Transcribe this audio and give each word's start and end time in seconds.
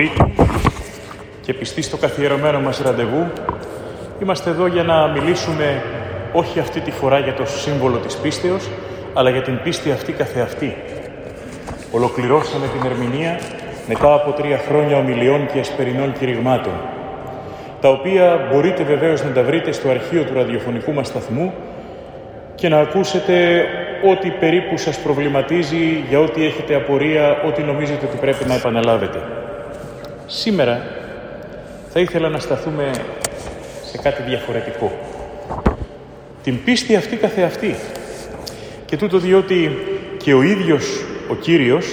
Τρίτη 0.00 0.32
και 1.40 1.54
πιστή 1.54 1.82
στο 1.82 1.96
καθιερωμένο 1.96 2.60
μας 2.60 2.78
ραντεβού, 2.78 3.30
είμαστε 4.22 4.50
εδώ 4.50 4.66
για 4.66 4.82
να 4.82 5.08
μιλήσουμε 5.08 5.82
όχι 6.32 6.58
αυτή 6.58 6.80
τη 6.80 6.90
φορά 6.90 7.18
για 7.18 7.34
το 7.34 7.46
σύμβολο 7.46 7.96
της 7.96 8.16
πίστεως, 8.16 8.68
αλλά 9.14 9.30
για 9.30 9.42
την 9.42 9.60
πίστη 9.62 9.90
αυτή 9.90 10.12
καθεαυτή. 10.12 10.76
Ολοκληρώσαμε 11.90 12.66
την 12.66 12.90
ερμηνεία 12.90 13.40
μετά 13.88 14.14
από 14.14 14.30
τρία 14.32 14.58
χρόνια 14.58 14.96
ομιλιών 14.96 15.46
και 15.52 15.58
ασπερινών 15.58 16.12
κηρυγμάτων, 16.18 16.72
τα 17.80 17.88
οποία 17.88 18.48
μπορείτε 18.50 18.82
βεβαίως 18.82 19.24
να 19.24 19.30
τα 19.30 19.42
βρείτε 19.42 19.72
στο 19.72 19.88
αρχείο 19.88 20.24
του 20.24 20.34
ραδιοφωνικού 20.34 20.92
μας 20.92 21.06
σταθμού 21.06 21.52
και 22.54 22.68
να 22.68 22.78
ακούσετε 22.78 23.64
ό,τι 24.10 24.30
περίπου 24.30 24.76
σας 24.76 24.98
προβληματίζει, 24.98 26.04
για 26.08 26.20
ό,τι 26.20 26.44
έχετε 26.44 26.74
απορία, 26.74 27.42
ό,τι 27.46 27.62
νομίζετε 27.62 28.06
ότι 28.06 28.16
πρέπει 28.16 28.44
να 28.44 28.54
επαναλάβετε. 28.54 29.39
Σήμερα 30.32 30.82
θα 31.92 32.00
ήθελα 32.00 32.28
να 32.28 32.38
σταθούμε 32.38 32.90
σε 33.84 33.98
κάτι 33.98 34.22
διαφορετικό. 34.22 34.92
Την 36.42 36.64
πίστη 36.64 36.96
αυτή 36.96 37.16
καθεαυτή. 37.16 37.76
Και 38.84 38.96
τούτο 38.96 39.18
διότι 39.18 39.78
και 40.16 40.34
ο 40.34 40.42
ίδιος 40.42 41.04
ο 41.30 41.34
Κύριος 41.34 41.86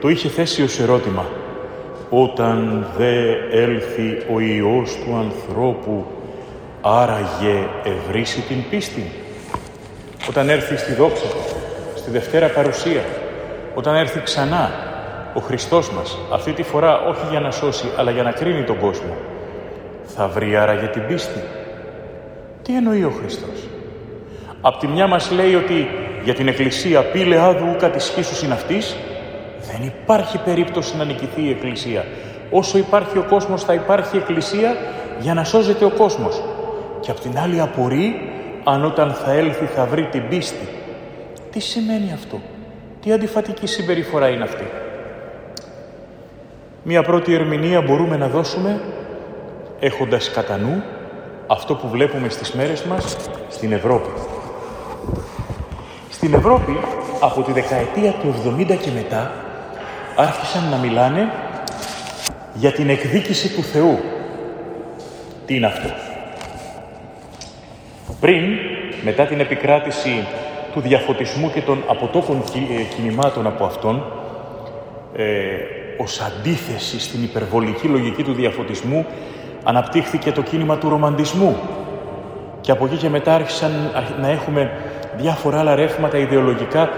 το 0.00 0.08
είχε 0.08 0.28
θέσει 0.28 0.62
ως 0.62 0.78
ερώτημα. 0.78 1.26
Όταν 2.10 2.86
δε 2.96 3.32
έλθει 3.50 4.22
ο 4.34 4.40
Υιός 4.40 4.96
του 4.96 5.14
ανθρώπου, 5.16 6.06
άραγε 6.80 7.68
ευρύσει 7.84 8.40
την 8.40 8.68
πίστη. 8.70 9.10
Όταν 10.28 10.48
έρθει 10.48 10.76
στη 10.76 10.92
δόξα 10.92 11.26
του, 11.26 11.38
στη 11.94 12.10
Δευτέρα 12.10 12.48
Παρουσία, 12.48 13.04
όταν 13.74 13.94
έρθει 13.94 14.20
ξανά 14.20 14.83
ο 15.34 15.40
Χριστός 15.40 15.90
μας, 15.90 16.18
αυτή 16.32 16.52
τη 16.52 16.62
φορά 16.62 17.00
όχι 17.00 17.26
για 17.30 17.40
να 17.40 17.50
σώσει, 17.50 17.86
αλλά 17.96 18.10
για 18.10 18.22
να 18.22 18.30
κρίνει 18.32 18.64
τον 18.64 18.78
κόσμο, 18.78 19.16
θα 20.04 20.28
βρει 20.28 20.56
άραγε 20.56 20.86
την 20.86 21.06
πίστη. 21.06 21.40
Τι 22.62 22.76
εννοεί 22.76 23.04
ο 23.04 23.10
Χριστός; 23.10 23.68
Απ' 24.60 24.78
τη 24.78 24.86
μια 24.86 25.06
μας 25.06 25.30
λέει 25.30 25.54
ότι 25.54 25.88
για 26.24 26.34
την 26.34 26.48
Εκκλησία 26.48 27.02
πήλε 27.02 27.40
άδου 27.40 27.66
ούκα 27.74 27.90
της 27.90 28.04
σχίσους 28.04 28.42
είναι 28.42 28.54
αυτής, 28.54 28.96
δεν 29.72 29.86
υπάρχει 29.86 30.38
περίπτωση 30.38 30.96
να 30.96 31.04
νικηθεί 31.04 31.42
η 31.42 31.50
Εκκλησία. 31.50 32.04
Όσο 32.50 32.78
υπάρχει 32.78 33.18
ο 33.18 33.26
κόσμος 33.28 33.64
θα 33.64 33.74
υπάρχει 33.74 34.16
η 34.16 34.18
Εκκλησία 34.18 34.76
για 35.20 35.34
να 35.34 35.44
σώζεται 35.44 35.84
ο 35.84 35.90
κόσμος. 35.90 36.42
Και 37.00 37.10
απ' 37.10 37.20
την 37.20 37.38
άλλη 37.38 37.60
απορεί 37.60 38.32
αν 38.64 38.84
όταν 38.84 39.12
θα 39.12 39.32
έλθει 39.32 39.64
θα 39.64 39.84
βρει 39.84 40.06
την 40.06 40.28
πίστη. 40.28 40.68
Τι 41.50 41.60
σημαίνει 41.60 42.12
αυτό; 42.14 42.40
Τι 43.00 43.12
αντιφατική 43.12 43.66
συμπεριφορά 43.66 44.28
είναι 44.28 44.44
αυτή; 44.44 44.64
Μία 46.86 47.02
πρώτη 47.02 47.34
ερμηνεία 47.34 47.82
μπορούμε 47.82 48.16
να 48.16 48.28
δώσουμε 48.28 48.80
έχοντας 49.80 50.30
κατά 50.30 50.56
νου 50.56 50.82
αυτό 51.46 51.74
που 51.74 51.88
βλέπουμε 51.88 52.28
στις 52.28 52.52
μέρες 52.52 52.82
μας 52.82 53.16
στην 53.48 53.72
Ευρώπη. 53.72 54.08
Στην 56.10 56.34
Ευρώπη, 56.34 56.78
από 57.20 57.42
τη 57.42 57.52
δεκαετία 57.52 58.12
του 58.12 58.34
70 58.58 58.64
και 58.66 58.90
μετά, 58.94 59.32
άρχισαν 60.16 60.68
να 60.70 60.76
μιλάνε 60.76 61.32
για 62.54 62.72
την 62.72 62.88
εκδίκηση 62.88 63.54
του 63.54 63.62
Θεού. 63.62 63.98
Τι 65.46 65.54
είναι 65.54 65.66
αυτό; 65.66 65.88
Πριν, 68.20 68.42
μετά 69.04 69.26
την 69.26 69.40
επικράτηση 69.40 70.26
του 70.72 70.80
διαφωτισμού 70.80 71.50
και 71.50 71.60
των 71.60 71.82
αποτόπων 71.86 72.36
ε, 72.36 72.82
κινημάτων 72.94 73.46
από 73.46 73.64
αυτόν, 73.64 74.04
ε, 75.16 75.24
ως 75.98 76.20
αντίθεση 76.20 77.00
στην 77.00 77.22
υπερβολική 77.22 77.88
λογική 77.88 78.22
του 78.22 78.32
διαφωτισμού, 78.32 79.06
αναπτύχθηκε 79.64 80.32
το 80.32 80.42
κίνημα 80.42 80.78
του 80.78 80.88
ρομαντισμού. 80.88 81.56
Και 82.60 82.70
από 82.70 82.84
εκεί 82.84 82.96
και 82.96 83.08
μετά 83.08 83.34
άρχισαν 83.34 83.72
να 84.20 84.28
έχουμε 84.28 84.70
διάφορα 85.16 85.58
άλλα 85.58 85.74
ρεύματα 85.74 86.18
ιδεολογικά 86.18 86.90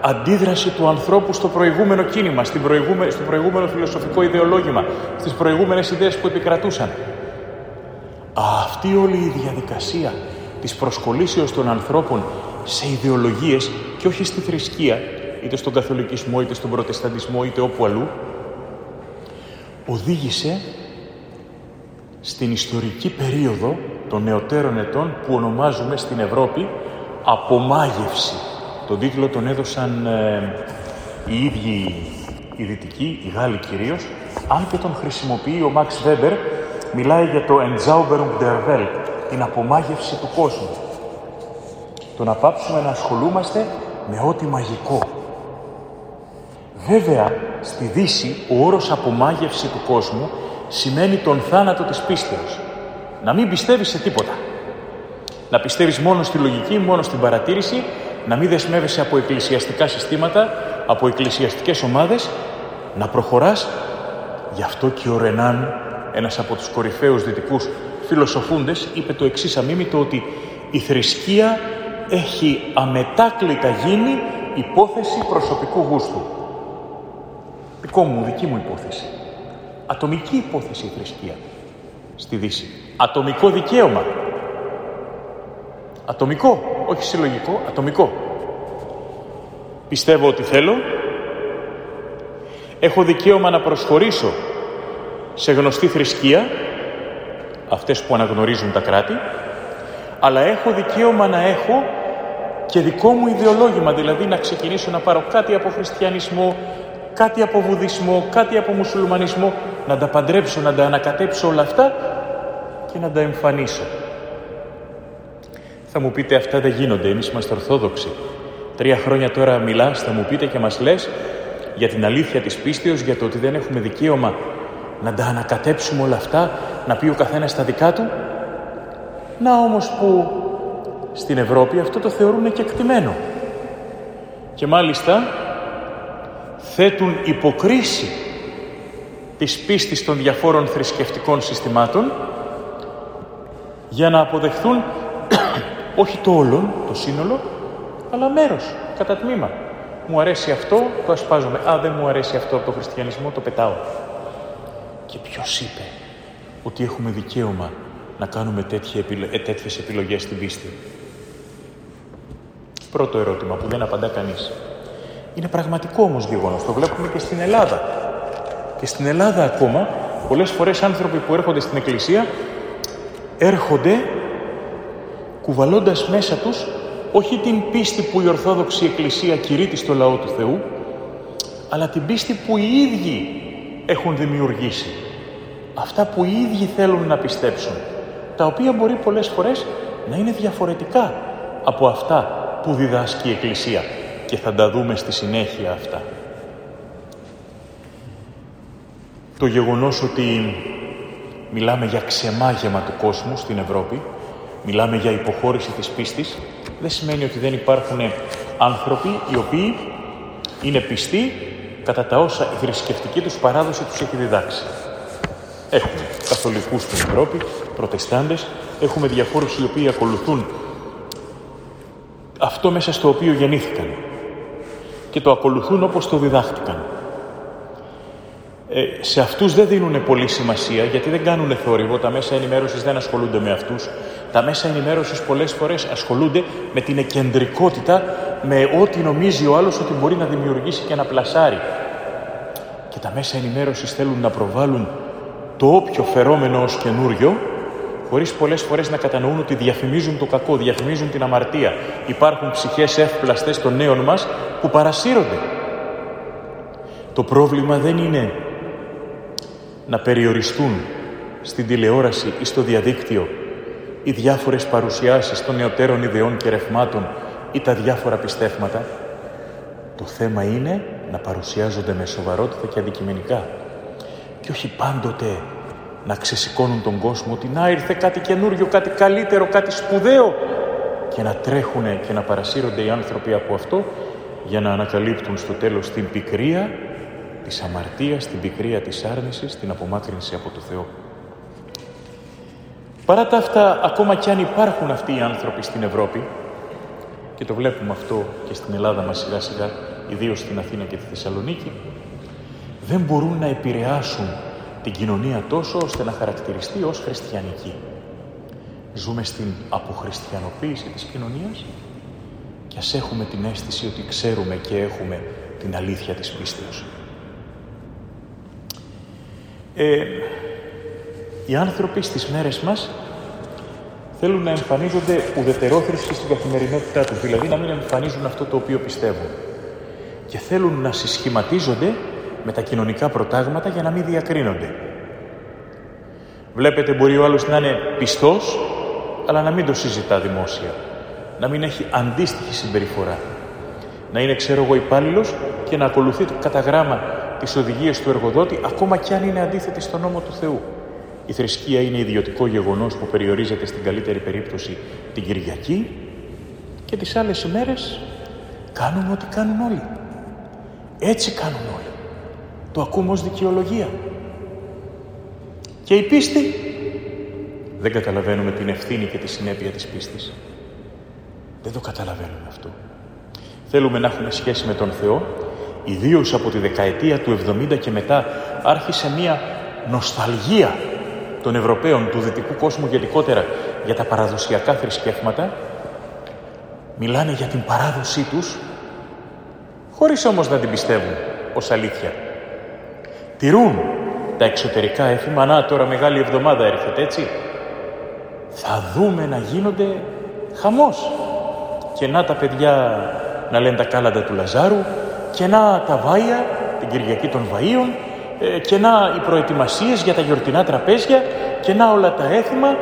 αντίδραση 0.00 0.70
του 0.70 0.88
ανθρώπου 0.88 1.32
στο 1.32 1.48
προηγούμενο 1.48 2.02
κίνημα, 2.02 2.44
στην 2.44 2.62
προηγούμε, 2.62 3.10
στο 3.10 3.22
προηγούμενο 3.22 3.66
φιλοσοφικό 3.66 4.22
ιδεολόγημα, 4.22 4.84
στις 5.18 5.32
προηγούμενες 5.32 5.90
ιδέες 5.90 6.18
που 6.18 6.26
επικρατούσαν. 6.26 6.90
Αυτή 8.34 8.96
όλη 8.96 9.16
η 9.16 9.32
διαδικασία 9.42 10.12
της 10.60 10.74
προσκολήσεως 10.74 11.52
των 11.52 11.68
ανθρώπων 11.68 12.22
σε 12.64 12.86
ιδεολογίες 12.88 13.70
και 13.98 14.06
όχι 14.06 14.24
στη 14.24 14.40
θρησκεία, 14.40 14.98
είτε 15.44 15.56
στον 15.56 15.72
καθολικισμό, 15.72 16.40
είτε 16.40 16.54
στον 16.54 16.70
προτεσταντισμό, 16.70 17.44
είτε 17.44 17.60
όπου 17.60 17.84
αλλού, 17.84 18.08
οδήγησε 19.86 20.60
στην 22.20 22.52
ιστορική 22.52 23.10
περίοδο 23.10 23.76
των 24.08 24.22
νεωτέρων 24.22 24.78
ετών 24.78 25.14
που 25.26 25.34
ονομάζουμε 25.34 25.96
στην 25.96 26.18
Ευρώπη 26.18 26.68
«Απομάγευση». 27.24 28.34
Τον 28.86 28.98
τίτλο 28.98 29.28
τον 29.28 29.46
έδωσαν 29.46 30.06
ε, 30.06 30.54
οι 31.26 31.44
ίδιοι 31.44 31.94
οι 32.56 32.64
Δυτικοί, 32.64 33.20
οι 33.24 33.28
Γάλλοι 33.28 33.58
κυρίως, 33.58 34.06
αν 34.48 34.66
και 34.70 34.76
τον 34.76 34.94
χρησιμοποιεί 34.94 35.62
ο 35.62 35.70
Μαξ 35.70 36.02
Βέμπερ, 36.02 36.32
μιλάει 36.94 37.26
για 37.26 37.44
το 37.44 37.58
«Entzauberung 37.60 38.42
der 38.42 38.70
Welt», 38.70 39.08
την 39.30 39.42
απομάγευση 39.42 40.16
του 40.16 40.28
κόσμου. 40.36 40.68
Το 42.16 42.24
να 42.24 42.32
πάψουμε 42.32 42.80
να 42.80 42.88
ασχολούμαστε 42.88 43.66
με 44.10 44.20
ό,τι 44.26 44.46
μαγικό. 44.46 44.98
Βέβαια, 46.88 47.32
στη 47.64 47.84
Δύση, 47.84 48.36
ο 48.48 48.64
όρος 48.64 48.90
απομάγευση 48.90 49.66
του 49.66 49.80
κόσμου 49.86 50.30
σημαίνει 50.68 51.16
τον 51.16 51.40
θάνατο 51.50 51.82
της 51.82 52.00
πίστεως. 52.00 52.58
Να 53.24 53.32
μην 53.32 53.48
πιστεύεις 53.48 53.88
σε 53.88 53.98
τίποτα. 53.98 54.32
Να 55.50 55.60
πιστεύεις 55.60 55.98
μόνο 55.98 56.22
στη 56.22 56.38
λογική, 56.38 56.78
μόνο 56.78 57.02
στην 57.02 57.20
παρατήρηση, 57.20 57.84
να 58.26 58.36
μην 58.36 58.48
δεσμεύεσαι 58.48 59.00
από 59.00 59.16
εκκλησιαστικά 59.16 59.86
συστήματα, 59.86 60.48
από 60.86 61.06
εκκλησιαστικές 61.06 61.82
ομάδες, 61.82 62.28
να 62.98 63.08
προχωράς. 63.08 63.68
Γι' 64.54 64.62
αυτό 64.62 64.88
και 64.88 65.08
ο 65.08 65.18
Ρενάν, 65.18 65.74
ένας 66.12 66.38
από 66.38 66.54
τους 66.54 66.68
κορυφαίους 66.68 67.24
δυτικούς 67.24 67.68
φιλοσοφούντες, 68.06 68.88
είπε 68.94 69.12
το 69.12 69.24
εξής 69.24 69.56
αμήμητο 69.56 69.98
ότι 69.98 70.22
η 70.70 70.78
θρησκεία 70.78 71.58
έχει 72.08 72.60
αμετάκλητα 72.74 73.68
γίνει 73.68 74.18
υπόθεση 74.54 75.24
προσωπικού 75.28 75.80
γούστου. 75.90 76.33
Δικό 77.84 78.04
μου, 78.04 78.24
δική 78.24 78.46
μου 78.46 78.62
υπόθεση. 78.66 79.04
Ατομική 79.86 80.36
υπόθεση 80.36 80.86
η 80.86 80.92
θρησκεία 80.96 81.34
στη 82.16 82.36
Δύση. 82.36 82.66
Ατομικό 82.96 83.50
δικαίωμα. 83.50 84.02
Ατομικό, 86.04 86.62
όχι 86.86 87.02
συλλογικό, 87.02 87.60
ατομικό. 87.68 88.12
Πιστεύω 89.88 90.28
ότι 90.28 90.42
θέλω. 90.42 90.72
Έχω 92.80 93.02
δικαίωμα 93.02 93.50
να 93.50 93.60
προσχωρήσω 93.60 94.32
σε 95.34 95.52
γνωστή 95.52 95.86
θρησκεία, 95.86 96.48
αυτές 97.68 98.02
που 98.02 98.14
αναγνωρίζουν 98.14 98.72
τα 98.72 98.80
κράτη, 98.80 99.12
αλλά 100.20 100.40
έχω 100.40 100.72
δικαίωμα 100.72 101.28
να 101.28 101.40
έχω 101.40 101.84
και 102.66 102.80
δικό 102.80 103.10
μου 103.12 103.26
ιδεολόγημα, 103.26 103.92
δηλαδή 103.92 104.26
να 104.26 104.36
ξεκινήσω 104.36 104.90
να 104.90 104.98
πάρω 104.98 105.24
κάτι 105.30 105.54
από 105.54 105.68
χριστιανισμό, 105.68 106.56
κάτι 107.14 107.42
από 107.42 107.60
βουδισμό, 107.60 108.26
κάτι 108.30 108.56
από 108.56 108.72
μουσουλμανισμό, 108.72 109.52
να 109.88 109.96
τα 109.96 110.06
παντρέψω, 110.06 110.60
να 110.60 110.74
τα 110.74 110.84
ανακατέψω 110.84 111.48
όλα 111.48 111.62
αυτά 111.62 111.92
και 112.92 112.98
να 112.98 113.10
τα 113.10 113.20
εμφανίσω. 113.20 113.82
Θα 115.86 116.00
μου 116.00 116.10
πείτε 116.10 116.34
αυτά 116.34 116.60
δεν 116.60 116.70
γίνονται, 116.70 117.08
εμείς 117.08 117.28
είμαστε 117.28 117.54
Ορθόδοξοι. 117.54 118.08
Τρία 118.76 118.96
χρόνια 118.96 119.30
τώρα 119.30 119.58
μιλάς, 119.58 120.02
θα 120.02 120.12
μου 120.12 120.26
πείτε 120.28 120.46
και 120.46 120.58
μας 120.58 120.80
λες 120.80 121.08
για 121.74 121.88
την 121.88 122.04
αλήθεια 122.04 122.40
της 122.40 122.56
πίστεως, 122.56 123.00
για 123.00 123.16
το 123.16 123.24
ότι 123.24 123.38
δεν 123.38 123.54
έχουμε 123.54 123.80
δικαίωμα 123.80 124.34
να 125.02 125.14
τα 125.14 125.24
ανακατέψουμε 125.24 126.02
όλα 126.02 126.16
αυτά, 126.16 126.50
να 126.86 126.96
πει 126.96 127.08
ο 127.08 127.14
καθένας 127.14 127.54
τα 127.54 127.62
δικά 127.62 127.92
του. 127.92 128.08
Να 129.38 129.58
όμως 129.58 129.90
που 130.00 130.30
στην 131.12 131.38
Ευρώπη 131.38 131.78
αυτό 131.78 132.00
το 132.00 132.10
θεωρούν 132.10 132.52
και 132.52 132.62
εκτιμένο. 132.62 133.12
Και 134.54 134.66
μάλιστα 134.66 135.22
θέτουν 136.74 137.16
υποκρίση 137.24 138.06
της 139.38 139.58
πίστης 139.58 140.04
των 140.04 140.16
διαφόρων 140.16 140.66
θρησκευτικών 140.66 141.40
συστημάτων 141.42 142.12
για 143.88 144.10
να 144.10 144.20
αποδεχθούν 144.20 144.82
όχι 146.02 146.18
το 146.18 146.30
όλον, 146.36 146.72
το 146.88 146.94
σύνολο, 146.94 147.40
αλλά 148.12 148.30
μέρος, 148.30 148.64
κατά 148.98 149.16
τμήμα. 149.16 149.50
Μου 150.06 150.20
αρέσει 150.20 150.50
αυτό, 150.50 150.82
το 151.06 151.12
ασπάζομαι. 151.12 151.60
Α, 151.68 151.78
δεν 151.78 151.92
μου 151.98 152.08
αρέσει 152.08 152.36
αυτό 152.36 152.56
από 152.56 152.64
το 152.64 152.72
χριστιανισμό, 152.72 153.30
το 153.30 153.40
πετάω. 153.40 153.72
Και 155.06 155.18
ποιος 155.18 155.60
είπε 155.60 155.82
ότι 156.62 156.84
έχουμε 156.84 157.10
δικαίωμα 157.10 157.70
να 158.18 158.26
κάνουμε 158.26 158.62
τέτοια, 158.62 159.04
ε, 159.30 159.38
τέτοιες 159.38 159.78
επιλογές 159.78 160.22
στην 160.22 160.38
πίστη; 160.38 160.68
Πρώτο 162.90 163.18
ερώτημα 163.18 163.54
που 163.54 163.68
δεν 163.68 163.82
απαντά 163.82 164.08
κανείς. 164.08 164.52
Είναι 165.34 165.48
πραγματικό 165.48 166.02
όμως 166.02 166.24
γεγονός. 166.24 166.64
Το 166.64 166.72
βλέπουμε 166.72 167.08
και 167.08 167.18
στην 167.18 167.40
Ελλάδα. 167.40 167.82
Και 168.80 168.86
στην 168.86 169.06
Ελλάδα 169.06 169.44
ακόμα, 169.44 169.88
πολλές 170.28 170.50
φορές 170.50 170.82
άνθρωποι 170.82 171.18
που 171.18 171.34
έρχονται 171.34 171.60
στην 171.60 171.76
Εκκλησία 171.76 172.26
έρχονται 173.38 173.94
κουβαλώντας 175.42 176.08
μέσα 176.08 176.34
τους 176.34 176.66
όχι 177.12 177.38
την 177.38 177.70
πίστη 177.70 178.02
που 178.02 178.20
η 178.20 178.28
Ορθόδοξη 178.28 178.84
Εκκλησία 178.84 179.36
κηρύττει 179.36 179.76
στο 179.76 179.94
λαό 179.94 180.16
του 180.16 180.28
Θεού, 180.36 180.60
αλλά 181.68 181.88
την 181.88 182.06
πίστη 182.06 182.38
που 182.46 182.56
οι 182.56 182.62
ίδιοι 182.62 183.42
έχουν 183.86 184.16
δημιουργήσει. 184.16 184.88
Αυτά 185.74 186.04
που 186.04 186.24
οι 186.24 186.30
ίδιοι 186.30 186.68
θέλουν 186.76 187.06
να 187.06 187.16
πιστέψουν, 187.16 187.72
τα 188.36 188.46
οποία 188.46 188.72
μπορεί 188.72 188.94
πολλές 188.94 189.28
φορές 189.28 189.66
να 190.10 190.16
είναι 190.16 190.32
διαφορετικά 190.32 191.14
από 191.64 191.86
αυτά 191.86 192.28
που 192.62 192.74
διδάσκει 192.74 193.28
η 193.28 193.32
Εκκλησία 193.32 193.80
και 194.34 194.40
θα 194.40 194.54
τα 194.54 194.70
δούμε 194.70 194.96
στη 194.96 195.12
συνέχεια 195.12 195.72
αυτά. 195.72 196.02
Το 199.38 199.46
γεγονός 199.46 200.02
ότι 200.02 200.56
μιλάμε 201.52 201.86
για 201.86 202.00
ξεμάγεμα 202.00 202.80
του 202.80 202.92
κόσμου 202.98 203.36
στην 203.36 203.58
Ευρώπη, 203.58 204.02
μιλάμε 204.64 204.96
για 204.96 205.10
υποχώρηση 205.10 205.70
της 205.70 205.88
πίστης, 205.88 206.38
δεν 206.80 206.90
σημαίνει 206.90 207.24
ότι 207.24 207.38
δεν 207.38 207.52
υπάρχουν 207.52 208.00
άνθρωποι 208.58 209.08
οι 209.32 209.36
οποίοι 209.36 209.76
είναι 210.62 210.80
πιστοί 210.80 211.32
κατά 211.84 212.06
τα 212.06 212.18
όσα 212.18 212.48
η 212.54 212.56
θρησκευτική 212.64 213.20
τους 213.20 213.34
παράδοση 213.34 213.84
τους 213.84 214.00
έχει 214.00 214.16
διδάξει. 214.16 214.62
Έχουμε 215.70 216.02
καθολικούς 216.28 216.82
στην 216.82 216.98
Ευρώπη, 216.98 217.38
προτεστάντες, 217.76 218.46
έχουμε 218.80 219.06
διαφόρους 219.06 219.58
οι 219.58 219.64
οποίοι 219.64 219.88
ακολουθούν 219.88 220.46
αυτό 222.38 222.70
μέσα 222.70 222.92
στο 222.92 223.08
οποίο 223.08 223.32
γεννήθηκαν 223.32 223.86
και 225.14 225.20
το 225.20 225.30
ακολουθούν 225.30 225.82
όπως 225.82 226.08
το 226.08 226.16
διδάχτηκαν. 226.16 226.76
Ε, 228.68 228.82
σε 229.00 229.20
αυτούς 229.20 229.54
δεν 229.54 229.66
δίνουν 229.66 230.04
πολύ 230.04 230.28
σημασία 230.28 230.84
γιατί 230.84 231.10
δεν 231.10 231.24
κάνουν 231.24 231.56
θόρυβο, 231.56 231.98
τα 231.98 232.10
μέσα 232.10 232.34
ενημέρωσης 232.34 232.82
δεν 232.82 232.96
ασχολούνται 232.96 233.38
με 233.38 233.50
αυτούς. 233.50 233.88
Τα 234.32 234.42
μέσα 234.42 234.68
ενημέρωσης 234.68 235.22
πολλές 235.22 235.52
φορές 235.52 235.84
ασχολούνται 235.84 236.42
με 236.74 236.80
την 236.80 236.98
εκεντρικότητα, 236.98 238.02
με 238.42 238.70
ό,τι 238.80 238.98
νομίζει 238.98 239.46
ο 239.46 239.56
άλλος 239.56 239.80
ότι 239.80 239.92
μπορεί 239.92 240.14
να 240.14 240.24
δημιουργήσει 240.24 240.82
και 240.88 240.94
να 240.94 241.04
πλασάρει. 241.04 241.58
Και 242.88 242.98
τα 242.98 243.12
μέσα 243.14 243.36
ενημέρωσης 243.36 243.92
θέλουν 243.92 244.20
να 244.20 244.30
προβάλλουν 244.30 244.88
το 245.56 245.66
όποιο 245.66 246.02
φερόμενο 246.02 246.62
ως 246.62 246.76
καινούριο, 246.76 247.36
χωρίς 248.14 248.32
πολλές 248.32 248.62
φορές 248.62 248.90
να 248.90 248.96
κατανοούν 248.96 249.38
ότι 249.38 249.54
διαφημίζουν 249.54 250.18
το 250.18 250.26
κακό, 250.26 250.56
διαφημίζουν 250.56 251.10
την 251.10 251.22
αμαρτία. 251.22 251.72
Υπάρχουν 252.06 252.50
ψυχές 252.50 252.98
εύπλαστες 252.98 253.60
των 253.60 253.76
νέων 253.76 253.98
μας 253.98 254.26
που 254.60 254.70
παρασύρονται. 254.70 255.38
Το 257.12 257.22
πρόβλημα 257.24 257.78
δεν 257.78 257.98
είναι 257.98 258.32
να 259.86 259.98
περιοριστούν 259.98 260.72
στην 261.42 261.66
τηλεόραση 261.66 262.32
ή 262.40 262.44
στο 262.44 262.62
διαδίκτυο 262.62 263.28
οι 264.02 264.10
διάφορες 264.10 264.66
παρουσιάσεις 264.66 265.44
των 265.44 265.56
νεωτέρων 265.56 266.02
ιδεών 266.02 266.36
και 266.36 266.48
ρευμάτων 266.48 267.06
ή 267.52 267.60
τα 267.60 267.74
διάφορα 267.74 268.16
πιστεύματα. 268.16 268.84
Το 269.96 270.04
θέμα 270.04 270.42
είναι 270.42 270.84
να 271.10 271.18
παρουσιάζονται 271.18 271.94
με 271.98 272.06
σοβαρότητα 272.06 272.66
και 272.66 272.78
αντικειμενικά 272.78 273.48
και 274.40 274.50
όχι 274.50 274.72
πάντοτε 274.76 275.26
να 276.06 276.14
ξεσηκώνουν 276.14 276.82
τον 276.82 276.98
κόσμο 276.98 277.32
ότι 277.32 277.48
να 277.54 277.70
ήρθε 277.70 277.94
κάτι 277.94 278.20
καινούριο, 278.20 278.66
κάτι 278.66 278.90
καλύτερο, 278.90 279.46
κάτι 279.46 279.70
σπουδαίο 279.70 280.34
και 281.14 281.22
να 281.22 281.34
τρέχουν 281.34 282.00
και 282.06 282.12
να 282.12 282.20
παρασύρονται 282.20 282.82
οι 282.82 282.90
άνθρωποι 282.90 283.32
από 283.32 283.54
αυτό 283.54 283.84
για 284.44 284.60
να 284.60 284.72
ανακαλύπτουν 284.72 285.36
στο 285.36 285.52
τέλος 285.52 285.90
την 285.90 286.10
πικρία 286.10 286.70
της 287.44 287.62
αμαρτίας, 287.62 288.26
την 288.26 288.40
πικρία 288.40 288.80
της 288.80 289.04
άρνησης, 289.04 289.58
την 289.58 289.70
απομάκρυνση 289.70 290.34
από 290.34 290.50
το 290.54 290.60
Θεό. 290.60 290.86
Παρά 293.06 293.26
τα 293.26 293.36
αυτά, 293.36 293.80
ακόμα 293.84 294.14
κι 294.14 294.30
αν 294.30 294.38
υπάρχουν 294.38 294.90
αυτοί 294.90 295.16
οι 295.16 295.20
άνθρωποι 295.20 295.62
στην 295.62 295.82
Ευρώπη, 295.82 296.24
και 297.34 297.44
το 297.44 297.54
βλέπουμε 297.54 297.92
αυτό 297.92 298.24
και 298.48 298.54
στην 298.54 298.74
Ελλάδα 298.74 299.02
μας 299.02 299.18
σιγά 299.18 299.40
σιγά, 299.40 299.70
ιδίως 300.08 300.38
στην 300.38 300.58
Αθήνα 300.58 300.84
και 300.84 300.96
τη 300.96 301.04
Θεσσαλονίκη, 301.08 301.72
δεν 302.86 303.00
μπορούν 303.00 303.36
να 303.40 303.46
επηρεάσουν 303.46 304.26
την 304.84 304.92
κοινωνία 304.92 305.44
τόσο 305.48 305.78
ώστε 305.84 306.04
να 306.04 306.12
χαρακτηριστεί 306.12 306.82
ως 306.82 306.98
χριστιανική. 306.98 307.74
Ζούμε 308.94 309.24
στην 309.24 309.46
αποχριστιανοποίηση 309.68 310.88
της 310.94 311.02
κοινωνίας 311.02 311.64
και 312.68 312.78
ας 312.78 312.94
έχουμε 312.94 313.24
την 313.24 313.44
αίσθηση 313.44 313.86
ότι 313.86 314.08
ξέρουμε 314.08 314.54
και 314.54 314.78
έχουμε 314.78 315.22
την 315.58 315.76
αλήθεια 315.76 316.14
της 316.14 316.30
πίστεως. 316.30 316.84
Ε, 319.74 320.04
οι 321.46 321.54
άνθρωποι 321.54 322.02
στις 322.02 322.26
μέρες 322.26 322.60
μας 322.60 322.90
θέλουν 324.20 324.42
να 324.42 324.50
εμφανίζονται 324.50 325.18
ουδετερόθρησκοι 325.38 326.14
στην 326.14 326.28
καθημερινότητά 326.28 327.04
τους, 327.04 327.20
δηλαδή 327.20 327.48
να 327.48 327.56
μην 327.56 327.70
εμφανίζουν 327.70 328.26
αυτό 328.26 328.44
το 328.44 328.56
οποίο 328.56 328.78
πιστεύουν. 328.78 329.28
Και 330.26 330.38
θέλουν 330.38 330.80
να 330.80 330.92
συσχηματίζονται 330.92 331.94
με 332.44 332.52
τα 332.52 332.60
κοινωνικά 332.60 333.08
προτάγματα 333.08 333.68
για 333.68 333.82
να 333.82 333.90
μην 333.90 334.04
διακρίνονται. 334.04 334.74
Βλέπετε 336.54 336.92
μπορεί 336.92 337.18
ο 337.18 337.24
άλλος 337.24 337.48
να 337.48 337.56
είναι 337.56 337.76
πιστός, 337.98 338.58
αλλά 339.26 339.42
να 339.42 339.50
μην 339.50 339.66
το 339.66 339.74
συζητά 339.74 340.20
δημόσια. 340.20 340.70
Να 341.40 341.48
μην 341.48 341.62
έχει 341.62 341.86
αντίστοιχη 341.90 342.54
συμπεριφορά. 342.54 343.18
Να 344.12 344.20
είναι, 344.20 344.34
ξέρω 344.34 344.62
εγώ, 344.62 344.74
υπάλληλος 344.74 345.34
και 345.68 345.76
να 345.76 345.84
ακολουθεί 345.84 346.24
κατά 346.40 346.60
γράμμα 346.60 347.00
τις 347.38 347.56
οδηγίες 347.56 348.00
του 348.00 348.10
εργοδότη, 348.10 348.60
ακόμα 348.64 348.96
κι 348.96 349.14
αν 349.14 349.28
είναι 349.28 349.40
αντίθετη 349.40 349.80
στον 349.80 350.00
νόμο 350.00 350.20
του 350.20 350.32
Θεού. 350.32 350.60
Η 351.26 351.32
θρησκεία 351.32 351.80
είναι 351.80 351.98
ιδιωτικό 351.98 352.46
γεγονός 352.46 352.96
που 352.96 353.06
περιορίζεται 353.06 353.66
στην 353.66 353.84
καλύτερη 353.84 354.18
περίπτωση 354.18 354.76
την 355.14 355.22
Κυριακή 355.22 355.90
και 356.84 356.96
τις 356.96 357.16
άλλες 357.16 357.42
ημέρες 357.42 358.00
κάνουμε 358.72 359.12
ό,τι 359.12 359.26
κάνουν 359.26 359.60
όλοι. 359.60 359.82
Έτσι 360.98 361.30
κάνουν 361.30 361.60
όλοι. 361.76 361.93
Το 362.74 362.80
ακούμε 362.80 363.12
ως 363.12 363.22
δικαιολογία. 363.22 363.88
Και 365.84 365.94
η 365.94 366.02
πίστη 366.02 366.54
δεν 367.80 367.92
καταλαβαίνουμε 367.92 368.50
την 368.50 368.68
ευθύνη 368.68 369.04
και 369.04 369.18
τη 369.18 369.26
συνέπεια 369.26 369.70
της 369.70 369.86
πίστης. 369.86 370.32
Δεν 371.62 371.72
το 371.72 371.80
καταλαβαίνουμε 371.80 372.44
αυτό. 372.48 372.68
Θέλουμε 373.70 373.98
να 373.98 374.06
έχουμε 374.06 374.30
σχέση 374.30 374.66
με 374.66 374.74
τον 374.74 374.92
Θεό, 374.92 375.26
ιδίως 375.84 376.34
από 376.34 376.50
τη 376.50 376.58
δεκαετία 376.58 377.20
του 377.20 377.38
70 377.72 377.78
και 377.78 377.90
μετά 377.90 378.26
άρχισε 378.62 379.10
μία 379.16 379.40
νοσταλγία 379.90 380.76
των 381.42 381.54
Ευρωπαίων 381.56 382.08
του 382.10 382.20
δυτικού 382.20 382.54
κόσμου 382.54 382.86
γενικότερα 382.90 383.44
για 383.84 383.94
τα 383.94 384.04
παραδοσιακά 384.04 384.74
θρησκεύματα, 384.74 385.52
μιλάνε 386.98 387.32
για 387.32 387.46
την 387.46 387.64
παράδοσή 387.64 388.22
τους, 388.22 388.56
χωρίς 389.92 390.24
όμως 390.24 390.48
να 390.48 390.56
την 390.56 390.70
πιστεύουν 390.70 391.14
ως 391.54 391.70
αλήθεια. 391.70 392.12
Τηρούν 393.38 393.80
τα 394.38 394.44
εξωτερικά 394.44 395.04
έθιμα, 395.04 395.46
να 395.46 395.64
τώρα 395.64 395.86
μεγάλη 395.86 396.18
εβδομάδα 396.18 396.66
έρχεται 396.66 397.02
έτσι, 397.02 397.28
θα 398.50 398.82
δούμε 398.94 399.26
να 399.26 399.38
γίνονται 399.38 399.86
χαμός. 400.54 401.10
Και 401.98 402.06
να 402.06 402.24
τα 402.24 402.34
παιδιά 402.34 403.04
να 403.50 403.60
λένε 403.60 403.76
τα 403.76 403.84
κάλαντα 403.84 404.22
του 404.22 404.34
Λαζάρου 404.34 404.84
και 405.30 405.46
να 405.46 405.82
τα 405.86 405.96
βάια, 406.04 406.44
την 406.80 406.88
Κυριακή 406.88 407.28
των 407.28 407.48
Βαΐων 407.52 407.88
ε, 408.40 408.58
και 408.58 408.78
να 408.78 409.12
οι 409.16 409.18
προετοιμασίες 409.18 410.02
για 410.02 410.14
τα 410.14 410.20
γιορτινά 410.20 410.64
τραπέζια 410.64 411.22
και 411.60 411.74
να 411.74 411.92
όλα 411.92 412.14
τα 412.14 412.24
έθιμα 412.32 412.76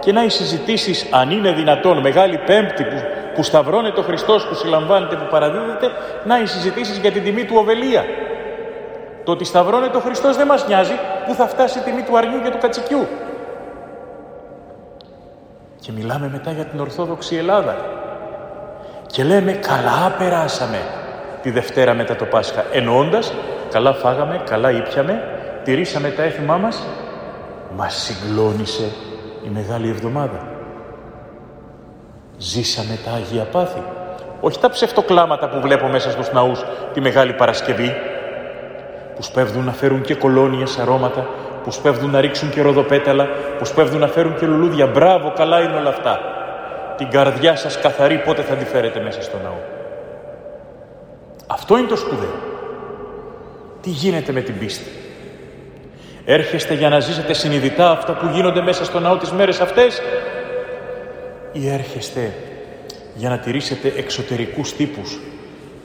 και 0.00 0.12
να 0.12 0.24
οι 0.24 0.28
συζητήσεις 0.28 1.06
αν 1.10 1.30
είναι 1.30 1.52
δυνατόν 1.52 1.98
Μεγάλη 1.98 2.40
Πέμπτη 2.46 2.82
που, 2.82 3.02
που 3.34 3.42
σταυρώνεται 3.42 4.00
ο 4.00 4.02
Χριστός 4.02 4.46
που 4.46 4.54
συλλαμβάνεται, 4.54 5.16
που 5.16 5.26
παραδίδεται 5.30 5.90
να 6.24 6.38
οι 6.38 6.46
συζητήσεις 6.46 6.98
για 6.98 7.12
την 7.12 7.24
τιμή 7.24 7.44
του 7.44 7.54
Οβελία. 7.56 8.04
Το 9.26 9.32
ότι 9.32 9.44
σταυρώνεται 9.44 9.96
ο 9.96 10.00
Χριστός 10.00 10.36
δεν 10.36 10.46
μας 10.46 10.66
νοιάζει 10.66 10.92
που 11.26 11.34
θα 11.34 11.46
φτάσει 11.46 11.78
η 11.78 11.82
τιμή 11.82 12.02
του 12.02 12.16
αρνιού 12.16 12.42
και 12.42 12.50
του 12.50 12.58
κατσικιού. 12.58 13.06
Και 15.80 15.92
μιλάμε 15.92 16.28
μετά 16.32 16.50
για 16.50 16.64
την 16.64 16.80
Ορθόδοξη 16.80 17.36
Ελλάδα. 17.36 17.76
Και 19.06 19.24
λέμε 19.24 19.52
καλά 19.52 20.14
περάσαμε 20.18 20.78
τη 21.42 21.50
Δευτέρα 21.50 21.94
μετά 21.94 22.16
το 22.16 22.24
Πάσχα. 22.24 22.64
Εννοώντας 22.72 23.32
καλά 23.70 23.92
φάγαμε, 23.92 24.42
καλά 24.44 24.70
ήπιαμε, 24.70 25.22
τηρήσαμε 25.64 26.08
τα 26.08 26.22
έθιμά 26.22 26.56
μας, 26.56 26.82
μας 27.76 27.94
συγκλώνησε 27.94 28.90
η 29.44 29.48
Μεγάλη 29.48 29.88
Εβδομάδα. 29.88 30.46
Ζήσαμε 32.38 32.98
τα 33.04 33.10
Αγία 33.10 33.44
Πάθη. 33.44 33.82
Όχι 34.40 34.58
τα 34.58 34.70
ψευτοκλάματα 34.70 35.48
που 35.48 35.60
βλέπω 35.60 35.86
μέσα 35.86 36.10
στους 36.10 36.32
ναούς 36.32 36.64
τη 36.92 37.00
Μεγάλη 37.00 37.32
Παρασκευή, 37.32 37.96
πους 39.16 39.26
σπέβδουν 39.26 39.64
να 39.64 39.72
φέρουν 39.72 40.00
και 40.00 40.14
κολόνιες 40.14 40.78
αρώματα, 40.78 41.28
πους 41.64 41.74
σπέβδουν 41.74 42.10
να 42.10 42.20
ρίξουν 42.20 42.50
και 42.50 42.62
ροδοπέταλα, 42.62 43.28
πους 43.58 43.68
σπέβδουν 43.68 44.00
να 44.00 44.08
φέρουν 44.08 44.36
και 44.36 44.46
λουλούδια. 44.46 44.86
Μπράβο, 44.86 45.32
καλά 45.36 45.60
είναι 45.60 45.76
όλα 45.76 45.88
αυτά. 45.88 46.20
Την 46.96 47.10
καρδιά 47.10 47.56
σας 47.56 47.78
καθαρή 47.78 48.18
πότε 48.18 48.42
θα 48.42 48.54
τη 48.54 48.64
φέρετε 48.64 49.00
μέσα 49.00 49.22
στο 49.22 49.36
ναό. 49.42 49.58
Αυτό 51.46 51.78
είναι 51.78 51.86
το 51.86 51.96
σπουδαίο. 51.96 52.34
Τι 53.82 53.90
γίνεται 53.90 54.32
με 54.32 54.40
την 54.40 54.58
πίστη; 54.58 54.90
Έρχεστε 56.24 56.74
για 56.74 56.88
να 56.88 57.00
ζήσετε 57.00 57.32
συνειδητά 57.32 57.90
αυτά 57.90 58.12
που 58.12 58.28
γίνονται 58.32 58.60
μέσα 58.60 58.84
στο 58.84 59.00
ναό 59.00 59.16
τις 59.16 59.32
μέρες 59.32 59.60
αυτές; 59.60 60.02
Ή 61.52 61.68
έρχεστε 61.68 62.32
για 63.14 63.28
να 63.28 63.38
τηρήσετε 63.38 63.92
εξωτερικούς 63.96 64.76
τύπους 64.76 65.18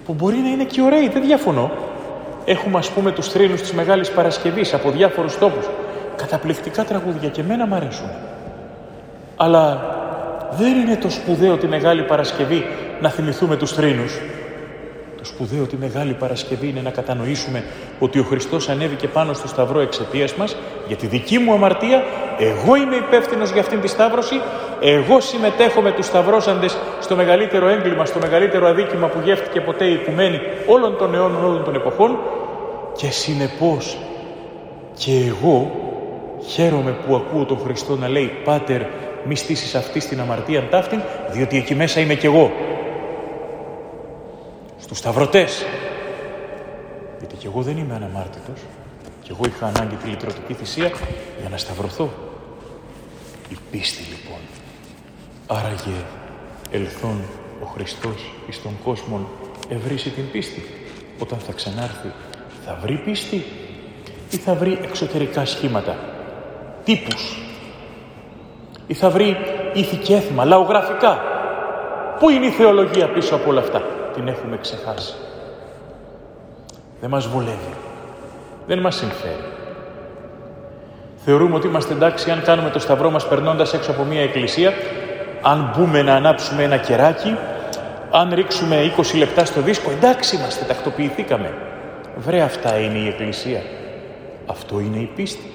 που 0.06 0.14
μπορεί 0.14 0.38
να 0.38 0.50
είναι 0.50 0.64
και 0.64 0.82
ωραίοι, 0.82 1.10
δεν 1.10 1.22
διαφωνώ. 1.22 1.72
Έχουμε 2.46 2.78
ας 2.78 2.90
πούμε 2.90 3.12
τους 3.12 3.28
θρήνους 3.28 3.62
της 3.62 3.74
Μεγάλης 3.74 4.10
Παρασκευής 4.12 4.74
από 4.74 4.92
διάφορους 4.92 5.38
τόπους. 5.38 5.70
Καταπληκτικά 6.16 6.84
τραγούδια 6.84 7.30
και 7.30 7.42
εμένα 7.42 7.66
μ' 7.68 7.74
αρέσουν. 7.74 8.10
Αλλά 9.36 9.96
δεν 10.58 10.78
είναι 10.78 10.96
το 10.96 11.10
σπουδαίο 11.10 11.58
τη 11.58 11.68
Μεγάλη 11.68 12.04
Παρασκευή 12.04 12.66
να 13.02 13.10
θυμηθούμε 13.10 13.56
τους 13.56 13.72
θρήνους. 13.72 14.20
Το 15.18 15.26
σπουδαίο 15.26 15.66
τη 15.66 15.76
Μεγάλη 15.76 16.14
Παρασκευή 16.14 16.68
είναι 16.68 16.82
να 16.82 16.90
κατανοήσουμε 16.90 17.64
ότι 18.00 18.20
ο 18.20 18.24
Χριστός 18.24 18.70
ανέβηκε 18.70 19.08
πάνω 19.08 19.34
στο 19.34 19.48
Σταυρό 19.48 19.80
εξαιτίας 19.80 20.34
μας 20.34 20.56
για 20.88 20.96
τη 20.96 21.08
δική 21.08 21.38
μου 21.38 21.54
αμαρτία, 21.54 22.04
εγώ 22.40 22.76
είμαι 22.76 22.96
υπεύθυνος 22.96 23.52
για 23.52 23.62
αυτήν 23.62 23.82
τη 23.82 23.88
Σταύρωση, 23.88 24.42
εγώ 24.82 25.20
συμμετέχω 25.20 25.82
με 25.82 25.92
τους 25.92 26.06
Σταυρώσαντες 26.06 26.78
στο 27.00 27.16
μεγαλύτερο 27.16 27.68
έγκλημα, 27.68 28.06
στο 28.06 28.20
μεγαλύτερο 28.20 28.68
αδίκημα 28.68 29.08
που 29.08 29.20
γεύτηκε 29.24 29.62
ποτέ 29.62 29.86
η 29.86 29.94
οικουμένη 29.94 30.40
όλων 30.68 30.98
των 30.98 31.16
αιώνων, 31.16 31.46
όλων 31.46 31.64
των 31.64 31.76
εποχών 31.76 32.20
και 32.96 33.10
συνεπώς 33.10 33.98
και 34.94 35.12
εγώ 35.28 35.72
χαίρομαι 36.48 36.92
που 36.92 37.16
ακούω 37.16 37.46
τον 37.46 37.60
Χριστό 37.60 37.96
να 37.96 38.08
λέει 38.08 38.32
«Πάτερ, 38.44 38.82
μη 39.26 39.36
στήσεις 39.36 39.76
αυτή 39.76 40.00
στην 40.00 40.20
αμαρτία 40.20 40.68
ταύτην, 40.70 41.02
διότι 41.32 41.58
εκεί 41.58 41.76
μέσα 41.76 42.00
είμαι 42.00 42.14
κι 42.14 42.26
εγώ» 42.26 42.52
στους 44.78 44.98
σταυρωτές. 44.98 45.66
Γιατί 47.20 47.36
κι 47.36 47.46
εγώ 47.46 47.62
δεν 47.62 47.78
είμαι 47.78 47.96
αναμάρτητος. 47.96 48.60
Κι 49.24 49.32
εγώ 49.32 49.42
είχα 49.46 49.66
ανάγκη 49.66 49.96
τη 49.96 50.10
λυτρωτική 50.10 50.54
θυσία 50.54 50.92
για 51.40 51.50
να 51.50 51.58
σταυρωθώ. 51.58 52.10
Η 53.50 53.58
πίστη 53.72 54.04
λοιπόν. 54.10 54.40
Άραγε 55.48 56.06
ελθόν 56.72 57.22
ο 57.64 57.66
Χριστός 57.66 58.34
εις 58.48 58.62
τον 58.62 58.72
κόσμο 58.84 59.28
ευρύσει 59.70 60.10
την 60.10 60.32
πίστη. 60.32 60.64
Όταν 61.20 61.40
θα 61.40 61.52
ξανάρθει 61.52 62.12
θα 62.66 62.78
βρει 62.82 62.96
πίστη 62.98 63.46
ή 64.32 64.38
θα 64.38 64.54
βρει 64.54 64.80
εξωτερικά 64.84 65.46
σχήματα, 65.46 65.96
τύπους; 66.84 67.38
Ή 68.88 68.94
θα 68.94 69.10
βρει 69.10 69.38
ηθικέθημα, 69.74 70.46
λαογραφικά; 70.46 71.22
Πού 72.20 72.30
είναι 72.30 72.46
η 72.46 72.52
θεολογία 72.52 73.10
πίσω 73.10 73.36
από 73.36 73.50
όλα 73.50 73.60
αυτά; 73.60 73.82
Την 74.14 74.28
έχουμε 74.28 74.58
ξεχάσει. 74.58 75.14
Δεν 77.02 77.10
μας 77.10 77.28
βολεύει. 77.28 77.76
Δεν 78.68 78.80
μας 78.80 78.96
συμφέρει. 78.96 79.46
Θεωρούμε 81.26 81.56
ότι 81.56 81.68
είμαστε 81.68 81.94
εντάξει 81.94 82.32
αν 82.32 82.44
κάνουμε 82.44 82.70
το 82.70 82.80
σταυρό 82.80 83.10
μας 83.10 83.28
περνώντας 83.28 83.74
έξω 83.74 83.92
από 83.92 84.04
μια 84.04 84.22
εκκλησία, 84.22 84.74
αν 85.42 85.74
μπούμε 85.76 86.02
να 86.02 86.16
ανάψουμε 86.16 86.64
ένα 86.64 86.78
κεράκι, 86.78 87.36
αν 88.12 88.34
ρίξουμε 88.34 88.94
20 88.98 89.18
λεπτά 89.18 89.46
στο 89.46 89.62
δίσκο, 89.62 89.92
εντάξει 89.92 90.36
είμαστε, 90.36 90.66
τακτοποιηθήκαμε. 90.66 91.54
Βρε 92.16 92.42
αυτά 92.42 92.80
είναι 92.80 92.98
η 92.98 93.08
εκκλησία. 93.08 93.62
Αυτό 94.46 94.80
είναι 94.80 94.98
η 94.98 95.10
πίστη. 95.16 95.52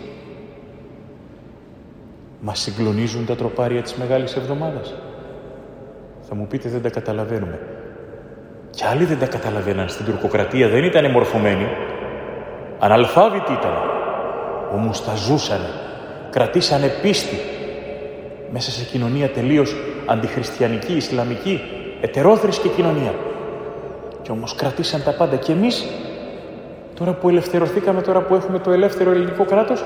Μας 2.40 2.60
συγκλονίζουν 2.60 3.26
τα 3.26 3.36
τροπάρια 3.36 3.82
της 3.82 3.94
Μεγάλης 3.94 4.36
Εβδομάδας. 4.36 4.94
Θα 6.28 6.34
μου 6.34 6.46
πείτε 6.46 6.68
δεν 6.68 6.82
τα 6.82 6.88
καταλαβαίνουμε. 6.88 7.58
Και 8.70 8.84
άλλοι 8.84 9.04
δεν 9.04 9.18
τα 9.18 9.26
καταλαβαίναν. 9.26 9.88
Στην 9.88 10.04
τουρκοκρατία 10.04 10.68
δεν 10.68 10.84
ήταν 10.84 11.10
μορφωμένοι. 11.10 11.66
Αναλφάβητοι 12.78 13.52
ήταν. 13.52 13.72
Όμως 14.74 15.04
τα 15.04 15.14
ζούσανε. 15.14 15.70
Κρατήσανε 16.30 16.88
πίστη. 17.02 17.36
Μέσα 18.52 18.70
σε 18.70 18.84
κοινωνία 18.84 19.30
τελείως 19.30 19.76
αντιχριστιανική, 20.06 20.92
ισλαμική, 20.92 21.60
ετερόθρησκη 22.00 22.68
κοινωνία. 22.68 23.14
Και 24.22 24.30
όμως 24.30 24.54
κρατήσαν 24.54 25.02
τα 25.02 25.14
πάντα. 25.14 25.36
Και 25.36 25.52
εμείς, 25.52 25.86
τώρα 26.94 27.12
που 27.12 27.28
ελευθερωθήκαμε, 27.28 28.02
τώρα 28.02 28.20
που 28.20 28.34
έχουμε 28.34 28.58
το 28.58 28.70
ελεύθερο 28.70 29.10
ελληνικό 29.10 29.44
κράτος, 29.44 29.84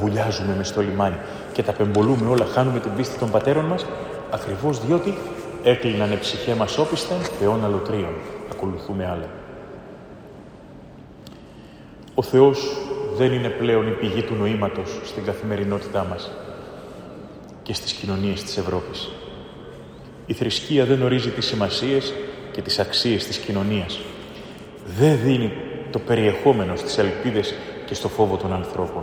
βουλιάζουμε 0.00 0.54
μες 0.56 0.68
στο 0.68 0.80
λιμάνι 0.80 1.16
και 1.52 1.62
τα 1.62 1.72
πεμπολούμε 1.72 2.28
όλα, 2.30 2.44
χάνουμε 2.44 2.80
την 2.80 2.90
πίστη 2.96 3.18
των 3.18 3.30
πατέρων 3.30 3.64
μας, 3.64 3.86
ακριβώς 4.30 4.86
διότι 4.86 5.14
Έκλεινανε 5.62 6.16
ψυχέ 6.16 6.54
μας 6.54 6.78
όπιστα, 6.78 7.14
θεών 7.14 7.64
αλωτρίων. 7.64 8.14
Ακολουθούμε 8.52 9.06
άλλα. 9.06 9.28
Ο 12.14 12.22
Θεός 12.22 12.76
δεν 13.16 13.32
είναι 13.32 13.48
πλέον 13.48 13.86
η 13.86 13.90
πηγή 13.90 14.22
του 14.22 14.34
νοήματος 14.34 15.00
στην 15.04 15.24
καθημερινότητά 15.24 16.06
μας 16.10 16.30
και 17.68 17.74
στις 17.74 17.92
κοινωνίες 17.92 18.42
της 18.42 18.56
Ευρώπης. 18.56 19.10
Η 20.26 20.32
θρησκεία 20.32 20.84
δεν 20.84 21.02
ορίζει 21.02 21.30
τις 21.30 21.46
σημασίες 21.46 22.14
και 22.52 22.62
τις 22.62 22.78
αξίες 22.78 23.26
της 23.26 23.36
κοινωνίας. 23.36 24.00
Δεν 24.98 25.18
δίνει 25.18 25.52
το 25.90 25.98
περιεχόμενο 25.98 26.76
στις 26.76 26.98
ελπίδες 26.98 27.54
και 27.86 27.94
στο 27.94 28.08
φόβο 28.08 28.36
των 28.36 28.52
ανθρώπων. 28.52 29.02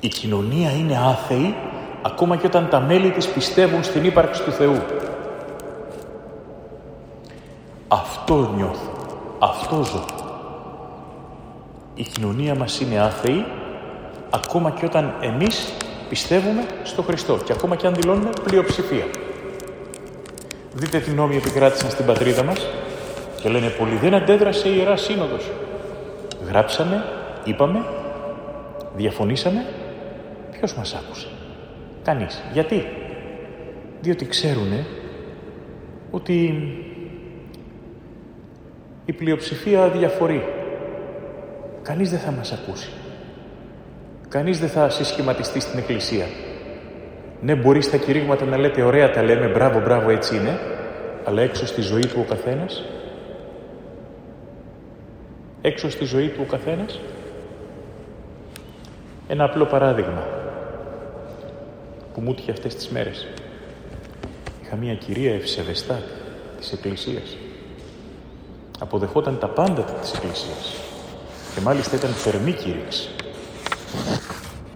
Η 0.00 0.08
κοινωνία 0.08 0.70
είναι 0.70 0.98
άθεη 0.98 1.54
ακόμα 2.02 2.36
και 2.36 2.46
όταν 2.46 2.68
τα 2.68 2.80
μέλη 2.80 3.10
της 3.10 3.26
πιστεύουν 3.26 3.82
στην 3.82 4.04
ύπαρξη 4.04 4.42
του 4.42 4.52
Θεού. 4.52 4.82
Αυτό 7.88 8.52
νιώθω, 8.56 8.92
αυτό 9.38 9.82
ζω. 9.82 10.04
Η 11.94 12.02
κοινωνία 12.02 12.54
μας 12.54 12.80
είναι 12.80 12.98
άθεη, 12.98 13.44
ακόμα 14.30 14.70
και 14.70 14.84
όταν 14.84 15.14
εμείς 15.20 15.74
πιστεύουμε 16.14 16.66
στο 16.82 17.02
Χριστό 17.02 17.38
και 17.44 17.52
ακόμα 17.52 17.76
και 17.76 17.86
αν 17.86 17.94
δηλώνουμε 17.94 18.30
πλειοψηφία. 18.44 19.04
Δείτε 20.72 20.98
τι 20.98 21.10
νόμοι 21.10 21.36
επικράτησαν 21.36 21.90
στην 21.90 22.06
πατρίδα 22.06 22.42
μας 22.42 22.66
και 23.40 23.48
λένε 23.48 23.68
πολύ 23.68 23.96
δεν 23.96 24.14
αντέδρασε 24.14 24.68
η 24.68 24.74
Ιερά 24.76 24.96
Σύνοδος. 24.96 25.50
Γράψαμε, 26.48 27.04
είπαμε, 27.44 27.84
διαφωνήσαμε, 28.96 29.66
ποιος 30.50 30.74
μας 30.76 30.94
άκουσε; 30.94 31.28
Κανείς. 32.04 32.42
Γιατί; 32.52 32.86
Διότι 34.00 34.26
ξέρουν 34.26 34.72
ότι 36.10 36.62
η 39.04 39.12
πλειοψηφία 39.12 39.88
διαφορεί. 39.88 40.44
Κανείς 41.82 42.10
δεν 42.10 42.18
θα 42.18 42.30
μας 42.30 42.52
ακούσει. 42.52 42.90
Κανείς 44.28 44.58
δεν 44.58 44.68
θα 44.68 44.90
συσχηματιστεί 44.90 45.60
στην 45.60 45.78
Εκκλησία. 45.78 46.26
Ναι, 47.40 47.54
μπορείς 47.54 47.84
στα 47.84 47.96
κηρύγματα 47.96 48.44
να 48.44 48.58
λέτε 48.58 48.82
ωραία 48.82 49.10
τα 49.10 49.22
λέμε, 49.22 49.46
μπράβο, 49.46 49.80
μπράβο, 49.80 50.10
έτσι 50.10 50.36
είναι, 50.36 50.58
αλλά 51.24 51.42
έξω 51.42 51.66
στη 51.66 51.80
ζωή 51.80 52.06
του 52.06 52.18
ο 52.18 52.24
καθένας, 52.28 52.84
έξω 55.60 55.90
στη 55.90 56.04
ζωή 56.04 56.28
του 56.28 56.40
ο 56.42 56.50
καθένας, 56.50 57.00
ένα 59.28 59.44
απλό 59.44 59.64
παράδειγμα 59.64 60.26
που 62.14 62.20
μου 62.20 62.30
έτυχε 62.30 62.50
αυτές 62.50 62.74
τις 62.74 62.88
μέρες. 62.88 63.26
Είχα 64.64 64.76
μία 64.76 64.94
κυρία 64.94 65.34
ευσεβεστά 65.34 66.02
της 66.58 66.72
Εκκλησίας. 66.72 67.36
Αποδεχόταν 68.78 69.38
τα 69.38 69.48
πάντα 69.48 69.82
της 69.82 70.12
Εκκλησίας. 70.12 70.74
Και 71.54 71.60
μάλιστα 71.60 71.96
ήταν 71.96 72.10
θερμή 72.10 72.52
κήρυξη. 72.52 73.13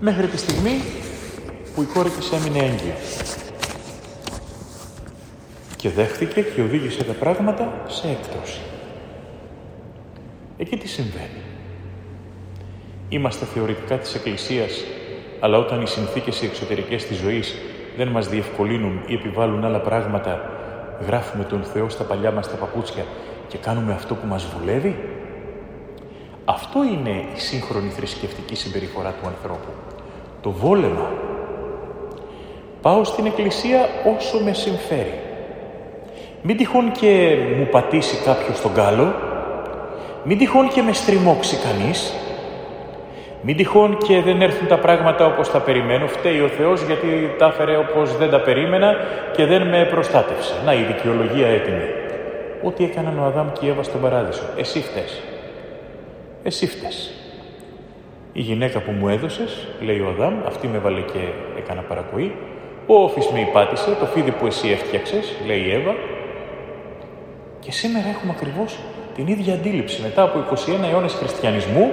Μέχρι 0.01 0.27
τη 0.27 0.37
στιγμή 0.37 0.81
που 1.75 1.83
η 1.83 1.85
κόρη 1.85 2.11
της 2.11 2.31
έμεινε 2.33 2.59
έγκυα. 2.59 2.95
Και 5.77 5.91
δέχτηκε 5.91 6.41
και 6.41 6.63
οδήγησε 6.63 7.05
τα 7.05 7.13
πράγματα 7.13 7.85
σε 7.87 8.09
έκτρωση. 8.09 8.61
Εκεί 10.57 10.77
τι 10.77 10.89
συμβαίνει. 10.89 11.43
Είμαστε 13.09 13.45
θεωρητικά 13.45 13.99
της 13.99 14.15
Εκκλησίας 14.15 14.73
αλλά 15.41 15.59
όταν 15.59 15.83
οι 15.83 15.87
συνθήκες 15.87 16.43
οι 16.43 16.47
εξωτερικές 16.47 17.07
της 17.07 17.17
ζωής 17.17 17.55
δεν 17.97 18.09
μας 18.09 18.29
διευκολύνουν 18.29 19.01
ή 19.07 19.15
επιβάλλουν 19.15 19.65
άλλα 19.65 19.81
πράγματα, 19.81 20.51
γράφουμε 21.07 21.45
τον 21.45 21.63
Θεό 21.63 21.89
στα 21.89 22.05
παλιά 22.05 22.31
μας 22.31 22.51
τα 22.51 22.57
παπούτσια 22.57 23.05
και 23.49 23.59
κάνουμε 23.59 23.93
αυτό 23.93 24.15
που 24.15 24.27
μας 24.27 24.47
βουλεύει; 24.47 24.97
Αυτό 26.50 26.78
είναι 26.85 27.25
η 27.35 27.38
σύγχρονη 27.38 27.88
θρησκευτική 27.88 28.55
συμπεριφορά 28.55 29.14
του 29.23 29.28
ανθρώπου. 29.28 29.71
Το 30.43 30.50
βόλεμα. 30.50 31.11
Πάω 32.83 33.05
στην 33.05 33.26
εκκλησία 33.26 33.88
όσο 34.17 34.38
με 34.38 34.52
συμφέρει. 34.52 35.21
Μην 36.43 36.57
τυχόν 36.57 36.93
και 36.93 37.37
μου 37.59 37.69
πατήσει 37.71 38.17
κάποιος 38.25 38.61
τον 38.61 38.75
κάλο, 38.75 39.14
μην 40.25 40.38
τυχόν 40.38 40.69
και 40.69 40.83
με 40.83 40.93
στριμώξει 40.93 41.57
κανείς, 41.57 42.12
μην 43.43 43.57
τυχόν 43.57 43.97
και 43.97 44.21
δεν 44.21 44.43
έρθουν 44.43 44.67
τα 44.67 44.78
πράγματα 44.78 45.26
όπως 45.26 45.50
τα 45.50 45.61
περιμένω. 45.61 46.07
Φταίει 46.07 46.40
ο 46.40 46.49
Θεός 46.49 46.83
γιατί 46.83 47.35
τα 47.38 47.47
έφερε 47.47 47.76
όπως 47.76 48.17
δεν 48.17 48.31
τα 48.31 48.40
περίμενα 48.40 48.95
και 49.37 49.47
δεν 49.47 49.69
με 49.69 49.88
προστάτευσε. 49.90 50.55
Να 50.64 50.75
η 50.75 50.83
δικαιολογία 50.83 51.47
έτοιμη. 51.47 51.88
Ό,τι 52.62 52.85
έκαναν 52.85 53.19
ο 53.19 53.25
Αδάμ 53.25 53.52
και 53.52 53.67
η 53.67 53.69
Εύα 53.69 53.83
στον 53.83 54.00
παράδεισο. 54.00 54.43
Εσύ 54.57 54.81
φταίς. 54.81 55.23
Εσύ 56.49 56.67
φταίς. 56.67 57.11
Η 58.33 58.40
γυναίκα 58.40 58.81
που 58.81 58.90
μου 58.90 59.09
έδωσες, 59.09 59.69
λέει 59.81 60.00
ο 60.00 60.09
Αδάμ, 60.09 60.35
αυτή 60.47 60.67
με 60.67 60.76
έβαλε 60.76 61.00
και 61.00 61.19
έκανα 61.59 61.81
παρακοή. 61.81 62.33
Ο 62.87 62.95
όφης 62.95 63.26
με 63.26 63.40
υπάτησε, 63.40 63.97
το 64.00 64.07
φίδι 64.07 64.31
που 64.31 64.47
εσύ 64.47 64.69
έφτιαξες, 64.69 65.35
λέει 65.47 65.61
η 65.61 65.73
Εύα. 65.73 65.95
Και 67.61 67.73
σήμερα 67.73 68.09
έχουμε 68.09 68.33
ακριβώς 68.37 68.78
την 69.14 69.26
ίδια 69.26 69.55
αντίληψη. 69.55 70.02
Μετά 70.02 70.23
από 70.23 70.38
21 70.38 70.88
αιώνες 70.90 71.12
χριστιανισμού, 71.12 71.90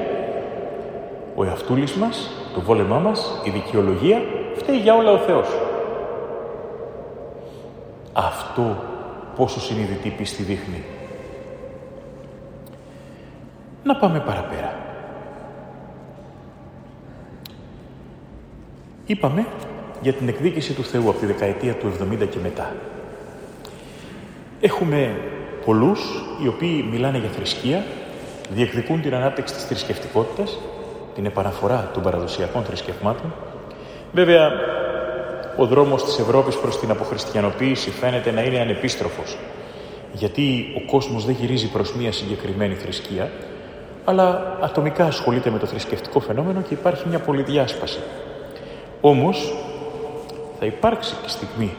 ο 1.36 1.46
εαυτούλης 1.46 1.94
μας, 1.94 2.30
το 2.54 2.62
βόλεμά 2.62 3.00
μας, 3.00 3.42
η 3.46 3.50
δικαιολογία, 3.50 4.22
φταίει 4.56 4.78
για 4.78 4.96
όλα 4.96 5.12
ο 5.12 5.18
Θεός. 5.18 5.48
Αυτό 8.14 8.84
πόσο 9.36 9.60
συνειδητή 9.60 10.10
πίστη 10.10 10.44
δείχνει. 10.44 10.84
Να 13.86 13.96
πάμε 13.96 14.20
παραπέρα. 14.20 14.76
Είπαμε 19.06 19.46
για 20.02 20.14
την 20.14 20.28
εκδίκηση 20.28 20.74
του 20.74 20.84
Θεού 20.84 21.10
από 21.10 21.20
τη 21.20 21.26
δεκαετία 21.26 21.74
του 21.74 21.92
70 22.14 22.28
και 22.30 22.38
μετά. 22.44 22.76
Έχουμε 24.62 25.16
πολλούς 25.66 26.00
οι 26.44 26.48
οποίοι 26.48 26.86
μιλάνε 26.92 27.18
για 27.18 27.30
θρησκεία, 27.30 27.84
διεκδικούν 28.50 29.02
την 29.02 29.14
ανάπτυξη 29.14 29.54
της 29.54 29.64
θρησκευτικότητας, 29.64 30.60
την 31.16 31.26
επαναφορά 31.26 31.92
των 31.94 32.04
παραδοσιακών 32.04 32.64
θρησκευμάτων. 32.64 33.34
Βέβαια, 34.14 34.52
ο 35.58 35.66
δρόμος 35.66 36.04
της 36.04 36.20
Ευρώπης 36.20 36.56
προς 36.56 36.80
την 36.80 36.92
αποχριστιανοποίηση 36.92 37.90
φαίνεται 37.90 38.32
να 38.32 38.42
είναι 38.42 38.60
ανεπίστροφος, 38.60 39.38
γιατί 40.14 40.74
ο 40.78 40.92
κόσμος 40.92 41.26
δεν 41.26 41.36
γυρίζει 41.40 41.72
προς 41.72 41.96
μία 41.96 42.12
συγκεκριμένη 42.12 42.74
θρησκεία, 42.74 43.32
αλλά 44.06 44.58
ατομικά 44.62 45.06
ασχολείται 45.06 45.50
με 45.50 45.60
το 45.60 45.66
θρησκευτικό 45.66 46.20
φαινόμενο 46.20 46.62
και 46.62 46.74
υπάρχει 46.74 47.08
μια 47.08 47.20
πολυδιάσπαση. 47.20 48.00
Όμως, 49.02 49.54
θα 50.60 50.66
υπάρξει 50.66 51.16
και 51.24 51.30
στιγμή 51.30 51.72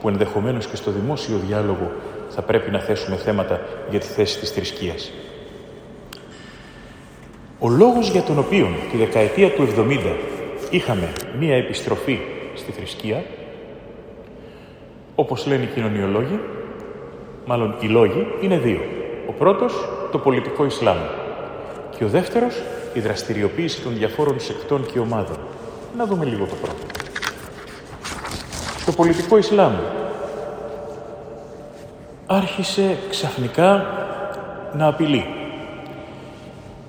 που 0.00 0.08
ενδεχομένως 0.08 0.66
και 0.66 0.76
στο 0.76 0.90
δημόσιο 0.90 1.36
διάλογο 1.46 1.90
θα 2.28 2.42
πρέπει 2.42 2.70
να 2.70 2.78
θέσουμε 2.78 3.16
θέματα 3.16 3.60
για 3.90 4.00
τη 4.00 4.06
θέση 4.06 4.38
της 4.38 4.50
θρησκείας. 4.50 5.10
Ο 7.58 7.68
λόγος 7.68 8.10
για 8.10 8.22
τον 8.22 8.38
οποίο 8.38 8.68
τη 8.90 8.96
δεκαετία 8.96 9.50
του 9.50 9.68
70 9.76 10.16
είχαμε 10.70 11.12
μία 11.38 11.56
επιστροφή 11.56 12.18
στη 12.54 12.72
θρησκεία, 12.72 13.24
όπως 15.14 15.46
λένε 15.46 15.62
οι 15.62 15.66
κοινωνιολόγοι, 15.66 16.40
μάλλον 17.46 17.76
οι 17.80 17.86
λόγοι, 17.86 18.26
είναι 18.40 18.58
δύο. 18.58 18.80
Ο 19.28 19.32
πρώτος, 19.32 19.88
το 20.10 20.18
πολιτικό 20.18 20.64
Ισλάμ. 20.64 20.96
Και 21.98 22.04
ο 22.04 22.08
δεύτερος, 22.08 22.62
η 22.92 23.00
δραστηριοποίηση 23.00 23.80
των 23.80 23.94
διαφόρων 23.94 24.40
σεκτών 24.40 24.86
και 24.92 24.98
ομάδων. 24.98 25.36
Να 25.96 26.04
δούμε 26.04 26.24
λίγο 26.24 26.44
το 26.44 26.54
πρώτο. 26.54 26.82
Το 28.86 28.92
πολιτικό 28.92 29.38
Ισλάμ 29.38 29.72
άρχισε 32.26 32.96
ξαφνικά 33.10 33.86
να 34.72 34.86
απειλεί. 34.86 35.26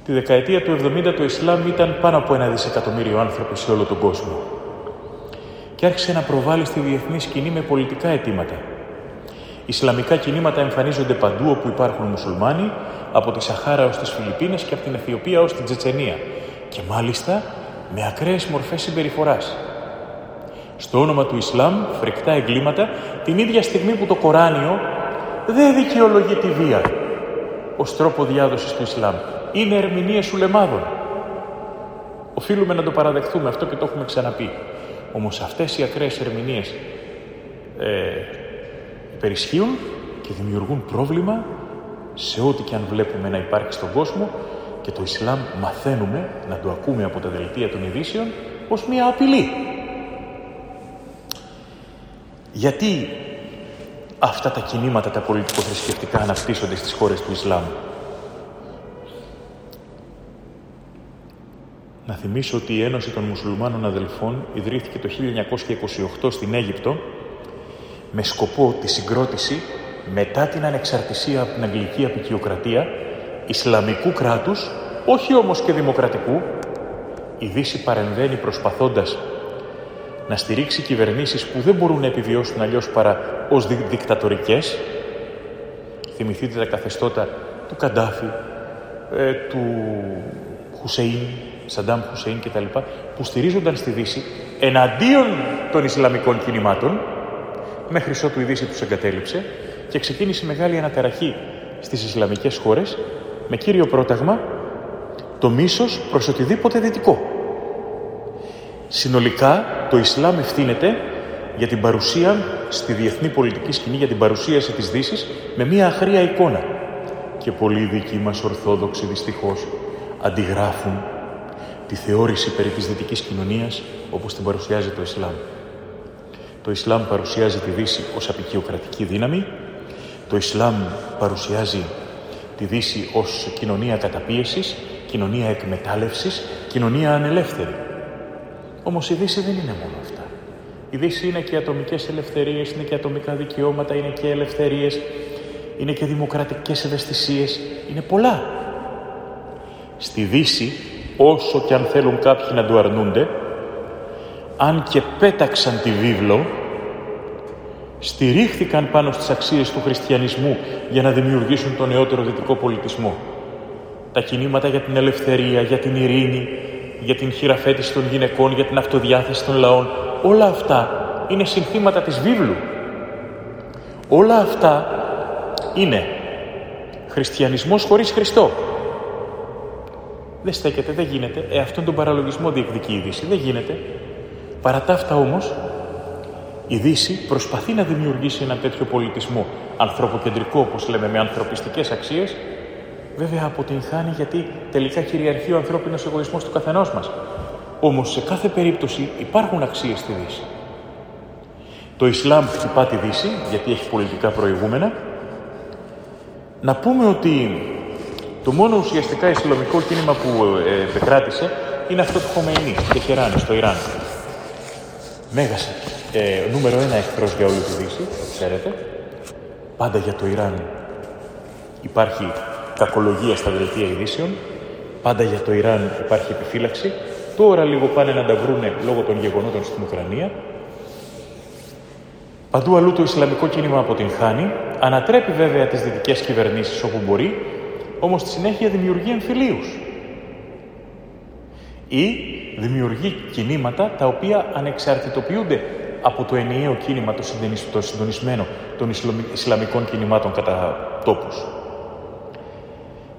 Τη 0.05 0.13
δεκαετία 0.13 0.63
του 0.63 0.71
70 0.71 1.13
το 1.17 1.23
Ισλάμ 1.23 1.67
ήταν 1.67 1.97
πάνω 2.01 2.17
από 2.17 2.33
ένα 2.33 2.47
δισεκατομμύριο 2.47 3.19
άνθρωποι 3.19 3.57
σε 3.57 3.71
όλο 3.71 3.83
τον 3.83 3.99
κόσμο 3.99 4.39
και 5.75 5.85
άρχισε 5.85 6.13
να 6.13 6.21
προβάλλει 6.21 6.65
στη 6.65 6.79
διεθνή 6.79 7.19
σκηνή 7.19 7.49
με 7.49 7.61
πολιτικά 7.61 8.07
αιτήματα. 8.07 8.55
Ισλαμικά 9.65 10.15
κινήματα 10.15 10.61
εμφανίζονται 10.61 11.13
παντού 11.13 11.49
όπου 11.49 11.67
υπάρχουν 11.67 12.05
μουσουλμάνοι, 12.05 12.71
από 13.11 13.31
τη 13.31 13.43
Σαχάρα 13.43 13.85
ως 13.85 13.97
τις 13.97 14.09
Φιλιππίνες 14.09 14.63
και 14.63 14.73
από 14.73 14.83
την 14.83 14.95
Αιθιοπία 14.95 15.41
ως 15.41 15.53
την 15.53 15.65
Τσετσενία 15.65 16.15
και 16.69 16.81
μάλιστα 16.89 17.41
με 17.93 18.07
ακραίες 18.07 18.45
μορφές 18.45 18.81
συμπεριφοράς. 18.81 19.55
Στο 20.77 20.99
όνομα 20.99 21.25
του 21.25 21.37
Ισλάμ, 21.37 21.73
φρικτά 21.99 22.31
εγκλήματα, 22.31 22.89
την 23.23 23.37
ίδια 23.37 23.61
στιγμή 23.61 23.93
που 23.93 24.05
το 24.05 24.15
Κοράνιο 24.15 24.79
δεν 25.47 25.75
δικαιολογεί 25.75 26.35
τη 26.35 26.47
βία 26.47 26.81
ως 27.77 27.95
τρόπο 27.95 28.23
διάδοσης 28.23 28.73
του 28.73 28.83
Ισλάμ. 28.83 29.15
Είναι 29.51 29.75
ερμηνείες 29.75 30.33
ουλεμάδων. 30.33 30.81
Οφείλουμε 32.33 32.73
να 32.73 32.83
το 32.83 32.91
παραδεχθούμε 32.91 33.49
αυτό 33.49 33.65
και 33.65 33.75
το 33.75 33.85
έχουμε 33.85 34.05
ξαναπεί. 34.05 34.49
Όμως 35.13 35.41
αυτές 35.41 35.77
οι 35.77 35.83
ακραίες 35.83 36.19
ερμηνείες 36.19 36.73
ε, 37.79 37.85
υπερισχύουν 39.15 39.77
και 40.21 40.29
δημιουργούν 40.41 40.83
πρόβλημα 40.91 41.45
σε 42.19 42.41
ό,τι 42.41 42.63
και 42.63 42.75
αν 42.75 42.85
βλέπουμε 42.89 43.29
να 43.29 43.37
υπάρχει 43.37 43.73
στον 43.73 43.91
κόσμο 43.93 44.29
και 44.81 44.91
το 44.91 45.01
Ισλάμ 45.03 45.39
μαθαίνουμε 45.61 46.29
να 46.49 46.59
το 46.59 46.69
ακούμε 46.69 47.03
από 47.03 47.19
τα 47.19 47.29
δελτία 47.29 47.69
των 47.69 47.83
ειδήσεων 47.83 48.27
ως 48.69 48.87
μια 48.87 49.05
απειλή. 49.07 49.49
Γιατί 52.53 53.09
αυτά 54.19 54.51
τα 54.51 54.59
κινήματα 54.59 55.09
τα 55.09 55.19
πολιτικο-θρησκευτικά 55.19 56.19
αναπτύσσονται 56.19 56.75
στις 56.75 56.91
χώρες 56.93 57.21
του 57.21 57.31
Ισλάμ; 57.31 57.63
Να 62.05 62.15
θυμίσω 62.15 62.57
ότι 62.57 62.73
η 62.73 62.83
Ένωση 62.83 63.09
των 63.09 63.23
Μουσουλμάνων 63.23 63.85
Αδελφών 63.85 64.45
ιδρύθηκε 64.53 64.99
το 64.99 65.09
1928 66.21 66.31
στην 66.31 66.53
Αίγυπτο 66.53 66.95
με 68.11 68.23
σκοπό 68.23 68.75
τη 68.81 68.87
συγκρότηση 68.87 69.61
μετά 70.13 70.47
την 70.47 70.65
ανεξαρτησία 70.65 71.41
από 71.41 71.53
την 71.53 71.63
Αγγλική 71.63 72.05
Απικιοκρατία 72.05 72.87
Ισλαμικού 73.45 74.13
κράτους, 74.13 74.69
όχι 75.05 75.35
όμως 75.35 75.61
και 75.61 75.73
δημοκρατικού, 75.73 76.41
η 77.37 77.45
Δύση 77.45 77.83
παρεμβαίνει 77.83 78.35
προσπαθώντας 78.35 79.17
να 80.27 80.35
στηρίξει 80.35 80.81
κυβερνήσεις 80.81 81.45
που 81.45 81.59
δεν 81.59 81.75
μπορούν 81.75 81.99
να 81.99 82.05
επιβιώσουν 82.05 82.61
αλλιώς 82.61 82.89
παρά 82.89 83.19
ως 83.49 83.67
δικτατορικές. 83.67 84.77
Θυμηθείτε 86.15 86.59
τα 86.59 86.65
καθεστώτα 86.65 87.27
του 87.67 87.75
Καντάφη, 87.75 88.25
ε, 89.17 89.31
του 89.33 89.59
Χουσεΐν, 90.81 91.27
Σαντάμ 91.65 92.01
Χουσέιν 92.09 92.39
κτλ. 92.39 92.65
που 93.15 93.23
στηρίζονταν 93.23 93.75
στη 93.75 93.89
Δύση 93.89 94.23
εναντίον 94.59 95.27
των 95.71 95.83
Ισλαμικών 95.83 96.39
κινημάτων, 96.45 96.99
μέχρι 97.89 98.25
ότου 98.25 98.39
η 98.39 98.43
Δύση 98.43 98.65
τους 98.65 98.81
εγκατέλειψε 98.81 99.43
και 99.89 99.99
ξεκίνησε 99.99 100.45
μεγάλη 100.45 100.77
αναταραχή 100.77 101.35
στις 101.79 102.03
Ισλαμικές 102.03 102.57
χώρες 102.57 102.97
με 103.47 103.57
κύριο 103.57 103.85
πρόταγμα 103.85 104.39
το 105.39 105.49
μίσος 105.49 106.01
προς 106.11 106.27
οτιδήποτε 106.27 106.79
δυτικό. 106.79 107.21
Συνολικά 108.87 109.65
το 109.89 109.97
Ισλάμ 109.97 110.39
ευθύνεται 110.39 110.95
για 111.57 111.67
την 111.67 111.81
παρουσία 111.81 112.35
στη 112.69 112.93
διεθνή 112.93 113.29
πολιτική 113.29 113.71
σκηνή, 113.71 113.97
για 113.97 114.07
την 114.07 114.17
παρουσίαση 114.17 114.71
της 114.71 114.89
Δύσης 114.89 115.27
με 115.55 115.65
μια 115.65 115.87
αχρία 115.87 116.21
εικόνα. 116.21 116.63
Και 117.37 117.51
πολλοί 117.51 117.85
δικοί 117.85 118.15
μας 118.15 118.43
Ορθόδοξοι 118.43 119.05
δυστυχώς 119.05 119.67
αντιγράφουν 120.21 121.03
τη 121.87 121.95
θεώρηση 121.95 122.55
περί 122.55 122.69
της 122.69 122.87
δυτικής 122.87 123.21
κοινωνίας 123.21 123.81
όπως 124.11 124.33
την 124.33 124.43
παρουσιάζει 124.43 124.89
το 124.89 125.01
Ισλάμ. 125.01 125.33
Το 126.63 126.71
Ισλάμ 126.71 127.07
παρουσιάζει 127.07 127.57
τη 127.57 127.71
Δύση 127.71 128.03
ως 128.15 128.29
απεικιοκρατική 128.29 129.03
δύναμη, 129.03 129.45
το 130.29 130.35
Ισλάμ 130.35 130.75
παρουσιάζει 131.19 131.83
τη 132.57 132.65
Δύση 132.65 133.09
ως 133.13 133.53
κοινωνία 133.59 133.97
καταπίεσης, 133.97 134.75
κοινωνία 135.05 135.49
εκμετάλλευσης, 135.49 136.45
κοινωνία 136.67 137.13
ανελεύθερη. 137.13 137.75
Όμως 138.83 139.09
η 139.09 139.13
Δύση 139.13 139.41
δεν 139.41 139.53
είναι 139.53 139.75
μόνο 139.81 139.97
αυτά. 140.01 140.23
Η 140.89 140.97
Δύση 140.97 141.27
είναι 141.27 141.39
και 141.39 141.55
ατομικές 141.55 142.09
ελευθερίες, 142.09 142.71
είναι 142.71 142.83
και 142.83 142.95
ατομικά 142.95 143.33
δικαιώματα, 143.33 143.95
είναι 143.95 144.13
και 144.21 144.29
ελευθερίες, 144.29 144.99
είναι 145.77 145.91
και 145.91 146.05
δημοκρατικές 146.05 146.85
ευαισθησίες, 146.85 147.59
είναι 147.91 148.01
πολλά. 148.01 148.43
Στη 149.97 150.23
Δύση 150.23 150.71
όσο 151.17 151.63
και 151.67 151.73
αν 151.73 151.85
θέλουν 151.85 152.19
κάποιοι 152.19 152.47
να 152.53 152.65
του 152.65 152.77
αρνούνται, 152.77 153.27
αν 154.57 154.83
και 154.89 155.01
πέταξαν 155.19 155.79
τη 155.83 155.91
βίβλο, 155.91 156.45
στηρίχθηκαν 157.99 158.89
πάνω 158.91 159.11
στις 159.11 159.29
αξίες 159.29 159.71
του 159.71 159.81
χριστιανισμού 159.81 160.57
για 160.89 161.01
να 161.01 161.11
δημιουργήσουν 161.11 161.77
τον 161.77 161.89
νεότερο 161.89 162.23
δυτικό 162.23 162.55
πολιτισμό. 162.55 163.15
Τα 164.11 164.21
κινήματα 164.21 164.67
για 164.67 164.79
την 164.79 164.95
ελευθερία, 164.95 165.61
για 165.61 165.77
την 165.77 165.95
ειρήνη, 165.95 166.47
για 166.99 167.15
την 167.15 167.31
χειραφέτηση 167.31 167.93
των 167.93 168.03
γυναικών, 168.11 168.53
για 168.53 168.65
την 168.65 168.77
αυτοδιάθεση 168.77 169.45
των 169.45 169.55
λαών, 169.55 169.87
όλα 170.23 170.45
αυτά 170.45 170.89
είναι 171.27 171.45
συνθήματα 171.45 172.01
της 172.01 172.19
βίβλου. 172.19 172.55
Όλα 174.09 174.35
αυτά 174.35 174.87
είναι 175.75 176.03
χριστιανισμός 177.07 177.83
χωρίς 177.83 178.11
Χριστό. 178.11 178.51
Δεν 180.43 180.53
στέκεται, 180.53 180.91
δεν 180.91 181.05
γίνεται. 181.05 181.45
Ε, 181.51 181.59
αυτόν 181.59 181.85
τον 181.85 181.95
παραλογισμό 181.95 182.51
διεκδικεί 182.51 182.93
η 182.93 183.01
Δύση. 183.05 183.25
Δεν 183.25 183.37
γίνεται. 183.37 183.77
Παρά 184.61 184.81
τα 184.81 184.93
αυτά 184.93 185.15
όμως, 185.15 185.53
η 186.71 186.77
Δύση 186.77 187.25
προσπαθεί 187.27 187.73
να 187.73 187.83
δημιουργήσει 187.83 188.43
ένα 188.43 188.57
τέτοιο 188.57 188.85
πολιτισμό 188.85 189.45
ανθρωποκεντρικό, 189.77 190.59
όπως 190.59 190.87
λέμε, 190.87 191.07
με 191.07 191.19
ανθρωπιστικές 191.19 191.91
αξίες, 191.91 192.35
βέβαια 193.17 193.43
αποτυγχάνει 193.45 194.13
γιατί 194.15 194.47
τελικά 194.71 195.01
κυριαρχεί 195.01 195.51
ο 195.51 195.57
ανθρώπινος 195.57 196.05
εγωισμός 196.05 196.43
του 196.43 196.51
καθενός 196.51 196.93
μας. 196.93 197.09
Όμως 197.79 198.11
σε 198.11 198.21
κάθε 198.21 198.47
περίπτωση 198.47 199.09
υπάρχουν 199.19 199.63
αξίες 199.63 199.99
στη 199.99 200.11
Δύση. 200.11 200.41
Το 201.97 202.07
Ισλάμ 202.07 202.45
χτυπά 202.45 202.85
τη 202.85 202.95
Δύση, 202.95 203.27
γιατί 203.49 203.71
έχει 203.71 203.89
πολιτικά 203.89 204.29
προηγούμενα. 204.29 204.91
Να 206.61 206.75
πούμε 206.75 207.05
ότι 207.05 207.61
το 208.43 208.51
μόνο 208.51 208.77
ουσιαστικά 208.77 209.29
Ισλαμικό 209.29 209.81
κίνημα 209.81 210.13
που 210.13 210.45
ε, 210.67 210.81
επεκράτησε 210.81 211.51
είναι 211.89 212.01
αυτό 212.01 212.19
του 212.19 212.27
Χομεϊνή, 212.33 212.75
στο 212.79 212.93
Τεχεράνη, 212.93 213.39
στο 213.39 213.53
Ιράν. 213.53 213.75
Μέγασε. 215.31 215.98
Ε, 216.13 216.51
νούμερο 216.51 216.79
ένα 216.79 216.95
εχθρός 216.95 217.33
για 217.37 217.45
όλη 217.45 217.55
τη 217.55 217.83
Δύση, 217.83 218.07
ξέρετε. 218.31 218.73
Πάντα 219.77 219.97
για 219.97 220.13
το 220.13 220.25
Ιράν 220.27 220.53
υπάρχει 221.81 222.31
κακολογία 222.75 223.35
στα 223.35 223.51
δελτία 223.51 223.87
ειδήσεων. 223.87 224.29
Πάντα 225.01 225.23
για 225.23 225.39
το 225.39 225.53
Ιράν 225.53 225.91
υπάρχει 226.05 226.31
επιφύλαξη. 226.31 226.91
Τώρα 227.37 227.63
λίγο 227.63 227.85
πάνε 227.85 228.11
να 228.13 228.25
τα 228.25 228.35
βρούνε 228.35 228.73
λόγω 228.85 229.01
των 229.01 229.19
γεγονότων 229.19 229.63
στην 229.63 229.83
Ουκρανία. 229.83 230.31
Παντού 232.51 232.75
αλλού 232.75 232.91
το 232.91 233.03
Ισλαμικό 233.03 233.47
κίνημα 233.47 233.79
αποτυγχάνει, 233.79 234.51
ανατρέπει 234.79 235.31
βέβαια 235.31 235.67
τις 235.67 235.81
δυτικές 235.81 236.21
κυβερνήσεις 236.21 236.83
όπου 236.83 236.97
μπορεί, 237.05 237.45
όμως 237.99 238.21
στη 238.21 238.29
συνέχεια 238.29 238.69
δημιουργεί 238.69 239.11
εμφυλίους. 239.11 239.79
Ή 241.87 242.15
δημιουργεί 242.57 243.15
κινήματα 243.31 243.91
τα 243.97 244.07
οποία 244.07 244.45
ανεξαρτητοποιούνται 244.53 245.61
από 246.01 246.23
το 246.23 246.35
ενιαίο 246.35 246.75
κίνημα, 246.75 247.13
το 247.71 247.81
συντονισμένο 247.81 248.45
των 248.77 248.89
Ισλαμικών 249.33 249.85
κινημάτων 249.85 250.31
κατά 250.31 250.77
τόπους. 251.05 251.45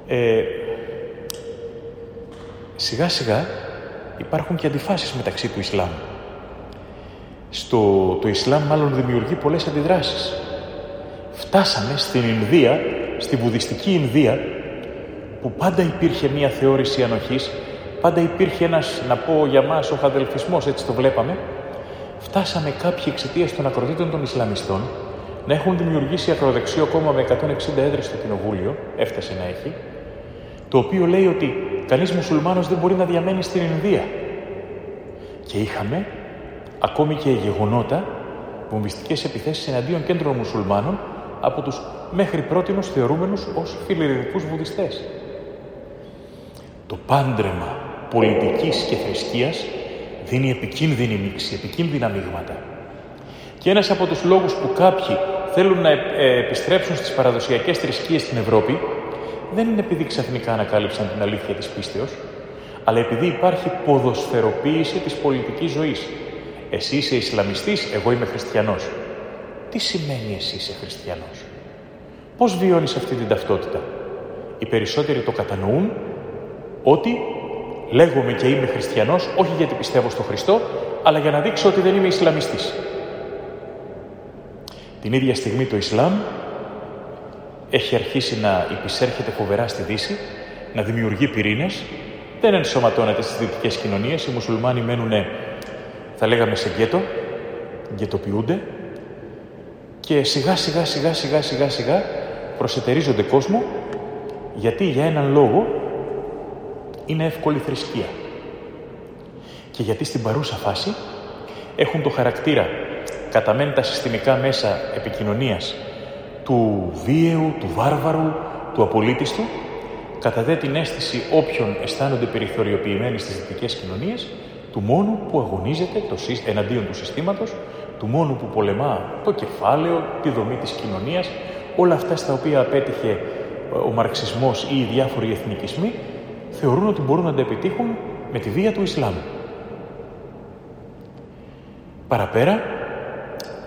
Ε, 0.07 0.43
σιγά 2.77 3.09
σιγά 3.09 3.47
υπάρχουν 4.19 4.57
και 4.57 4.67
αντιφάσεις 4.67 5.13
μεταξύ 5.13 5.49
του 5.49 5.61
Ισλάμ. 5.61 5.89
Στο, 7.51 7.79
το 8.21 8.29
Ισλάμ 8.29 8.63
μάλλον 8.63 8.95
δημιουργεί 8.95 9.35
πολλές 9.35 9.67
αντιδράσεις. 9.67 10.33
Φτάσαμε 11.33 11.97
στην 11.97 12.23
Ινδία, 12.23 12.81
στη 13.19 13.37
βουδιστική 13.37 13.93
Ινδία, 13.93 14.39
που 15.43 15.53
πάντα 15.53 15.83
υπήρχε 15.83 16.29
μία 16.29 16.49
θεώρηση 16.49 17.03
ανοχής, 17.03 17.51
πάντα 18.01 18.21
υπήρχε 18.21 18.65
ένας, 18.65 19.03
να 19.09 19.17
πω 19.17 19.47
για 19.47 19.63
μας, 19.63 19.91
ο 19.91 19.97
χαδελφισμός, 19.97 20.67
έτσι 20.67 20.87
το 20.87 20.93
βλέπαμε, 20.93 21.37
φτάσαμε 22.21 22.71
κάποιοι 22.83 23.05
εξαιτίας 23.07 23.55
των 23.55 23.67
ακροδίτων 23.67 24.11
των 24.11 24.23
Ισλαμιστών 24.23 24.81
να 25.47 25.55
έχουν 25.55 25.77
δημιουργήσει 25.77 26.31
ακροδεξιό 26.31 26.87
κόμμα 26.87 27.13
με 27.13 27.25
160 27.29 27.77
έδρες 27.77 28.05
στο 28.05 28.17
κοινοβούλιο, 28.17 28.77
έφτασε 28.97 29.33
να 29.39 29.45
έχει, 29.45 29.73
το 30.69 30.79
οποίο 30.79 31.07
λέει 31.07 31.27
ότι 31.27 31.55
κανείς 31.87 32.13
μουσουλμάνος 32.13 32.69
δεν 32.69 32.79
μπορεί 32.79 32.95
να 32.95 33.05
διαμένει 33.05 33.43
στην 33.43 33.61
Ινδία. 33.63 34.05
Και 35.47 35.59
είχαμε 35.59 36.07
ακόμη 36.79 37.15
και 37.15 37.31
γεγονότα, 37.31 38.05
βομβιστικές 38.71 39.25
επιθέσεις 39.25 39.69
εναντίον 39.69 40.05
κέντρων 40.05 40.37
μουσουλμάνων 40.37 40.99
από 41.41 41.63
τους 41.63 41.81
μέχρι 42.11 42.43
πρότινος 42.43 42.89
θεωρούμενους 42.89 43.47
ως 43.55 43.77
φιλιριδικούς 43.87 44.45
βουδιστές. 44.45 45.05
Το 46.87 46.99
πάντρεμα 47.07 47.77
πολιτικής 48.11 48.83
και 48.89 48.97
θρησκείας 48.97 49.65
δίνει 50.31 50.51
επικίνδυνη 50.51 51.21
μίξη, 51.25 51.55
επικίνδυνα 51.55 52.09
μείγματα. 52.09 52.57
Και 53.59 53.71
ένας 53.71 53.91
από 53.91 54.07
τους 54.07 54.25
λόγους 54.25 54.53
που 54.55 54.73
κάποιοι 54.75 55.17
θέλουν 55.55 55.81
να 55.81 55.91
ε, 55.91 56.39
επιστρέψουν 56.39 56.97
στις 56.97 57.15
παραδοσιακές 57.15 57.79
θρησκείες 57.79 58.23
στην 58.23 58.39
Ευρώπη 58.39 58.79
δεν 59.55 59.69
είναι 59.69 59.81
επειδή 59.81 60.05
ξαφνικά 60.05 60.53
ανακάλυψαν 60.53 61.11
την 61.13 61.23
αλήθεια 61.23 61.55
της 61.55 61.67
πίστεως, 61.67 62.11
αλλά 62.85 62.99
επειδή 62.99 63.27
υπάρχει 63.27 63.71
ποδοσφαιροποίηση 63.85 64.99
της 64.99 65.15
πολιτικής 65.15 65.71
ζωής. 65.71 66.07
Εσύ 66.71 66.97
είσαι 66.97 67.17
Ισλαμιστής, 67.17 67.93
εγώ 67.95 68.13
είμαι 68.13 68.25
χριστιανός. 68.25 68.89
Τι 69.71 69.79
σημαίνει 69.79 70.35
εσύ 70.37 70.57
είσαι 70.57 70.73
χριστιανός; 70.81 71.45
Πώς 72.37 72.57
βιώνεις 72.57 72.97
αυτή 72.97 73.15
την 73.15 73.29
ταυτότητα; 73.29 73.81
Οι 74.59 74.67
περισσότεροι 74.67 75.21
το 75.21 75.33
κατανοούν 75.33 75.91
ότι 76.83 77.19
λέγομαι 77.91 78.33
και 78.33 78.49
είμαι 78.49 78.67
χριστιανός, 78.67 79.29
όχι 79.37 79.53
γιατί 79.57 79.75
πιστεύω 79.75 80.11
στο 80.11 80.23
Χριστό, 80.23 80.61
αλλά 81.03 81.19
για 81.19 81.31
να 81.31 81.41
δείξω 81.41 81.69
ότι 81.69 81.81
δεν 81.81 81.97
είμαι 81.97 82.07
Ισλαμιστής. 82.07 82.75
Την 85.03 85.13
ίδια 85.13 85.35
στιγμή 85.35 85.65
το 85.65 85.77
Ισλάμ 85.77 86.13
έχει 87.71 87.95
αρχίσει 87.95 88.41
να 88.41 88.67
υπησέρχεται 88.71 89.31
φοβερά 89.31 89.69
στη 89.69 89.83
Δύση, 89.83 90.17
να 90.75 90.83
δημιουργεί 90.83 91.29
πυρήνες, 91.29 91.83
δεν 92.41 92.55
ενσωματώνεται 92.55 93.23
στις 93.23 93.39
δυτικές 93.39 93.77
κοινωνίες, 93.77 94.27
οι 94.27 94.31
μουσουλμάνοι 94.31 94.81
μένουν, 94.81 95.13
θα 96.17 96.27
λέγαμε, 96.27 96.55
σε 96.55 96.71
γκέτο, 96.77 97.01
γκέτοποιούνται 97.95 98.61
και 100.01 100.23
σιγά 100.25 100.57
σιγά 100.57 100.85
σιγά 100.85 101.13
σιγά 101.15 101.43
σιγά 101.43 101.69
σιγά 101.69 102.03
προσετερίζονται 102.59 103.23
κόσμο 103.23 103.63
γιατί 104.55 104.85
για 104.85 105.05
έναν 105.05 105.33
λόγο 105.33 105.80
είναι 107.07 107.25
εύκολη 107.25 107.59
θρησκεία. 107.59 108.07
Και 109.71 109.83
γιατί 109.83 110.05
στην 110.05 110.23
παρούσα 110.23 110.57
φάση 110.57 110.95
έχουν 111.77 112.03
το 112.03 112.09
χαρακτήρα 112.09 112.67
κατά 113.31 113.55
μεν 113.55 113.75
τα 113.75 113.83
συστημικά 113.83 114.37
μέσα 114.37 114.69
επικοινωνίας 114.97 115.75
του 116.45 116.91
βίαιου, 117.05 117.55
του 117.61 117.69
βάρβαρου, 117.75 118.33
του 118.75 118.83
απολύτιστου, 118.83 119.43
κατά 120.21 120.43
δε 120.43 120.57
την 120.57 120.77
αίσθηση 120.77 121.23
όποιων 121.33 121.77
αισθάνονται 121.83 122.27
περιθωριοποιημένοι 122.27 123.19
στις 123.19 123.37
δυτικές 123.37 123.75
κοινωνίες, 123.75 124.29
του 124.73 124.81
μόνου 124.81 125.19
που 125.31 125.41
αγωνίζεται 125.41 126.03
το, 126.09 126.17
εναντίον 126.47 126.87
του 126.87 126.95
συστήματος, 126.95 127.53
του 127.99 128.07
μόνου 128.07 128.37
που 128.37 128.47
πολεμά 128.55 129.21
το 129.25 129.33
κεφάλαιο, 129.33 130.03
τη 130.23 130.29
δομή 130.29 130.57
της 130.57 130.71
κοινωνίας, 130.71 131.29
όλα 131.77 131.95
αυτά 131.95 132.17
στα 132.17 132.33
οποία 132.33 132.61
απέτυχε 132.61 133.11
ε, 133.11 133.79
ο 133.79 133.91
μαρξισμός 133.91 134.69
ή 134.71 134.81
οι 134.81 134.89
διάφοροι 134.93 135.31
εθνικισμοί, 135.33 135.93
θεωρούν 136.51 136.89
ότι 136.89 137.01
μπορούν 137.01 137.25
να 137.25 137.35
τα 137.35 137.41
επιτύχουν 137.41 137.87
με 138.33 138.39
τη 138.39 138.51
βία 138.51 138.73
του 138.73 138.83
Ισλάμ. 138.83 139.15
Παραπέρα, 142.09 142.61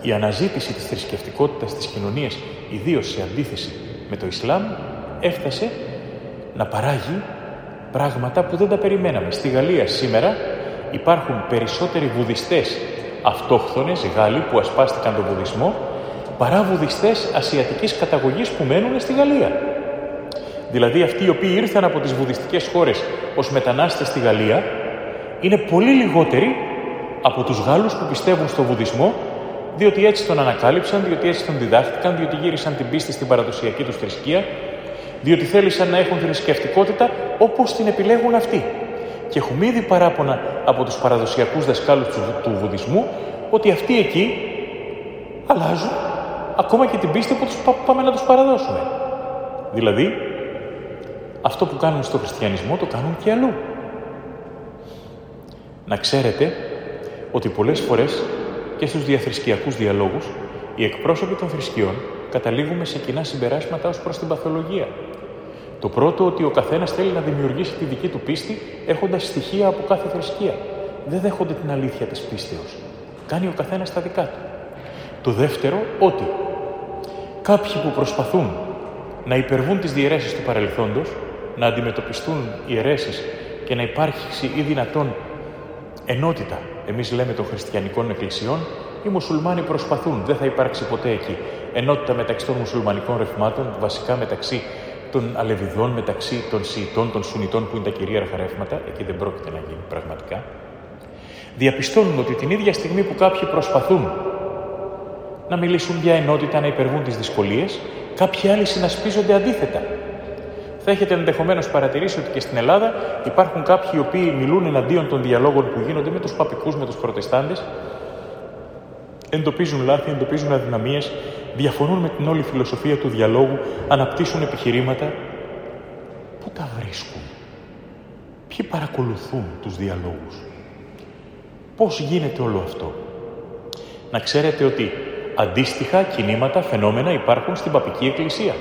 η 0.01 0.11
αναζήτηση 0.11 0.73
της 0.73 0.85
θρησκευτικότητας 0.87 1.75
της 1.75 1.85
κοινωνίας, 1.85 2.37
ιδίως 2.71 3.09
σε 3.09 3.21
αντίθεση 3.21 3.71
με 4.09 4.15
το 4.15 4.25
Ισλάμ, 4.25 4.61
έφτασε 5.19 5.69
να 6.55 6.65
παράγει 6.65 7.21
πράγματα 7.91 8.43
που 8.43 8.57
δεν 8.57 8.69
τα 8.69 8.77
περιμέναμε. 8.77 9.31
Στη 9.31 9.49
Γαλλία 9.49 9.87
σήμερα 9.87 10.35
υπάρχουν 10.91 11.47
περισσότεροι 11.49 12.11
βουδιστές 12.17 12.77
αυτόχθονες, 13.21 14.05
Γάλλοι 14.15 14.39
που 14.39 14.59
ασπάστηκαν 14.59 15.15
τον 15.15 15.25
βουδισμό, 15.29 15.75
παρά 16.37 16.63
βουδιστές 16.63 17.31
ασιατικής 17.35 17.97
καταγωγής 17.97 18.49
που 18.49 18.63
μένουν 18.63 18.99
στη 18.99 19.13
Γαλλία. 19.13 19.72
Δηλαδή 20.73 21.01
αυτοί 21.01 21.25
οι 21.25 21.29
οποίοι 21.29 21.53
ήρθαν 21.55 21.83
από 21.83 21.99
τις 21.99 22.13
βουδιστικές 22.13 22.69
χώρες 22.73 23.03
ως 23.35 23.49
μετανάστες 23.51 24.07
στη 24.07 24.19
Γαλλία 24.19 24.63
είναι 25.39 25.57
πολύ 25.57 25.91
λιγότεροι 25.91 26.55
από 27.21 27.43
τους 27.43 27.59
Γάλλους 27.59 27.93
που 27.93 28.05
πιστεύουν 28.09 28.47
στο 28.47 28.63
βουδισμό 28.63 29.13
διότι 29.75 30.05
έτσι 30.05 30.27
τον 30.27 30.39
ανακάλυψαν, 30.39 31.03
διότι 31.07 31.27
έτσι 31.27 31.45
τον 31.45 31.57
διδάχτηκαν, 31.57 32.15
διότι 32.17 32.35
γύρισαν 32.35 32.75
την 32.75 32.89
πίστη 32.89 33.11
στην 33.11 33.27
παραδοσιακή 33.27 33.83
τους 33.83 33.95
θρησκεία, 33.95 34.43
διότι 35.21 35.45
θέλησαν 35.45 35.89
να 35.89 35.97
έχουν 35.97 36.17
θρησκευτικότητα 36.17 37.09
όπως 37.37 37.75
την 37.75 37.87
επιλέγουν 37.87 38.35
αυτοί. 38.35 38.65
Και 39.29 39.39
έχουμε 39.39 39.65
ήδη 39.65 39.81
παράπονα 39.81 40.39
από 40.65 40.83
τους 40.83 40.95
παραδοσιακούς 40.95 41.65
δασκάλους 41.65 42.07
του, 42.07 42.19
του 42.43 42.57
βουδισμού 42.61 43.07
ότι 43.49 43.71
αυτοί 43.71 43.99
εκεί 43.99 44.37
αλλάζουν 45.47 45.89
ακόμα 46.55 46.85
και 46.85 46.97
την 46.97 47.11
πίστη 47.11 47.33
που 47.33 47.45
τους 47.45 47.57
πάμε 47.85 48.01
να 48.01 48.11
τους 48.11 48.21
παραδώσουμε. 48.21 48.79
Δηλαδή, 49.73 50.32
αυτό 51.45 51.65
που 51.65 51.77
κάνουν 51.77 52.03
στο 52.03 52.17
χριστιανισμό 52.17 52.77
το 52.77 52.85
κάνουν 52.85 53.15
και 53.23 53.31
αλλού. 53.31 53.53
Να 55.85 55.97
ξέρετε 55.97 56.53
ότι 57.31 57.49
πολλές 57.49 57.79
φορές 57.79 58.21
και 58.77 58.85
στους 58.85 59.05
διαθρησκιακούς 59.05 59.75
διαλόγους, 59.75 60.25
οι 60.75 60.83
εκπρόσωποι 60.83 61.35
των 61.35 61.49
θρησκειών 61.49 61.95
καταλήγουμε 62.31 62.85
σε 62.85 62.99
κοινά 62.99 63.23
συμπεράσματα 63.23 63.89
ως 63.89 63.99
προς 63.99 64.17
την 64.17 64.27
παθολογία. 64.27 64.87
Το 65.79 65.89
πρώτο 65.89 66.25
ότι 66.25 66.43
ο 66.43 66.49
καθένας 66.49 66.91
θέλει 66.91 67.11
να 67.11 67.21
δημιουργήσει 67.21 67.73
τη 67.73 67.85
δική 67.85 68.07
του 68.07 68.19
πίστη 68.19 68.61
έχοντας 68.87 69.25
στοιχεία 69.25 69.67
από 69.67 69.83
κάθε 69.87 70.07
θρησκεία. 70.09 70.53
Δεν 71.05 71.19
δέχονται 71.19 71.53
την 71.53 71.71
αλήθεια 71.71 72.05
της 72.05 72.19
πίστεως. 72.19 72.75
Κάνει 73.27 73.47
ο 73.47 73.53
καθένας 73.55 73.93
τα 73.93 74.01
δικά 74.01 74.23
του. 74.23 74.39
Το 75.21 75.31
δεύτερο 75.31 75.77
ότι 75.99 76.23
κάποιοι 77.41 77.71
που 77.83 77.91
προσπαθούν 77.95 78.49
να 79.25 79.35
υπερβούν 79.35 79.79
τις 79.79 79.93
διαιρέσεις 79.93 80.33
του 80.33 80.41
παρελθόντος, 80.41 81.09
να 81.55 81.67
αντιμετωπιστούν 81.67 82.49
οι 82.67 82.77
αιρέσεις 82.77 83.23
και 83.65 83.75
να 83.75 83.81
υπάρξει 83.81 84.51
ή 84.55 84.61
δυνατόν 84.61 85.15
ενότητα. 86.05 86.59
Εμείς 86.87 87.11
λέμε 87.11 87.33
των 87.33 87.45
χριστιανικών 87.45 88.09
εκκλησιών, 88.09 88.59
οι 89.05 89.09
μουσουλμάνοι 89.09 89.61
προσπαθούν, 89.61 90.23
δεν 90.25 90.35
θα 90.35 90.45
υπάρξει 90.45 90.87
ποτέ 90.87 91.09
εκεί. 91.09 91.37
Ενότητα 91.73 92.13
μεταξύ 92.13 92.45
των 92.45 92.55
μουσουλμανικών 92.55 93.17
ρευμάτων, 93.17 93.75
βασικά 93.79 94.15
μεταξύ 94.15 94.61
των 95.11 95.33
αλεβιδών 95.35 95.91
μεταξύ 95.91 96.43
των 96.51 96.63
Σιητών, 96.63 97.11
των 97.11 97.23
Σουνιτών 97.23 97.69
που 97.69 97.75
είναι 97.75 97.85
τα 97.85 97.91
κυρίαρχα 97.91 98.37
ρεύματα, 98.37 98.81
εκεί 98.87 99.03
δεν 99.03 99.17
πρόκειται 99.17 99.49
να 99.49 99.57
γίνει 99.57 99.83
πραγματικά, 99.89 100.43
διαπιστώνουν 101.57 102.19
ότι 102.19 102.33
την 102.33 102.49
ίδια 102.49 102.73
στιγμή 102.73 103.01
που 103.03 103.15
κάποιοι 103.15 103.49
προσπαθούν 103.51 104.11
να 105.49 105.57
μιλήσουν 105.57 105.99
για 106.01 106.13
ενότητα, 106.13 106.59
να 106.59 106.67
υπερβούν 106.67 107.03
τις 107.03 107.17
δυσκολίες, 107.17 107.79
κάποιοι 108.15 108.49
άλλοι 108.49 108.65
συνασπίζονται 108.65 109.33
αντίθετα. 109.33 109.81
Θα 110.85 110.91
έχετε 110.91 111.13
ενδεχομένως 111.13 111.69
παρατηρήσει 111.69 112.19
ότι 112.19 112.29
και 112.29 112.39
στην 112.39 112.57
Ελλάδα 112.57 112.93
υπάρχουν 113.25 113.63
κάποιοι 113.63 113.89
οι 113.93 113.99
οποίοι 113.99 114.33
μιλούν 114.37 114.65
εναντίον 114.65 115.07
των 115.07 115.21
διαλόγων 115.21 115.71
που 115.73 115.79
γίνονται 115.85 116.09
με 116.09 116.19
τους 116.19 116.33
παπικούς, 116.33 116.75
με 116.75 116.85
τους 116.85 116.95
προτεστάντες, 116.95 117.63
εντοπίζουν 119.29 119.85
λάθη, 119.85 120.11
εντοπίζουν 120.11 120.51
αδυναμίες, 120.53 121.11
διαφωνούν 121.55 121.99
με 121.99 122.09
την 122.09 122.27
όλη 122.27 122.41
φιλοσοφία 122.41 122.97
του 122.97 123.07
διαλόγου, 123.07 123.59
αναπτύσσουν 123.87 124.41
επιχειρήματα. 124.41 125.13
Πού 126.39 126.51
τα 126.53 126.69
βρίσκουν, 126.79 127.21
ποιοι 128.47 128.67
παρακολουθούν 128.67 129.45
τους 129.61 129.75
διαλόγους, 129.77 130.35
πώς 131.75 131.99
γίνεται 131.99 132.41
όλο 132.41 132.61
αυτό; 132.65 132.93
Να 134.11 134.19
ξέρετε 134.19 134.63
ότι 134.63 134.91
αντίστοιχα 135.35 136.03
κινήματα, 136.03 136.61
φαινόμενα 136.61 137.11
υπάρχουν 137.11 137.55
στην 137.55 137.71
Παπική 137.71 138.05
Εκκλησία. 138.05 138.53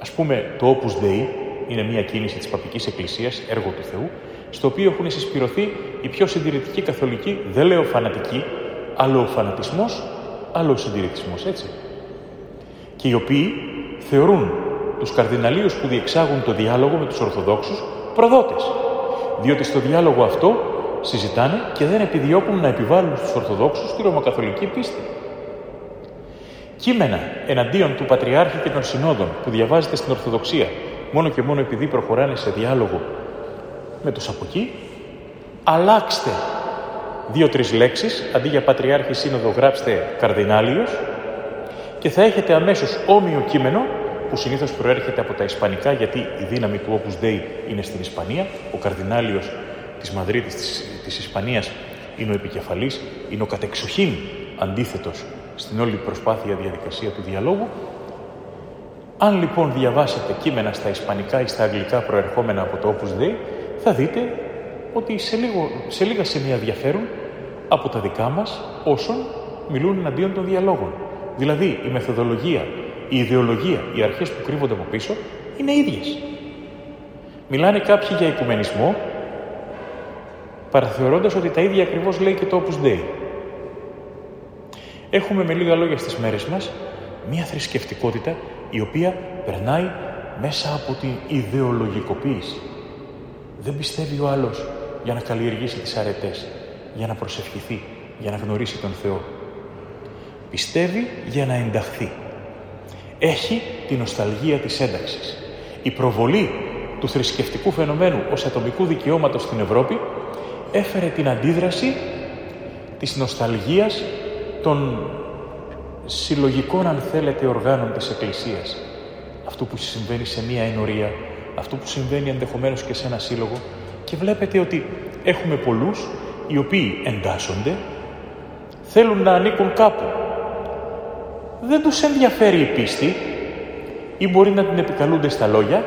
Ας 0.00 0.10
πούμε 0.10 0.54
το 0.58 0.80
Opus 0.80 1.04
Dei 1.04 1.24
είναι 1.68 1.82
μια 1.82 2.02
κίνηση 2.02 2.38
της 2.38 2.48
Παπικής 2.48 2.86
Εκκλησίας, 2.86 3.42
έργο 3.48 3.70
του 3.76 3.82
Θεού, 3.82 4.10
στο 4.50 4.66
οποίο 4.66 4.90
έχουν 4.90 5.10
συσπηρωθεί 5.10 5.72
οι 6.00 6.08
πιο 6.08 6.26
συντηρητικοί 6.26 6.82
καθολικοί, 6.82 7.38
δεν 7.52 7.66
λέω 7.66 7.82
φανατικοί, 7.82 8.44
άλλο 8.96 9.20
ο 9.20 9.26
φανατισμός, 9.26 10.02
άλλο 10.52 10.72
ο 10.72 10.76
συντηρητισμός, 10.76 11.46
έτσι. 11.46 11.64
Και 12.96 13.08
οι 13.08 13.14
οποίοι 13.14 13.52
θεωρούν 13.98 14.50
τους 14.98 15.12
καρδιναλίους 15.12 15.74
που 15.74 15.86
διεξάγουν 15.86 16.42
το 16.44 16.52
διάλογο 16.52 16.96
με 16.96 17.06
τους 17.06 17.20
Ορθοδόξους 17.20 17.82
προδότες. 18.14 18.64
Διότι 19.40 19.64
στο 19.64 19.78
διάλογο 19.78 20.22
αυτό 20.22 20.56
συζητάνε 21.00 21.60
και 21.72 21.84
δεν 21.84 22.00
επιδιώκουν 22.00 22.60
να 22.60 22.68
επιβάλλουν 22.68 23.16
στους 23.16 23.34
Ορθοδόξους 23.34 23.94
τη 23.94 24.02
Ρωμακαθολική 24.02 24.66
πίστη. 24.66 25.00
Κείμενα 26.80 27.18
εναντίον 27.46 27.96
του 27.96 28.04
Πατριάρχη 28.04 28.56
και 28.62 28.70
των 28.70 28.82
Συνόδων 28.82 29.28
που 29.44 29.50
διαβάζετε 29.50 29.96
στην 29.96 30.12
Ορθοδοξία 30.12 30.66
μόνο 31.12 31.28
και 31.28 31.42
μόνο 31.42 31.60
επειδή 31.60 31.86
προχωράνε 31.86 32.36
σε 32.36 32.50
διάλογο 32.50 33.00
με 34.02 34.12
τους 34.12 34.28
από 34.28 34.44
εκεί, 34.48 34.72
αλλάξτε 35.64 36.30
δύο-τρεις 37.32 37.72
λέξεις, 37.72 38.30
αντί 38.34 38.48
για 38.48 38.62
Πατριάρχη 38.62 39.12
Σύνοδο 39.12 39.50
γράψτε 39.50 40.16
Καρδινάλιος 40.18 40.90
και 41.98 42.10
θα 42.10 42.22
έχετε 42.22 42.54
αμέσως 42.54 42.98
όμοιο 43.06 43.44
κείμενο 43.48 43.80
που 44.30 44.36
συνήθως 44.36 44.72
προέρχεται 44.72 45.20
από 45.20 45.32
τα 45.32 45.44
Ισπανικά 45.44 45.92
γιατί 45.92 46.18
η 46.18 46.44
δύναμη 46.48 46.78
του 46.78 47.00
Opus 47.00 47.24
Dei 47.24 47.40
είναι 47.70 47.82
στην 47.82 48.00
Ισπανία, 48.00 48.46
ο 48.74 48.76
Καρδινάλιος 48.76 49.50
της 50.00 50.10
Μαδρίτης 50.10 50.54
της, 50.54 50.84
της 51.04 51.18
Ισπανίας 51.18 51.70
είναι 52.16 52.30
ο 52.30 52.34
επικεφαλής, 52.34 53.00
είναι 53.30 53.42
ο 53.42 53.46
κατεξοχήν 53.46 54.12
αντίθετος 54.58 55.24
στην 55.60 55.80
όλη 55.80 55.96
προσπάθεια 55.96 56.54
διαδικασία 56.54 57.10
του 57.10 57.22
διαλόγου. 57.22 57.68
Αν 59.18 59.38
λοιπόν 59.38 59.72
διαβάσετε 59.72 60.36
κείμενα 60.42 60.72
στα 60.72 60.88
Ισπανικά 60.88 61.40
ή 61.40 61.46
στα 61.46 61.64
Αγγλικά 61.64 62.00
προερχόμενα 62.00 62.62
από 62.62 62.76
το 62.76 62.94
Opus 62.94 63.22
Dei, 63.22 63.34
θα 63.78 63.92
δείτε 63.92 64.20
ότι 64.92 65.18
σε, 65.18 65.36
λίγο, 65.36 65.68
σε 65.88 66.04
λίγα 66.04 66.24
σημεία 66.24 66.56
διαφέρουν 66.56 67.02
από 67.68 67.88
τα 67.88 68.00
δικά 68.00 68.28
μας 68.28 68.60
όσων 68.84 69.16
μιλούν 69.68 69.98
εναντίον 69.98 70.34
των 70.34 70.44
διαλόγων. 70.44 70.92
Δηλαδή 71.36 71.80
η 71.86 71.88
μεθοδολογία, 71.90 72.66
η 73.08 73.18
ιδεολογία, 73.18 73.80
οι 73.94 74.02
αρχές 74.02 74.30
που 74.30 74.42
κρύβονται 74.46 74.72
από 74.72 74.84
πίσω 74.90 75.14
είναι 75.56 75.72
ίδιες. 75.72 76.18
Μιλάνε 77.48 77.78
κάποιοι 77.78 78.08
για 78.18 78.28
οικουμενισμό, 78.28 78.94
παραθεωρώντας 80.70 81.34
ότι 81.34 81.48
τα 81.48 81.60
ίδια 81.60 81.82
ακριβώς 81.82 82.20
λέει 82.20 82.34
και 82.34 82.44
το 82.44 82.62
Opus 82.62 82.86
Dei. 82.86 82.98
Έχουμε 85.10 85.44
με 85.44 85.54
λίγα 85.54 85.74
λόγια 85.74 85.98
στις 85.98 86.16
μέρες 86.16 86.44
μας 86.44 86.70
μία 87.30 87.44
θρησκευτικότητα 87.44 88.36
η 88.70 88.80
οποία 88.80 89.14
περνάει 89.46 89.90
μέσα 90.40 90.74
από 90.74 91.00
την 91.00 91.10
ιδεολογικοποίηση. 91.28 92.60
Δεν 93.60 93.76
πιστεύει 93.76 94.20
ο 94.20 94.28
άλλος 94.28 94.68
για 95.04 95.14
να 95.14 95.20
καλλιεργήσει 95.20 95.78
τις 95.78 95.96
αρετές, 95.96 96.46
για 96.94 97.06
να 97.06 97.14
προσευχηθεί, 97.14 97.82
για 98.18 98.30
να 98.30 98.36
γνωρίσει 98.36 98.78
τον 98.78 98.90
Θεό. 99.02 99.20
Πιστεύει 100.50 101.08
για 101.26 101.46
να 101.46 101.54
ενταχθεί. 101.54 102.12
Έχει 103.18 103.62
την 103.88 103.98
νοσταλγία 103.98 104.58
της 104.58 104.80
ένταξης. 104.80 105.36
Η 105.82 105.90
προβολή 105.90 106.50
του 107.00 107.08
θρησκευτικού 107.08 107.70
φαινομένου 107.70 108.22
ως 108.32 108.44
ατομικού 108.44 108.84
δικαιώματος 108.84 109.42
στην 109.42 109.60
Ευρώπη 109.60 109.98
έφερε 110.72 111.06
την 111.06 111.28
αντίδραση 111.28 111.94
της 112.98 113.16
νοσταλγίας 113.16 114.02
των 114.62 114.98
συλλογικών, 116.06 116.86
αν 116.86 117.02
θέλετε, 117.12 117.46
οργάνων 117.46 117.92
της 117.92 118.10
Εκκλησίας. 118.10 118.76
Αυτό 119.46 119.64
που 119.64 119.76
συμβαίνει 119.76 120.24
σε 120.24 120.42
μία 120.44 120.62
ενορία, 120.62 121.10
αυτό 121.58 121.76
που 121.76 121.86
συμβαίνει 121.86 122.30
ενδεχομένως 122.30 122.82
και 122.82 122.94
σε 122.94 123.06
ένα 123.06 123.18
σύλλογο 123.18 123.60
και 124.04 124.16
βλέπετε 124.16 124.58
ότι 124.58 124.86
έχουμε 125.24 125.54
πολλούς 125.54 126.08
οι 126.46 126.56
οποίοι 126.56 127.02
εντάσσονται, 127.04 127.74
θέλουν 128.82 129.22
να 129.22 129.32
ανήκουν 129.32 129.72
κάπου. 129.72 130.04
Δεν 131.62 131.82
τους 131.82 132.02
ενδιαφέρει 132.02 132.60
η 132.60 132.64
πίστη 132.64 133.16
ή 134.18 134.28
μπορεί 134.28 134.50
να 134.50 134.64
την 134.64 134.78
επικαλούνται 134.78 135.28
στα 135.28 135.46
λόγια, 135.46 135.84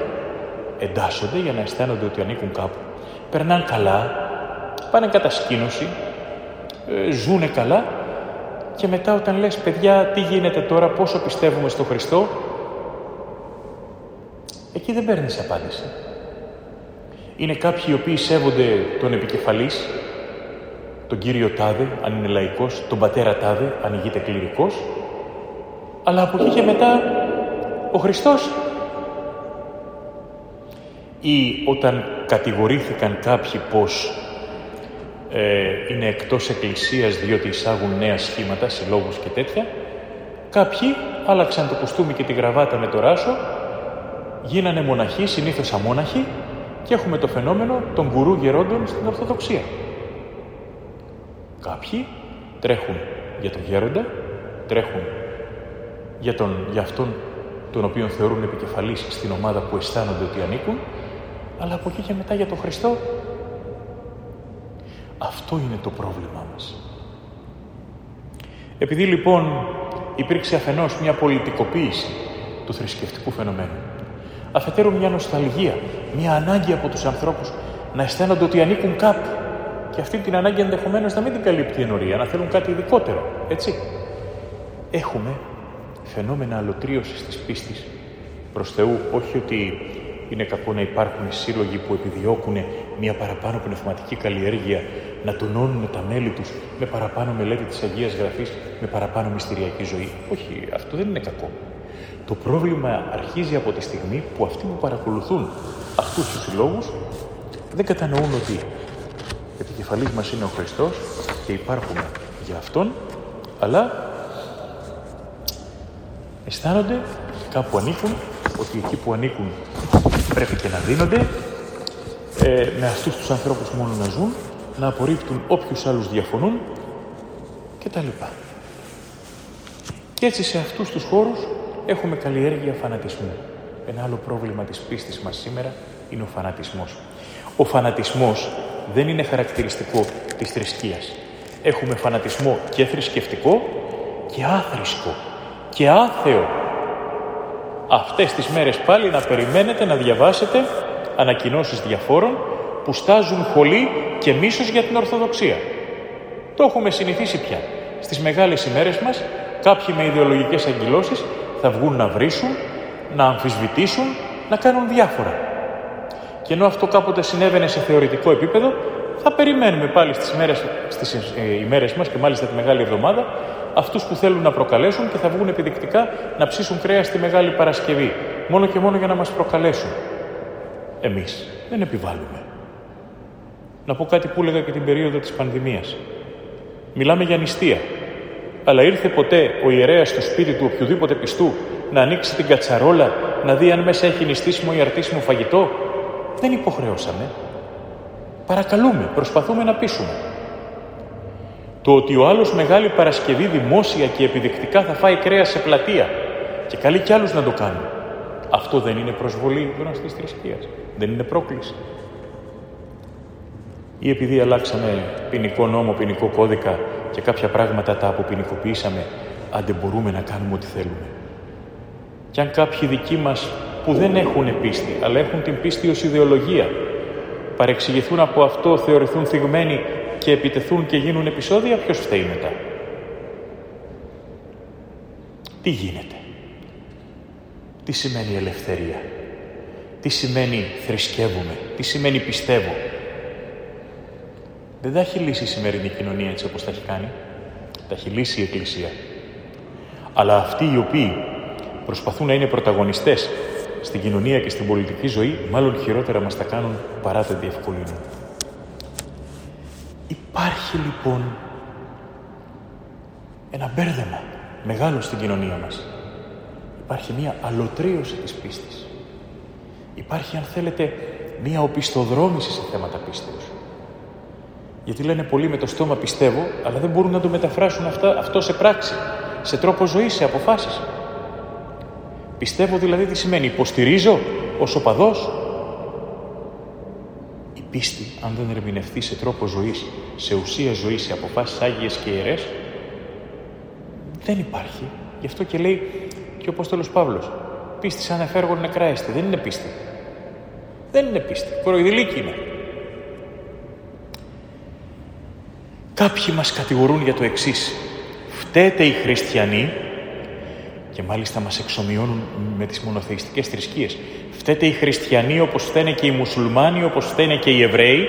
εντάσσονται 0.80 1.38
για 1.38 1.54
να 1.54 1.62
αισθάνονται 1.62 2.06
ότι 2.06 2.22
ανήκουν 2.22 2.52
κάπου. 2.52 2.78
Περνάνε 3.30 3.64
καλά, 3.68 4.12
πάνε 4.92 5.08
κατασκήνωση, 5.08 5.88
ε, 6.88 7.12
ζούνε 7.12 7.48
καλά 7.48 7.86
και 8.76 8.88
μετά 8.88 9.14
όταν 9.14 9.38
λες 9.38 9.58
παιδιά 9.58 10.12
τι 10.14 10.22
γίνεται 10.22 10.62
τώρα, 10.62 10.90
πόσο 10.90 11.20
πιστεύουμε 11.24 11.70
στο 11.70 11.84
Χριστό, 11.84 12.28
εκεί 14.74 14.94
δεν 14.94 15.06
παίρνεις 15.06 15.40
απάντηση. 15.40 15.84
Είναι 17.38 17.54
κάποιοι 17.54 17.84
οι 17.88 17.94
οποίοι 17.94 18.18
σέβονται 18.18 18.68
τον 19.00 19.14
επικεφαλής, 19.14 19.88
τον 21.08 21.18
Κύριο 21.18 21.50
Τάδε, 21.50 21.88
αν 22.04 22.18
είναι 22.18 22.28
λαϊκός, 22.28 22.84
τον 22.90 23.00
Πατέρα 23.00 23.38
Τάδε, 23.38 23.74
αν 23.84 23.94
ηγείται 23.94 24.20
κληρικός, 24.20 24.76
αλλά 26.04 26.22
από 26.22 26.44
εκεί 26.44 26.54
και 26.54 26.62
μετά 26.62 27.02
ο 27.92 27.98
Χριστός. 27.98 28.50
Ή 31.22 31.64
όταν 31.68 32.04
κατηγορήθηκαν 32.26 33.20
κάποιοι 33.22 33.62
πως 33.72 34.23
ε, 35.34 35.94
είναι 35.94 36.08
εκτός 36.08 36.50
εκκλησίας 36.50 37.16
διότι 37.18 37.48
εισάγουν 37.48 37.98
νέα 37.98 38.18
σχήματα, 38.18 38.70
συλλόγους 38.70 39.18
και 39.18 39.30
τέτοια, 39.30 39.66
κάποιοι 40.50 40.96
άλλαξαν 41.26 41.70
το 41.70 41.76
κουστούμι 41.76 42.14
και 42.14 42.24
τη 42.24 42.34
γραβάτα 42.34 42.78
με 42.78 42.88
το 42.88 43.00
ράσο, 43.00 43.32
γίνανε 44.44 44.82
μοναχοί, 44.82 45.26
συνήθως 45.26 45.74
αμόναχοι 45.74 46.26
και 46.84 46.94
έχουμε 46.94 47.18
το 47.18 47.28
φαινόμενο 47.28 47.82
των 47.96 48.10
γκουρού 48.14 48.34
γερόντων 48.34 48.88
στην 48.88 49.08
Ορθοδοξία. 49.08 49.62
Κάποιοι 51.62 52.06
τρέχουν 52.60 52.96
για 53.42 53.50
τον 53.52 53.62
γέροντα, 53.68 54.06
τρέχουν 54.68 55.02
για, 56.20 56.36
τον, 56.36 56.68
για 56.72 56.82
αυτόν 56.82 57.14
τον 57.72 57.84
οποίο 57.86 58.08
θεωρούν 58.08 58.44
επικεφαλής 58.44 59.06
στην 59.10 59.32
ομάδα 59.32 59.60
που 59.60 59.78
αισθάνονται 59.78 60.24
ότι 60.24 60.42
ανήκουν, 60.42 60.78
αλλά 61.60 61.74
από 61.76 61.90
εκεί 61.90 62.02
και 62.02 62.14
μετά 62.14 62.34
για 62.34 62.46
τον 62.46 62.58
Χριστό. 62.58 62.98
Αυτό 65.28 65.56
είναι 65.68 65.80
το 65.84 65.90
πρόβλημά 65.90 66.46
μας. 66.54 66.76
Επειδή 68.78 69.06
λοιπόν 69.06 69.68
υπήρξε 70.16 70.56
αφενός 70.56 71.02
μια 71.02 71.14
πολιτικοποίηση 71.14 72.08
του 72.66 72.74
θρησκευτικού 72.74 73.32
φαινομένου, 73.32 73.80
αφετέρου 74.52 74.92
μια 74.92 75.10
νοσταλγία, 75.10 75.78
μια 76.18 76.34
ανάγκη 76.36 76.74
από 76.74 76.88
τους 76.88 77.06
ανθρώπους 77.06 77.52
να 77.94 78.04
αισθάνονται 78.04 78.44
ότι 78.44 78.62
ανήκουν 78.62 78.96
κάπου 78.96 79.30
και 79.96 80.02
αυτή 80.02 80.18
την 80.18 80.36
ανάγκη 80.36 80.62
ενδεχομένως 80.62 81.14
να 81.14 81.22
μην 81.22 81.32
την 81.32 81.44
καλύπτει 81.44 81.80
η 81.80 81.84
ενορία, 81.84 82.18
να 82.18 82.26
θέλουν 82.26 82.48
κάτι 82.48 82.72
ειδικότερο, 82.72 83.46
έτσι. 83.50 83.74
Έχουμε 84.92 85.30
φαινόμενα 86.04 86.58
αλωτρίωσης 86.58 87.26
της 87.26 87.38
πίστης 87.38 87.86
προς 88.54 88.72
Θεού, 88.72 89.00
όχι 89.12 89.38
ότι 89.38 89.78
είναι 90.30 90.44
κακό 90.44 90.74
να 90.74 90.82
υπάρχουν 90.82 91.26
σύλλογοι 91.30 91.78
που 91.78 91.94
επιδιώκουν 91.94 92.58
μια 93.00 93.14
παραπάνω 93.14 93.62
πνευματική 93.66 94.16
καλλιέργεια, 94.16 94.82
να 95.26 95.36
τονώνουν 95.36 95.90
τα 95.92 96.04
μέλη 96.10 96.30
τους 96.30 96.50
με 96.80 96.86
παραπάνω 96.86 97.34
μελέτη 97.34 97.64
της 97.64 97.84
Αγίας 97.84 98.14
Γραφής, 98.14 98.52
με 98.82 98.88
παραπάνω 98.88 99.30
μυστηριακή 99.30 99.84
ζωή. 99.84 100.12
Όχι, 100.32 100.68
αυτό 100.74 100.98
δεν 100.98 101.08
είναι 101.08 101.20
κακό. 101.20 101.50
Το 102.26 102.36
πρόβλημα 102.36 103.04
αρχίζει 103.12 103.56
από 103.56 103.72
τη 103.72 103.82
στιγμή 103.82 104.24
που 104.38 104.46
αυτοί 104.46 104.64
που 104.66 104.78
παρακολουθούν 104.80 105.50
αυτούς 105.96 106.32
τους 106.32 106.44
συλλόγους 106.44 106.92
δεν 107.76 107.86
κατανοούν 107.86 108.34
ότι 108.34 108.60
επικεφαλής 109.60 110.10
μας 110.10 110.32
είναι 110.32 110.44
ο 110.44 110.48
Χριστός 110.56 110.92
και 111.46 111.52
υπάρχουμε 111.52 112.06
για 112.46 112.56
Αυτόν, 112.58 112.92
αλλά 113.60 114.12
αισθάνονται 116.48 117.00
κάπου 117.54 117.78
ανήκουν 117.78 118.14
ότι 118.60 118.82
εκεί 118.86 118.96
που 118.96 119.14
ανήκουν 119.14 119.52
πρέπει 120.34 120.56
και 120.56 120.68
να 120.68 120.78
δίνονται, 120.78 121.28
ε, 122.44 122.70
με 122.80 122.88
αυτούς 122.88 123.16
τους 123.16 123.30
ανθρώπους 123.30 123.70
μόνο 123.70 123.94
να 124.00 124.10
ζουν, 124.10 124.34
να 124.78 124.88
απορρίπτουν 124.88 125.42
όποιους 125.48 125.86
άλλους 125.86 126.10
διαφωνούν 126.10 126.60
κτλ. 127.84 128.08
Και 130.14 130.26
έτσι 130.26 130.44
σε 130.44 130.58
αυτούς 130.58 130.90
τους 130.90 131.04
χώρους 131.04 131.40
έχουμε 131.86 132.16
καλλιέργεια 132.16 132.74
φανατισμού. 132.74 133.34
Ένα 133.88 134.04
άλλο 134.04 134.20
πρόβλημα 134.26 134.64
της 134.64 134.78
πίστης 134.80 135.20
μας 135.20 135.38
σήμερα 135.38 135.74
είναι 136.10 136.22
ο 136.22 136.28
φανατισμός. 136.36 136.98
Ο 137.58 137.64
φανατισμός 137.64 138.50
δεν 138.94 139.08
είναι 139.08 139.24
χαρακτηριστικό 139.24 140.06
της 140.38 140.52
θρησκείας. 140.52 141.12
Έχουμε 141.64 141.96
φανατισμό 141.96 142.58
και 142.70 142.86
θρησκευτικό 142.86 143.62
και 144.36 144.44
άθρησκο 144.44 145.14
και 145.70 145.90
άθεο. 145.90 146.48
Αυτές 147.90 148.34
τις 148.34 148.48
μέρες 148.48 148.78
πάλι 148.78 149.10
να 149.10 149.20
περιμένετε 149.20 149.86
να 149.86 149.96
διαβάσετε 149.96 150.66
ανακοινώσεις 151.16 151.82
διαφόρων 151.82 152.38
που 152.86 152.94
στάζουν 152.94 153.44
χολή 153.44 153.90
και 154.20 154.34
μίσος 154.34 154.70
για 154.70 154.84
την 154.84 154.96
Ορθοδοξία. 154.96 155.56
Το 156.56 156.64
έχουμε 156.64 156.90
συνηθίσει 156.90 157.42
πια. 157.42 157.58
Στις 158.00 158.20
μεγάλες 158.20 158.66
ημέρες 158.66 159.00
μας 159.00 159.24
κάποιοι 159.62 159.96
με 159.98 160.06
ιδεολογικές 160.06 160.66
αγκυλώσεις 160.66 161.24
θα 161.62 161.70
βγουν 161.70 161.96
να 161.96 162.08
βρίσουν, 162.08 162.50
να 163.16 163.26
αμφισβητήσουν, 163.26 164.04
να 164.50 164.56
κάνουν 164.56 164.88
διάφορα. 164.88 165.34
Και 166.42 166.54
ενώ 166.54 166.66
αυτό 166.66 166.88
κάποτε 166.88 167.22
συνέβαινε 167.22 167.68
σε 167.68 167.80
θεωρητικό 167.80 168.32
επίπεδο, 168.32 168.74
θα 169.24 169.32
περιμένουμε 169.34 169.88
πάλι 169.88 170.14
στις 170.14 170.32
ημέρες, 170.32 170.64
στις 170.90 171.14
ε, 171.14 171.54
ημέρες 171.54 171.94
μας 171.94 172.08
και 172.08 172.18
μάλιστα 172.18 172.46
τη 172.46 172.56
Μεγάλη 172.56 172.82
Εβδομάδα 172.82 173.26
αυτούς 173.74 174.04
που 174.04 174.16
θέλουν 174.16 174.42
να 174.42 174.52
προκαλέσουν 174.52 175.12
και 175.12 175.18
θα 175.18 175.30
βγουν 175.30 175.48
επιδεικτικά 175.48 176.10
να 176.38 176.48
ψήσουν 176.48 176.82
κρέας 176.82 177.08
στη 177.08 177.18
Μεγάλη 177.18 177.52
Παρασκευή. 177.52 178.14
Μόνο 178.48 178.66
και 178.66 178.80
μόνο 178.80 178.98
για 178.98 179.08
να 179.08 179.16
μας 179.16 179.30
προκαλέσουν. 179.30 179.90
Εμείς 181.02 181.48
δεν 181.70 181.82
επιβάλλουμε. 181.82 182.43
Να 183.86 183.96
πω 183.96 184.06
κάτι 184.06 184.28
που 184.28 184.42
έλεγα 184.42 184.62
και 184.62 184.72
την 184.72 184.86
περίοδο 184.86 185.18
της 185.18 185.32
πανδημίας. 185.32 185.96
Μιλάμε 186.94 187.24
για 187.24 187.38
νηστεία. 187.38 187.78
Αλλά 188.64 188.84
ήρθε 188.84 189.10
ποτέ 189.10 189.52
ο 189.66 189.70
ιερέας 189.70 190.10
στο 190.10 190.22
σπίτι 190.22 190.54
του 190.54 190.70
οποιοδήποτε 190.74 191.14
πιστού 191.14 191.52
να 191.92 192.02
ανοίξει 192.02 192.36
την 192.36 192.48
κατσαρόλα, 192.48 193.12
να 193.46 193.56
δει 193.56 193.72
αν 193.72 193.80
μέσα 193.80 194.06
έχει 194.06 194.26
νηστίσιμο 194.26 194.72
ή 194.76 194.82
αρτήσιμο 194.82 195.20
φαγητό; 195.20 195.70
Δεν 196.40 196.52
υποχρεώσαμε. 196.52 197.30
Παρακαλούμε, 198.48 199.10
προσπαθούμε 199.16 199.64
να 199.64 199.74
πείσουμε. 199.74 200.10
Το 201.82 201.96
ότι 201.96 202.16
ο 202.16 202.28
άλλος 202.28 202.54
Μεγάλη 202.54 202.90
Παρασκευή 202.90 203.46
δημόσια 203.46 204.08
και 204.08 204.24
επιδεικτικά 204.24 204.82
θα 204.82 204.94
φάει 204.94 205.16
κρέας 205.16 205.50
σε 205.50 205.60
πλατεία 205.60 206.10
και 206.68 206.78
καλεί 206.78 207.00
κι 207.00 207.14
άλλους 207.14 207.34
να 207.34 207.44
το 207.44 207.52
κάνουν. 207.52 207.86
Αυτό 208.50 208.80
δεν 208.80 208.98
είναι 208.98 209.12
προσβολή 209.12 209.74
γνωστής 209.80 210.14
θρησκείας. 210.14 210.68
Δεν 210.98 211.12
είναι 211.12 211.24
πρόκληση. 211.24 211.74
Ή 214.06 214.10
επειδή 214.10 214.40
αλλάξαμε 214.40 215.04
ποινικό 215.30 215.68
νόμο, 215.68 215.92
ποινικό 215.92 216.28
κώδικα 216.28 216.80
και 217.12 217.22
κάποια 217.22 217.48
πράγματα 217.48 217.98
τα 217.98 218.08
αποποινικοποιήσαμε, 218.08 219.06
άντε 219.52 219.74
μπορούμε 219.74 220.12
να 220.12 220.22
κάνουμε 220.22 220.54
ό,τι 220.54 220.66
θέλουμε. 220.66 221.06
Και 222.32 222.42
αν 222.42 222.52
κάποιοι 222.52 222.88
δικοί 222.88 223.16
μας 223.18 223.50
που 223.86 223.94
δεν 223.94 224.16
έχουν 224.16 224.62
πίστη, 224.62 224.98
αλλά 225.04 225.20
έχουν 225.20 225.42
την 225.42 225.62
πίστη 225.62 225.90
ως 225.90 226.04
ιδεολογία, 226.04 226.70
παρεξηγηθούν 227.58 228.20
από 228.20 228.44
αυτό, 228.44 228.78
θεωρηθούν 228.78 229.26
θυγμένοι 229.26 229.80
και 230.18 230.32
επιτεθούν 230.32 230.86
και 230.86 230.98
γίνουν 230.98 231.28
επεισόδια, 231.28 231.78
ποιος 231.78 231.98
φταίει 232.00 232.26
μετά; 232.36 232.52
Τι 235.62 235.70
γίνεται; 235.70 236.16
Τι 237.84 237.92
σημαίνει 237.92 238.36
ελευθερία; 238.38 239.02
Τι 240.02 240.10
σημαίνει 240.10 240.66
θρησκεύουμε. 240.88 241.58
Τι 241.76 241.84
σημαίνει 241.84 242.20
πιστεύω; 242.20 242.72
Δεν 244.84 244.94
τα 244.94 245.00
έχει 245.00 245.20
λύσει 245.20 245.44
η 245.44 245.48
σημερινή 245.48 245.90
κοινωνία 245.90 246.30
έτσι 246.30 246.46
όπως 246.46 246.64
τα 246.64 246.72
έχει 246.72 246.82
κάνει. 246.88 247.08
Τα 247.88 247.96
έχει 247.96 248.10
λύσει 248.10 248.40
η 248.40 248.44
Εκκλησία. 248.44 248.90
Αλλά 250.14 250.38
αυτοί 250.38 250.66
οι 250.74 250.78
οποίοι 250.78 251.14
προσπαθούν 251.86 252.28
να 252.28 252.34
είναι 252.34 252.46
πρωταγωνιστές 252.46 253.30
στην 253.82 254.02
κοινωνία 254.02 254.40
και 254.40 254.50
στην 254.50 254.68
πολιτική 254.68 255.08
ζωή, 255.08 255.40
μάλλον 255.52 255.78
χειρότερα 255.78 256.20
μας 256.20 256.38
τα 256.38 256.44
κάνουν 256.44 256.76
παρά 257.02 257.24
τα 257.24 257.36
διευκολύνουν. 257.36 257.98
Υπάρχει 260.08 260.78
λοιπόν 260.78 261.24
ένα 263.52 263.72
μπέρδεμα 263.76 264.22
μεγάλο 264.64 265.02
στην 265.02 265.18
κοινωνία 265.18 265.60
μας. 265.62 265.84
Υπάρχει 266.84 267.14
μία 267.20 267.36
αλωτρίωση 267.42 268.16
της 268.16 268.34
πίστης. 268.34 268.86
Υπάρχει, 269.96 270.38
αν 270.38 270.44
θέλετε, 270.44 270.94
μία 271.44 271.62
οπισθοδρόμηση 271.62 272.52
σε 272.52 272.62
θέματα 272.72 272.98
πίστεως. 272.98 273.44
Γιατί 274.86 275.04
λένε 275.04 275.24
πολλοί 275.24 275.50
με 275.50 275.58
το 275.58 275.66
στόμα 275.66 275.96
πιστεύω, 275.96 276.48
αλλά 276.64 276.80
δεν 276.80 276.90
μπορούν 276.90 277.12
να 277.12 277.20
το 277.20 277.28
μεταφράσουν 277.28 277.86
αυτά, 277.86 278.18
αυτό 278.20 278.42
σε 278.42 278.54
πράξη, 278.54 278.94
σε 279.42 279.58
τρόπο 279.58 279.86
ζωής, 279.86 280.14
σε 280.14 280.24
αποφάσεις. 280.24 280.82
Πιστεύω 282.38 282.78
δηλαδή 282.78 283.06
τι 283.06 283.18
σημαίνει, 283.18 283.46
υποστηρίζω 283.46 284.20
ως 284.60 284.76
οπαδός. 284.76 285.32
Η 287.54 287.64
πίστη, 287.70 288.04
αν 288.26 288.32
δεν 288.38 288.56
ερμηνευτεί 288.56 289.02
σε 289.02 289.16
τρόπο 289.16 289.46
ζωής, 289.46 289.86
σε 290.16 290.36
ουσία 290.36 290.74
ζωής, 290.74 291.02
σε 291.02 291.14
αποφάσεις 291.14 291.62
άγιες 291.62 291.98
και 291.98 292.10
ιερές, 292.10 292.48
δεν 294.26 294.40
υπάρχει. 294.40 294.84
Γι' 295.20 295.26
αυτό 295.26 295.44
και 295.44 295.58
λέει 295.58 296.08
και 296.38 296.50
ο 296.50 296.52
Απόστολος 296.52 296.90
Παύλος, 296.90 297.32
πίστη 297.80 298.02
σαν 298.02 298.22
εφέργων 298.22 298.60
νεκρά 298.60 298.94
Δεν 299.14 299.26
είναι 299.26 299.38
πίστη. 299.38 299.68
Δεν 300.92 301.06
είναι 301.06 301.20
πίστη. 301.20 301.48
Κοροϊδηλίκη 301.64 302.20
είναι. 302.20 302.53
Κάποιοι 306.04 306.34
μας 306.36 306.54
κατηγορούν 306.54 307.02
για 307.04 307.14
το 307.14 307.24
εξής. 307.24 307.76
Φταίτε 308.30 308.84
οι 308.84 308.92
χριστιανοί 308.92 309.74
και 310.92 311.04
μάλιστα 311.04 311.40
μας 311.40 311.60
εξομοιώνουν 311.60 312.22
με 312.58 312.66
τις 312.66 312.80
μονοθεϊστικές 312.80 313.48
θρησκείες. 313.48 313.98
Φταίτε 314.32 314.66
οι 314.66 314.72
χριστιανοί 314.72 315.40
όπως 315.40 315.64
φταίνε 315.64 315.92
και 315.92 316.08
οι 316.08 316.12
μουσουλμάνοι, 316.12 316.84
όπως 316.84 317.06
φταίνε 317.06 317.36
και 317.36 317.50
οι 317.50 317.62
Εβραίοι, 317.62 318.08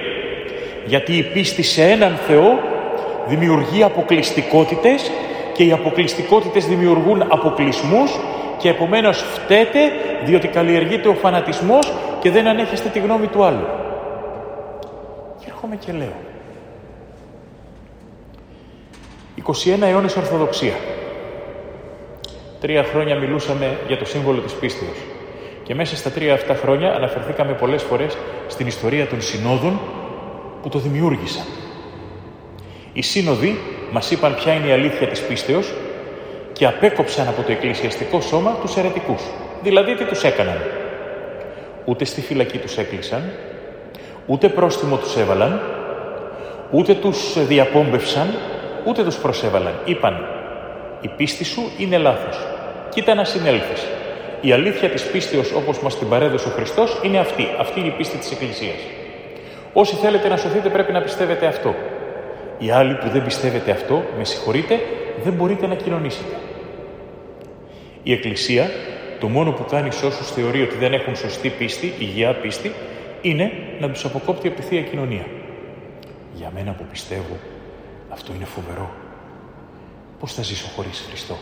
γιατί 0.87 1.17
η 1.17 1.23
πίστη 1.23 1.63
σε 1.63 1.83
έναν 1.83 2.17
Θεό 2.27 2.59
δημιουργεί 3.29 3.83
αποκλειστικότητες 3.83 5.11
και 5.53 5.65
οι 5.65 5.73
αποκλειστικότητες 5.73 6.67
δημιουργούν 6.67 7.23
αποκλεισμούς 7.23 8.11
και 8.59 8.69
επομένως 8.69 9.19
φταίτε 9.19 9.81
διότι 10.25 10.49
καλλιεργείται 10.49 11.09
ο 11.09 11.15
φανατισμός 11.15 11.93
και 12.21 12.31
δεν 12.31 12.47
ανέχεστε 12.47 12.89
τη 12.89 12.99
γνώμη 12.99 13.27
του 13.27 13.45
άλλου. 13.45 13.67
Και 15.41 15.47
έρχομαι 15.49 15.77
και 15.77 15.93
λέω. 15.93 16.24
21 19.47 19.81
αιώνες 19.81 20.17
Ορθοδοξία. 20.17 20.75
Τρία 22.61 22.85
χρόνια 22.85 23.17
μιλούσαμε 23.17 23.79
για 23.87 23.99
το 23.99 24.05
σύμβολο 24.05 24.41
της 24.41 24.53
πίστεως. 24.53 24.97
Και 25.63 25.75
μέσα 25.75 25.97
στα 25.97 26.11
τρία 26.11 26.35
αυτά 26.35 26.55
χρόνια 26.55 26.95
αναφερθήκαμε 26.95 27.53
πολλές 27.53 27.83
φορές 27.83 28.17
στην 28.49 28.67
ιστορία 28.67 29.07
των 29.07 29.23
συνόδων 29.23 29.81
που 30.63 30.69
το 30.69 30.79
δημιούργησαν. 30.79 31.45
Οι 32.93 33.03
σύνοδοι 33.03 33.59
μας 33.93 34.11
είπαν 34.11 34.35
ποια 34.35 34.53
είναι 34.53 34.67
η 34.67 34.73
αλήθεια 34.73 35.07
της 35.07 35.21
πίστεως 35.21 35.75
και 36.53 36.67
απέκοψαν 36.67 37.29
από 37.29 37.43
το 37.43 37.53
εκκλησιαστικό 37.53 38.21
σώμα 38.21 38.57
τους 38.61 38.77
αιρετικούς. 38.77 39.23
Δηλαδή 39.63 39.95
τι 39.95 40.05
τους 40.05 40.23
έκαναν; 40.23 40.59
Ούτε 41.85 42.05
στη 42.05 42.21
φυλακή 42.21 42.59
τους 42.59 42.79
έκλεισαν, 42.79 43.33
ούτε 44.27 44.49
πρόστιμο 44.49 44.97
τους 44.97 45.17
έβαλαν, 45.17 45.61
ούτε 46.71 46.95
τους 46.95 47.47
διαπόμπευσαν, 47.47 48.35
ούτε 48.87 49.05
τους 49.05 49.17
προσέβαλαν. 49.17 49.75
Είπαν, 49.85 50.27
η 51.01 51.09
πίστη 51.09 51.45
σου 51.45 51.63
είναι 51.79 51.99
λάθος. 51.99 52.47
Κοίτα 52.89 53.15
να 53.15 53.25
συνέλθεις. 53.25 53.87
Η 54.41 54.53
αλήθεια 54.53 54.89
της 54.89 55.03
πίστεως 55.03 55.53
όπως 55.53 55.81
μας 55.81 55.99
την 55.99 56.09
παρέδωσε 56.09 56.49
ο 56.49 56.51
Χριστός 56.51 57.01
είναι 57.03 57.19
αυτή. 57.19 57.47
Αυτή 57.59 57.81
είναι 57.81 57.89
η 57.89 57.95
πίστη 57.97 58.17
της 58.17 58.31
Εκκλησίας. 58.31 58.77
Όσοι 59.73 59.95
θέλετε 59.95 60.29
να 60.29 60.37
σωθείτε 60.37 60.69
πρέπει 60.69 60.93
να 60.93 61.03
πιστεύετε 61.03 61.47
αυτό. 61.47 61.75
Οι 62.59 62.71
άλλοι 62.71 62.95
που 62.95 63.09
δεν 63.09 63.25
πιστεύετε 63.25 63.71
αυτό, 63.71 64.03
με 64.19 64.25
συγχωρείτε, 64.25 64.81
δεν 65.25 65.33
μπορείτε 65.33 65.67
να 65.67 65.75
κοινωνήσετε. 65.75 66.35
Η 68.03 68.13
Εκκλησία, 68.13 68.71
το 69.21 69.29
μόνο 69.29 69.53
που 69.53 69.65
κάνει 69.71 69.93
σε 69.93 70.07
όσους 70.07 70.31
θεωρεί 70.31 70.63
ότι 70.63 70.77
δεν 70.77 70.93
έχουν 70.93 71.17
σωστή 71.17 71.49
πίστη, 71.49 71.93
υγεία 71.99 72.35
πίστη, 72.35 72.73
είναι 73.21 73.53
να 73.81 73.91
τους 73.91 74.05
αποκόπτει 74.05 74.49
από 74.49 74.57
τη 74.57 74.63
Θεία 74.63 74.83
Κοινωνία. 74.83 75.27
Για 76.35 76.51
μένα 76.55 76.73
που 76.73 76.85
πιστεύω, 76.91 77.39
αυτό 78.15 78.33
είναι 78.37 78.45
φοβερό. 78.45 78.91
Πώς 80.21 80.33
θα 80.35 80.43
ζήσω 80.43 80.67
χωρίς 80.77 81.05
Χριστό; 81.09 81.37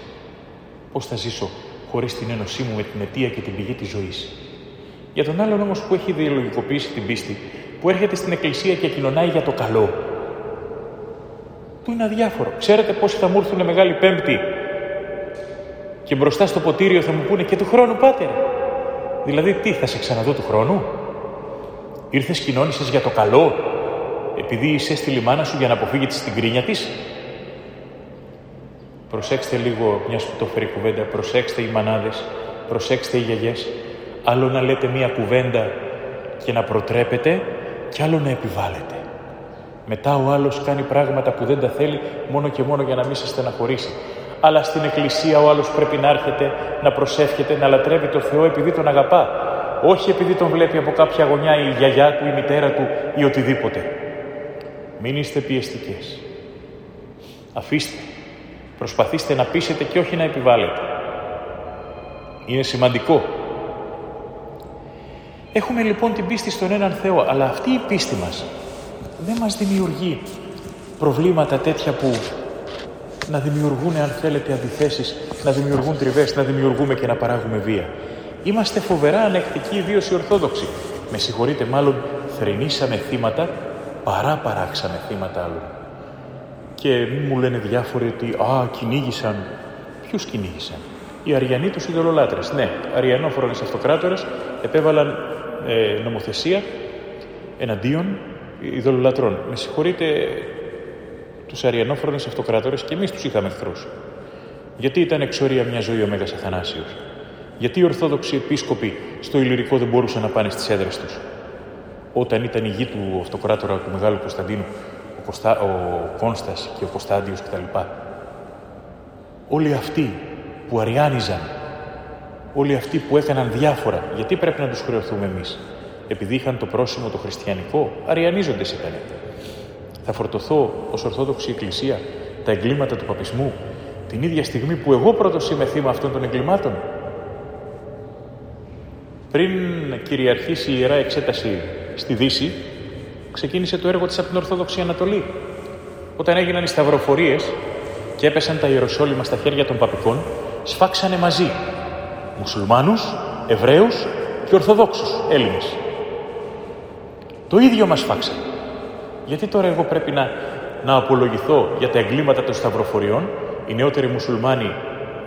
Πώς 0.92 1.06
θα 1.06 1.16
ζήσω 1.16 1.48
χωρίς 1.90 2.18
την 2.18 2.30
ένωσή 2.30 2.62
μου 2.62 2.76
με 2.76 2.82
την 2.82 3.00
αιτία 3.00 3.28
και 3.28 3.40
την 3.40 3.56
πηγή 3.56 3.74
της 3.74 3.88
ζωής; 3.88 4.32
Για 5.14 5.24
τον 5.24 5.40
άλλον 5.40 5.60
όμως 5.60 5.80
που 5.82 5.94
έχει 5.94 6.10
ιδεολογικοποιήσει 6.10 6.92
την 6.92 7.06
πίστη, 7.06 7.36
που 7.80 7.90
έρχεται 7.90 8.16
στην 8.16 8.32
Εκκλησία 8.32 8.74
και 8.74 8.88
κοινωνάει 8.88 9.28
για 9.28 9.42
το 9.42 9.52
καλό, 9.52 9.88
του 11.84 11.90
είναι 11.90 12.04
αδιάφορο. 12.04 12.52
Ξέρετε 12.58 12.92
πόσοι 12.92 13.16
θα 13.16 13.28
μου 13.28 13.38
έρθουν 13.38 13.64
Μεγάλη 13.64 13.94
Πέμπτη 13.94 14.38
και 16.02 16.14
μπροστά 16.14 16.46
στο 16.46 16.60
ποτήριο 16.60 17.00
θα 17.02 17.12
μου 17.12 17.22
πούνε 17.28 17.42
και 17.42 17.56
του 17.56 17.64
χρόνου 17.64 17.96
πάτερ. 17.96 18.28
Δηλαδή 19.24 19.52
τι, 19.54 19.72
θα 19.72 19.86
σε 19.86 19.98
ξαναδώ 19.98 20.32
του 20.32 20.42
χρόνου; 20.42 20.82
Ήρθες 22.10 22.40
κοινώνησες 22.40 22.88
για 22.88 23.00
το 23.00 23.10
καλό, 23.10 23.52
επειδή 24.38 24.68
είσαι 24.68 24.96
στη 24.96 25.10
λιμάνα 25.10 25.44
σου 25.44 25.56
για 25.58 25.68
να 25.68 25.74
αποφύγετε 25.74 26.12
στην 26.12 26.34
κρίνια 26.34 26.62
της. 26.62 26.88
Προσέξτε 29.10 29.56
λίγο 29.56 30.02
μιας 30.08 30.22
σπιτόφερη 30.22 30.66
κουβέντα, 30.66 31.02
προσέξτε 31.02 31.62
οι 31.62 31.68
μανάδες, 31.72 32.24
προσέξτε 32.68 33.16
οι 33.16 33.20
γιαγιές. 33.20 33.68
Άλλο 34.24 34.48
να 34.48 34.62
λέτε 34.62 34.86
μια 34.86 35.08
κουβέντα 35.08 35.70
και 36.44 36.52
να 36.52 36.62
προτρέπετε 36.62 37.40
και 37.88 38.02
άλλο 38.02 38.18
να 38.18 38.30
επιβάλλετε. 38.30 38.94
Μετά 39.86 40.16
ο 40.16 40.30
άλλος 40.30 40.62
κάνει 40.64 40.82
πράγματα 40.82 41.30
που 41.30 41.44
δεν 41.44 41.60
τα 41.60 41.68
θέλει 41.68 42.00
μόνο 42.30 42.48
και 42.48 42.62
μόνο 42.62 42.82
για 42.82 42.94
να 42.94 43.06
μην 43.06 43.14
σε 43.14 43.26
στεναχωρήσει. 43.26 43.88
Αλλά 44.40 44.62
στην 44.62 44.84
εκκλησία 44.84 45.40
ο 45.40 45.50
άλλος 45.50 45.70
πρέπει 45.70 45.96
να 45.96 46.08
έρχεται, 46.08 46.52
να 46.82 46.92
προσεύχεται, 46.92 47.56
να 47.56 47.68
λατρεύει 47.68 48.06
το 48.06 48.20
Θεό 48.20 48.44
επειδή 48.44 48.72
τον 48.72 48.88
αγαπά. 48.88 49.28
Όχι 49.84 50.10
επειδή 50.10 50.34
τον 50.34 50.48
βλέπει 50.48 50.76
από 50.76 50.90
κάποια 50.90 51.24
γωνιά 51.24 51.56
η 51.56 51.74
γιαγιά 51.78 52.16
του, 52.16 52.26
η 52.26 52.32
μητέρα 52.32 52.72
του 52.72 52.86
ή 53.14 53.24
οτιδήποτε. 53.24 54.01
Μην 55.02 55.16
είστε 55.16 55.40
πιεστικές. 55.40 56.18
Αφήστε. 57.52 57.96
Προσπαθήστε 58.78 59.34
να 59.34 59.44
πείσετε 59.44 59.84
και 59.84 59.98
όχι 59.98 60.16
να 60.16 60.22
επιβάλλετε. 60.22 60.80
Είναι 62.46 62.62
σημαντικό. 62.62 63.22
Έχουμε 65.52 65.82
λοιπόν 65.82 66.12
την 66.14 66.26
πίστη 66.26 66.50
στον 66.50 66.72
έναν 66.72 66.92
Θεό, 66.92 67.20
αλλά 67.28 67.44
αυτή 67.44 67.70
η 67.70 67.80
πίστη 67.88 68.14
μας 68.14 68.44
δεν 69.26 69.36
μας 69.40 69.56
δημιουργεί 69.56 70.20
προβλήματα 70.98 71.58
τέτοια 71.58 71.92
που 71.92 72.10
να 73.30 73.38
δημιουργούν, 73.38 73.96
αν 73.96 74.08
θέλετε, 74.08 74.52
αντιθέσεις, 74.52 75.16
να 75.44 75.50
δημιουργούν 75.50 75.98
τριβές, 75.98 76.36
να 76.36 76.42
δημιουργούμε 76.42 76.94
και 76.94 77.06
να 77.06 77.16
παράγουμε 77.16 77.56
βία. 77.56 77.88
Είμαστε 78.42 78.80
φοβερά 78.80 79.20
ανεκτικοί, 79.20 79.76
ιδίως 79.76 80.10
οι 80.10 80.14
Ορθόδοξοι. 80.14 80.66
Με 81.10 81.18
συγχωρείτε, 81.18 81.64
μάλλον 81.64 81.94
θρυνήσαμε 82.38 82.96
θύματα 82.96 83.48
παρά 84.04 84.36
παράξαμε 84.36 85.00
θύματα 85.08 85.44
άλλων. 85.44 85.62
Και 86.74 87.06
μου 87.28 87.38
λένε 87.38 87.58
διάφοροι 87.58 88.06
ότι 88.06 88.26
«Α, 88.26 88.68
κυνήγησαν». 88.78 89.36
Ποιους 90.08 90.24
κυνήγησαν; 90.24 90.76
Οι 91.24 91.34
Αριανοί 91.34 91.70
τους 91.70 91.88
ειδωλολάτρες. 91.88 92.52
Ναι, 92.52 92.70
Αριανόφρονες 92.96 93.60
αυτοκράτορες 93.60 94.26
επέβαλαν 94.62 95.16
ε, 95.66 96.02
νομοθεσία 96.02 96.62
εναντίον 97.58 98.18
ειδωλολατρών. 98.60 99.38
Με 99.50 99.56
συγχωρείτε, 99.56 100.04
τους 101.46 101.64
Αριανόφρονε 101.64 102.16
αυτοκράτορες 102.16 102.82
και 102.82 102.94
εμείς 102.94 103.10
τους 103.10 103.24
είχαμε 103.24 103.46
εχθρούς. 103.46 103.86
Γιατί 104.76 105.00
ήταν 105.00 105.20
εξορία 105.20 105.64
μια 105.64 105.80
ζωή 105.80 106.02
ο 106.02 106.06
Μέγας 106.06 106.32
Αθανάσιος; 106.32 106.96
Γιατί 107.58 107.80
οι 107.80 107.84
Ορθόδοξοι 107.84 108.36
επίσκοποι 108.36 108.96
στο 109.20 109.38
Ηλυρικό 109.38 109.78
δεν 109.78 109.88
μπορούσαν 109.88 110.22
να 110.22 110.28
πάνε 110.28 110.50
στις 110.50 110.70
έδρες 110.70 110.98
τους; 110.98 111.18
Όταν 112.12 112.44
ήταν 112.44 112.64
η 112.64 112.68
γη 112.68 112.86
του 112.86 113.18
αυτοκράτορα 113.20 113.74
του 113.74 113.90
Μεγάλου 113.92 114.18
Κωνσταντίνου, 114.18 114.64
ο, 115.18 115.22
Κωνστα... 115.24 115.60
ο 115.60 115.68
Κόνστας 116.18 116.70
και 116.78 116.84
ο 116.84 116.86
Κωνσταντιος 116.86 117.42
κτλ. 117.42 117.78
Όλοι 119.48 119.72
αυτοί 119.72 120.14
που 120.68 120.80
αριάνιζαν, 120.80 121.40
όλοι 122.54 122.74
αυτοί 122.74 122.98
που 122.98 123.16
έκαναν 123.16 123.50
διάφορα, 123.52 124.02
γιατί 124.14 124.36
πρέπει 124.36 124.60
να 124.60 124.68
τους 124.68 124.80
χρεωθούμε 124.80 125.24
εμείς 125.24 125.58
επειδή 126.08 126.34
είχαν 126.34 126.58
το 126.58 126.66
πρόσημο 126.66 127.08
το 127.08 127.18
χριστιανικό, 127.18 127.92
αριανίζοντες 128.06 128.72
ήταν. 128.72 128.90
Θα 130.04 130.12
φορτωθώ 130.12 130.86
ως 130.90 131.04
Ορθόδοξη 131.04 131.50
Εκκλησία 131.50 131.98
τα 132.44 132.52
εγκλήματα 132.52 132.96
του 132.96 133.04
παπισμού 133.04 133.52
την 134.08 134.22
ίδια 134.22 134.44
στιγμή 134.44 134.76
που 134.76 134.92
εγώ 134.92 135.12
πρώτος 135.12 135.50
είμαι 135.50 135.64
θύμα 135.64 135.90
αυτών 135.90 136.12
των 136.12 136.22
εγκλημάτων. 136.22 136.72
Πριν 139.30 139.50
κυριαρχήσει 140.02 140.70
η 140.70 140.76
Ιερά 140.78 140.94
Εξέταση 140.94 141.58
στη 141.94 142.14
Δύση, 142.14 142.52
ξεκίνησε 143.32 143.78
το 143.78 143.88
έργο 143.88 144.06
της 144.06 144.18
από 144.18 144.28
την 144.28 144.36
Ορθόδοξη 144.36 144.80
Ανατολή. 144.80 145.24
Όταν 146.16 146.36
έγιναν 146.36 146.64
οι 146.64 146.66
σταυροφορίες 146.66 147.44
και 148.16 148.26
έπεσαν 148.26 148.58
τα 148.60 148.66
Ιεροσόλυμα 148.66 149.24
στα 149.24 149.36
χέρια 149.36 149.64
των 149.64 149.78
παπικών, 149.78 150.18
σφάξανε 150.62 151.16
μαζί 151.16 151.50
μουσουλμάνους, 152.38 153.02
Εβραίους 153.46 154.06
και 154.48 154.54
Ορθοδόξους 154.54 155.08
Έλληνες. 155.30 155.76
Το 157.48 157.58
ίδιο 157.58 157.86
μας 157.86 158.00
φάξανε. 158.00 158.38
Γιατί 159.26 159.46
τώρα 159.46 159.66
εγώ 159.66 159.82
πρέπει 159.82 160.10
να, 160.10 160.30
να 160.84 160.96
απολογηθώ 160.96 161.68
για 161.78 161.88
τα 161.90 161.98
εγκλήματα 161.98 162.44
των 162.44 162.54
σταυροφοριών, 162.54 163.28
οι 163.66 163.74
νεότεροι 163.74 164.06
μουσουλμάνοι 164.06 164.72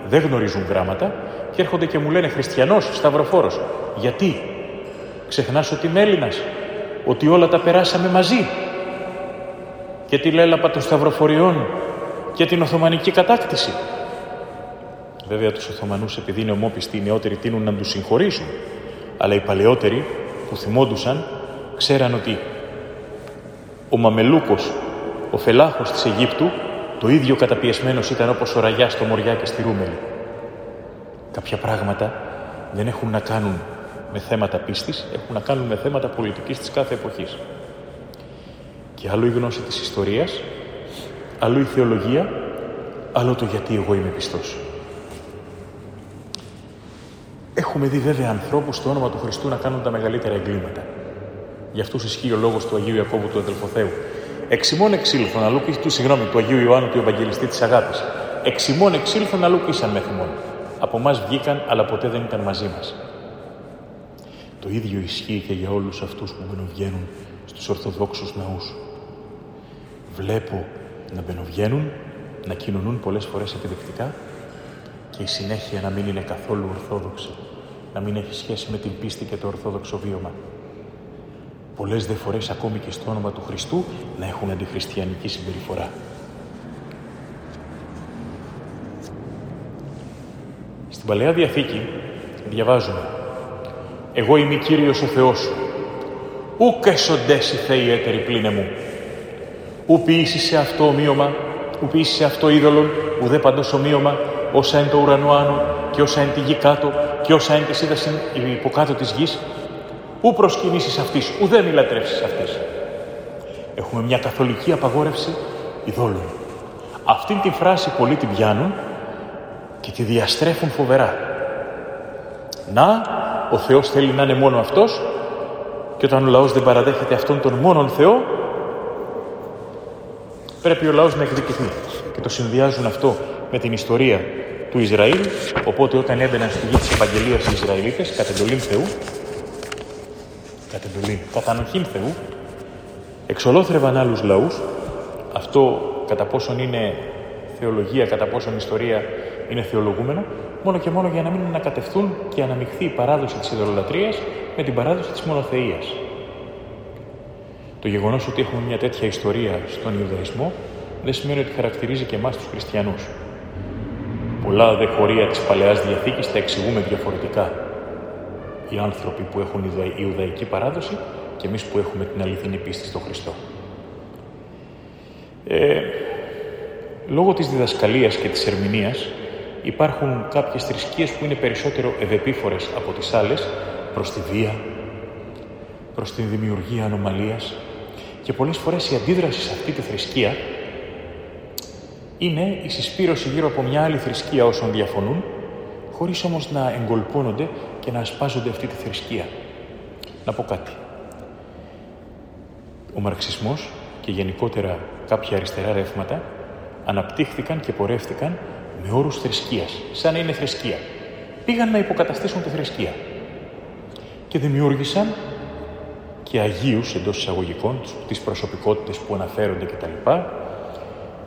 δεν 0.09 0.21
γνωρίζουν 0.21 0.65
γράμματα 0.69 1.13
και 1.55 1.61
έρχονται 1.61 1.85
και 1.85 1.99
μου 1.99 2.11
λένε 2.11 2.27
χριστιανός, 2.27 2.89
σταυροφόρος. 2.93 3.59
Γιατί; 3.95 4.54
Ξεχνάς 5.27 5.71
ότι 5.71 5.87
είμαι 5.87 6.01
Έλληνας, 6.01 6.41
ότι 7.05 7.27
όλα 7.27 7.47
τα 7.47 7.59
περάσαμε 7.59 8.07
μαζί 8.07 8.47
και 10.05 10.17
τη 10.17 10.31
λέλαπα 10.31 10.69
των 10.69 10.81
σταυροφοριών 10.81 11.65
και 12.33 12.45
την 12.45 12.61
Οθωμανική 12.61 13.11
κατάκτηση. 13.11 13.69
Βέβαια 15.27 15.51
τους 15.51 15.67
Οθωμανούς 15.67 16.17
επειδή 16.17 16.41
είναι 16.41 16.51
ομόπιστοι 16.51 16.97
οι 16.97 17.01
νεότεροι 17.01 17.35
τείνουν 17.35 17.63
να 17.63 17.73
τους 17.73 17.89
συγχωρήσουν 17.89 18.45
αλλά 19.17 19.33
οι 19.33 19.39
παλαιότεροι 19.39 20.05
που 20.49 20.57
θυμόντουσαν 20.57 21.25
ξέραν 21.77 22.13
ότι 22.13 22.37
ο 23.89 23.97
Μαμελούκος, 23.97 24.71
ο 25.31 25.37
φελάχος 25.37 25.91
της 25.91 26.05
Αιγύπτου, 26.05 26.51
το 26.99 27.07
ίδιο 27.07 27.35
καταπιεσμένος 27.35 28.09
ήταν 28.09 28.29
όπως 28.29 28.55
ο 28.55 28.59
Ραγιάς 28.59 28.91
στο 28.91 29.03
Μοριά 29.03 29.33
και 29.33 29.45
στη 29.45 29.61
Ρούμελη. 29.61 29.97
Κάποια 31.31 31.57
πράγματα 31.57 32.13
δεν 32.71 32.87
έχουν 32.87 33.09
να 33.09 33.19
κάνουν 33.19 33.61
με 34.15 34.21
θέματα 34.21 34.57
πίστης, 34.57 35.05
έχουν 35.13 35.33
να 35.33 35.39
κάνουν 35.39 35.65
με 35.65 35.75
θέματα 35.75 36.07
πολιτικής 36.07 36.59
της 36.59 36.71
κάθε 36.71 36.93
εποχής. 36.93 37.37
Και 38.95 39.09
άλλο 39.09 39.25
η 39.25 39.29
γνώση 39.29 39.59
της 39.59 39.81
ιστορίας, 39.81 40.41
άλλο 41.39 41.59
η 41.59 41.63
θεολογία, 41.63 42.29
άλλο 43.11 43.35
το 43.35 43.45
γιατί 43.45 43.75
εγώ 43.75 43.93
είμαι 43.93 44.09
πιστός. 44.09 44.57
Έχουμε 47.53 47.87
δει 47.87 47.97
βέβαια 47.97 48.29
ανθρώπους 48.29 48.75
στο 48.75 48.89
όνομα 48.89 49.09
του 49.09 49.17
Χριστού 49.17 49.47
να 49.47 49.55
κάνουν 49.55 49.83
τα 49.83 49.91
μεγαλύτερα 49.91 50.33
εγκλήματα. 50.33 50.83
Γι' 51.71 51.81
αυτούς 51.81 52.03
ισχύει 52.03 52.31
ο 52.31 52.37
λόγος 52.37 52.65
του 52.65 52.75
Αγίου 52.75 52.95
Ιακώβου 52.95 53.27
του 53.27 53.39
Αδελφοθέου. 53.39 53.89
Εξημών 54.49 54.93
εξήλθον 54.93 55.43
αλλού 55.43 55.61
του, 55.81 55.89
συγγνώμη, 55.89 56.25
του 56.31 56.37
Αγίου 56.37 56.59
Ιωάννου 56.59 56.89
του 56.89 56.97
Ευαγγελιστή 56.97 57.47
της 57.47 57.61
Αγάπης. 57.61 58.03
Εξημών 58.43 58.93
εξήλθον 58.93 59.43
αλλού 59.43 59.59
πήσαν 59.65 59.89
με 59.89 59.99
θυμών. 59.99 60.27
Από 60.79 60.97
εμά 60.97 61.11
βγήκαν, 61.27 61.61
αλλά 61.67 61.85
ποτέ 61.85 62.07
δεν 62.07 62.21
ήταν 62.21 62.39
μαζί 62.39 62.69
μας. 62.77 62.95
Το 64.65 64.71
ίδιο 64.71 64.99
ισχύει 64.99 65.43
και 65.47 65.53
για 65.53 65.69
όλους 65.69 66.01
αυτούς 66.01 66.31
που 66.31 66.43
μπαινοβγαίνουν 66.49 67.07
στους 67.45 67.69
Ορθοδόξους 67.69 68.35
ναούς. 68.35 68.75
Βλέπω 70.15 70.65
να 71.15 71.21
μπαινοβγαίνουν, 71.21 71.91
να 72.47 72.53
κοινωνούν 72.53 72.99
πολλές 72.99 73.25
φορές 73.25 73.53
επιδεικτικά 73.53 74.13
και 75.09 75.23
η 75.23 75.25
συνέχεια 75.25 75.81
να 75.81 75.89
μην 75.89 76.07
είναι 76.07 76.21
καθόλου 76.21 76.67
ορθόδοξη, 76.69 77.29
να 77.93 77.99
μην 77.99 78.15
έχει 78.15 78.33
σχέση 78.33 78.67
με 78.71 78.77
την 78.77 78.91
πίστη 78.99 79.25
και 79.25 79.37
το 79.37 79.47
ορθόδοξο 79.47 79.97
βίωμα. 79.97 80.31
Πολλές 81.75 82.05
δε 82.05 82.13
φορές 82.13 82.49
ακόμη 82.49 82.79
και 82.79 82.91
στο 82.91 83.11
όνομα 83.11 83.31
του 83.31 83.41
Χριστού 83.41 83.83
να 84.19 84.25
έχουν 84.25 84.51
αντιχριστιανική 84.51 85.27
συμπεριφορά. 85.27 85.89
Στην 90.89 91.07
Παλαιά 91.07 91.33
Διαθήκη 91.33 91.81
διαβάζουμε 92.49 93.23
«Εγώ 94.17 94.37
είμαι 94.37 94.55
Κύριος 94.55 95.01
ο 95.01 95.05
Θεός 95.05 95.39
σου, 95.39 95.53
ούκ 96.57 96.85
εσοντές 96.85 97.53
οι 97.53 97.55
Θεοί 97.55 97.91
έτεροι 97.91 98.17
πλήνε 98.17 98.49
μου, 98.49 98.65
ου 99.87 100.01
ποιήσεις 100.05 100.43
σε 100.43 100.57
αυτό 100.57 100.87
ομοίωμα, 100.87 101.35
ου 101.81 101.87
ποιήσεις 101.87 102.15
σε 102.15 102.23
αυτό 102.23 102.49
είδωλον, 102.49 102.89
ουδέ 103.23 103.39
παντός 103.39 103.73
ομοίωμα, 103.73 104.17
όσα 104.53 104.79
είναι 104.79 104.89
το 104.89 104.97
ουρανό 104.97 105.31
άνω 105.31 105.61
και 105.91 106.01
όσα 106.01 106.21
είναι 106.21 106.31
τη 106.31 106.39
γη 106.39 106.53
κάτω 106.53 106.91
και 107.21 107.33
όσα 107.33 107.55
είναι 107.55 107.65
της 107.65 107.77
σύνταση 107.77 108.09
υποκάτω 108.59 108.93
της 108.93 109.11
γης, 109.17 109.39
ου 110.21 110.33
προσκυνήσεις 110.33 110.97
αυτής, 110.97 111.31
ουδέ 111.41 111.61
μη 111.61 111.71
λατρεύσεις 111.71 112.21
αυτής. 112.21 112.59
Έχουμε 113.75 114.01
μια 114.01 114.17
καθολική 114.17 114.71
απαγόρευση 114.71 115.35
ειδόλων. 115.85 116.23
Αυτήν 117.05 117.41
τη 117.41 117.49
φράση 117.49 117.91
πολλοί 117.97 118.15
την 118.15 118.29
πιάνουν 118.35 118.73
και 119.79 119.91
τη 119.91 120.03
διαστρέφουν 120.03 120.69
φοβερά. 120.69 121.13
Να, 122.73 123.01
ο 123.51 123.57
Θεός 123.57 123.89
θέλει 123.89 124.11
να 124.11 124.23
είναι 124.23 124.33
μόνο 124.33 124.59
Αυτός 124.59 125.01
και 125.97 126.05
όταν 126.05 126.27
ο 126.27 126.29
λαός 126.29 126.53
δεν 126.53 126.63
παραδέχεται 126.63 127.13
αυτόν 127.13 127.41
τον 127.41 127.53
μόνον 127.53 127.89
Θεό, 127.89 128.23
πρέπει 130.61 130.87
ο 130.87 130.91
λαός 130.91 131.15
να 131.15 131.23
εκδικηθεί. 131.23 131.69
Και 132.13 132.21
το 132.21 132.29
συνδυάζουν 132.29 132.85
αυτό 132.85 133.15
με 133.51 133.59
την 133.59 133.73
ιστορία 133.73 134.21
του 134.71 134.79
Ισραήλ, 134.79 135.19
οπότε 135.65 135.97
όταν 135.97 136.19
έμπαιναν 136.21 136.49
στη 136.49 136.67
γη 136.67 136.75
της 136.75 136.91
Επαγγελίας 136.93 137.45
οι 137.45 137.51
Ισραηλίτες, 137.53 138.15
κατ' 138.15 138.29
εντολήν 138.29 138.59
Θεού, 138.59 138.83
κατ' 140.71 140.83
εντολήν, 140.85 141.19
κατά 141.33 141.65
Θεού, 141.93 142.13
εξολόθρευαν 143.27 143.97
άλλους 143.97 144.23
λαούς, 144.23 144.61
αυτό 145.33 145.81
κατά 146.07 146.25
πόσον 146.25 146.59
είναι 146.59 146.93
θεολογία, 147.59 148.05
κατά 148.05 148.25
πόσον 148.25 148.57
ιστορία 148.57 149.03
είναι 149.49 149.61
θεολογούμενο, 149.61 150.23
μόνο 150.65 150.77
και 150.77 150.89
μόνο 150.89 151.07
για 151.07 151.21
να 151.21 151.29
μην 151.29 151.41
ανακατευθούν 151.47 152.13
και 152.35 152.43
αναμειχθεί 152.43 152.85
η 152.85 152.89
παράδοση 152.89 153.35
της 153.39 153.51
ειδωλολατρίας 153.51 154.21
με 154.57 154.63
την 154.63 154.73
παράδοση 154.73 155.11
της 155.11 155.21
μονοθεΐας. 155.21 155.93
Το 157.81 157.87
γεγονός 157.87 158.27
ότι 158.27 158.41
έχουμε 158.41 158.61
μια 158.67 158.77
τέτοια 158.77 159.07
ιστορία 159.07 159.59
στον 159.67 159.99
Ιουδαϊσμό 159.99 160.51
δεν 161.03 161.13
σημαίνει 161.13 161.39
ότι 161.39 161.51
χαρακτηρίζει 161.51 162.03
και 162.03 162.15
εμάς 162.15 162.37
τους 162.37 162.45
χριστιανούς. 162.51 163.07
Πολλά 164.43 164.75
δε 164.75 164.85
χωρία 164.85 165.27
της 165.27 165.39
Παλαιάς 165.39 165.85
Διαθήκης 165.85 166.31
τα 166.31 166.37
εξηγούμε 166.37 166.79
διαφορετικά. 166.79 167.51
Οι 168.69 168.77
άνθρωποι 168.77 169.23
που 169.31 169.39
έχουν 169.39 169.63
Ιουδαϊκή 169.97 170.45
παράδοση 170.45 170.97
και 171.37 171.47
εμείς 171.47 171.63
που 171.63 171.77
έχουμε 171.77 172.05
την 172.05 172.21
αληθινή 172.21 172.57
πίστη 172.57 172.87
στον 172.87 173.01
Χριστό. 173.01 173.33
Ε, 175.47 175.81
λόγω 177.07 177.33
της 177.33 177.47
διδασκαλίας 177.49 178.15
και 178.15 178.27
της 178.27 178.47
ερμηνείας 178.47 179.07
υπάρχουν 179.65 180.27
κάποιες 180.29 180.63
θρησκείες 180.63 181.11
που 181.11 181.25
είναι 181.25 181.35
περισσότερο 181.35 181.93
ευεπίφορες 181.99 182.69
από 182.75 182.91
τις 182.91 183.13
άλλες 183.13 183.47
προς 183.93 184.11
τη 184.11 184.19
βία, 184.31 184.55
προς 185.95 186.13
την 186.13 186.29
δημιουργία 186.29 186.85
ανομαλίας 186.85 187.55
και 188.23 188.33
πολλές 188.33 188.57
φορές 188.57 188.91
η 188.91 188.95
αντίδραση 188.95 189.41
σε 189.41 189.51
αυτή 189.51 189.71
τη 189.71 189.81
θρησκεία 189.81 190.35
είναι 192.17 192.59
η 192.63 192.69
συσπήρωση 192.69 193.29
γύρω 193.29 193.47
από 193.47 193.61
μια 193.61 193.83
άλλη 193.83 193.97
θρησκεία 193.97 194.45
όσων 194.45 194.71
διαφωνούν, 194.71 195.23
χωρίς 195.91 196.23
όμως 196.23 196.51
να 196.51 196.73
εγκολπώνονται 196.81 197.49
και 197.79 197.91
να 197.91 197.99
ασπάζονται 197.99 198.49
αυτή 198.49 198.67
τη 198.67 198.75
θρησκεία. 198.75 199.25
Να 200.25 200.33
πω 200.33 200.43
κάτι. 200.43 200.71
Ο 202.95 202.99
μαρξισμός 202.99 203.69
και 204.01 204.11
γενικότερα 204.11 204.79
κάποια 205.07 205.37
αριστερά 205.37 205.73
ρεύματα 205.73 206.21
αναπτύχθηκαν 206.85 207.59
και 207.59 207.71
πορεύτηκαν 207.71 208.37
με 208.85 208.97
όρους 208.97 209.17
θρησκείας, 209.17 209.81
σαν 209.91 210.13
να 210.13 210.19
είναι 210.19 210.31
θρησκεία. 210.31 210.77
Πήγαν 211.45 211.71
να 211.71 211.77
υποκαταστήσουν 211.77 212.43
τη 212.43 212.49
θρησκεία 212.49 212.93
και 214.27 214.39
δημιούργησαν 214.39 215.13
και 216.23 216.39
Αγίους 216.39 216.95
εντός 216.95 217.17
εισαγωγικών, 217.17 217.81
τις 218.07 218.19
προσωπικότητες 218.19 218.97
που 218.97 219.13
αναφέρονται 219.13 219.65
κτλ. 219.65 220.09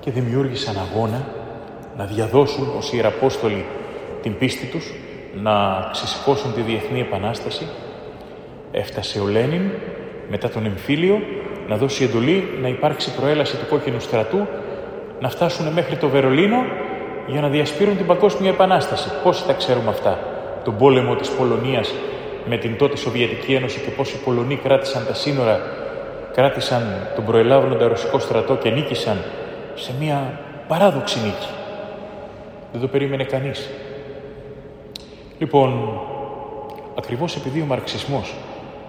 Και 0.00 0.10
δημιούργησαν 0.10 0.76
αγώνα 0.78 1.26
να 1.96 2.04
διαδώσουν 2.04 2.68
ως 2.76 2.92
Ιεραπόστολοι 2.92 3.64
την 4.22 4.38
πίστη 4.38 4.66
τους, 4.66 4.94
να 5.34 5.88
ξεσηκώσουν 5.92 6.54
τη 6.54 6.60
Διεθνή 6.60 7.00
Επανάσταση. 7.00 7.66
Έφτασε 8.70 9.20
ο 9.20 9.26
Λένιν 9.26 9.70
μετά 10.30 10.48
τον 10.48 10.66
εμφύλιο 10.66 11.20
να 11.68 11.76
δώσει 11.76 12.04
εντολή 12.04 12.58
να 12.60 12.68
υπάρξει 12.68 13.14
προέλαση 13.14 13.56
του 13.56 13.66
κόκκινου 13.68 14.00
στρατού, 14.00 14.46
να 15.20 15.28
φτάσουν 15.28 15.72
μέχρι 15.72 15.96
το 15.96 16.08
Βερολίνο 16.08 16.64
για 17.28 17.40
να 17.40 17.48
διασπείρουν 17.48 17.96
την 17.96 18.06
Παγκόσμια 18.06 18.50
Επανάσταση. 18.50 19.10
Πώς 19.22 19.46
τα 19.46 19.52
ξέρουμε 19.52 19.88
αυτά; 19.88 20.18
Τον 20.64 20.76
πόλεμο 20.76 21.14
της 21.14 21.28
Πολωνίας 21.30 21.92
με 22.48 22.56
την 22.56 22.76
τότε 22.76 22.96
Σοβιετική 22.96 23.54
Ένωση 23.54 23.80
και 23.80 23.90
πώς 23.90 24.12
οι 24.12 24.18
Πολωνοί 24.24 24.56
κράτησαν 24.56 25.06
τα 25.06 25.14
σύνορα, 25.14 25.60
κράτησαν 26.34 26.82
τον 27.14 27.24
προελάβοντα 27.24 27.88
ρωσικό 27.88 28.18
στρατό 28.18 28.54
και 28.54 28.70
νίκησαν 28.70 29.16
σε 29.74 29.92
μια 30.00 30.40
παράδοξη 30.68 31.18
νίκη. 31.18 31.48
Δεν 32.72 32.80
το 32.80 32.86
περίμενε 32.86 33.24
κανείς. 33.24 33.68
Λοιπόν, 35.38 36.00
ακριβώς 36.98 37.36
επειδή 37.36 37.60
ο 37.60 37.64
μαρξισμός 37.64 38.34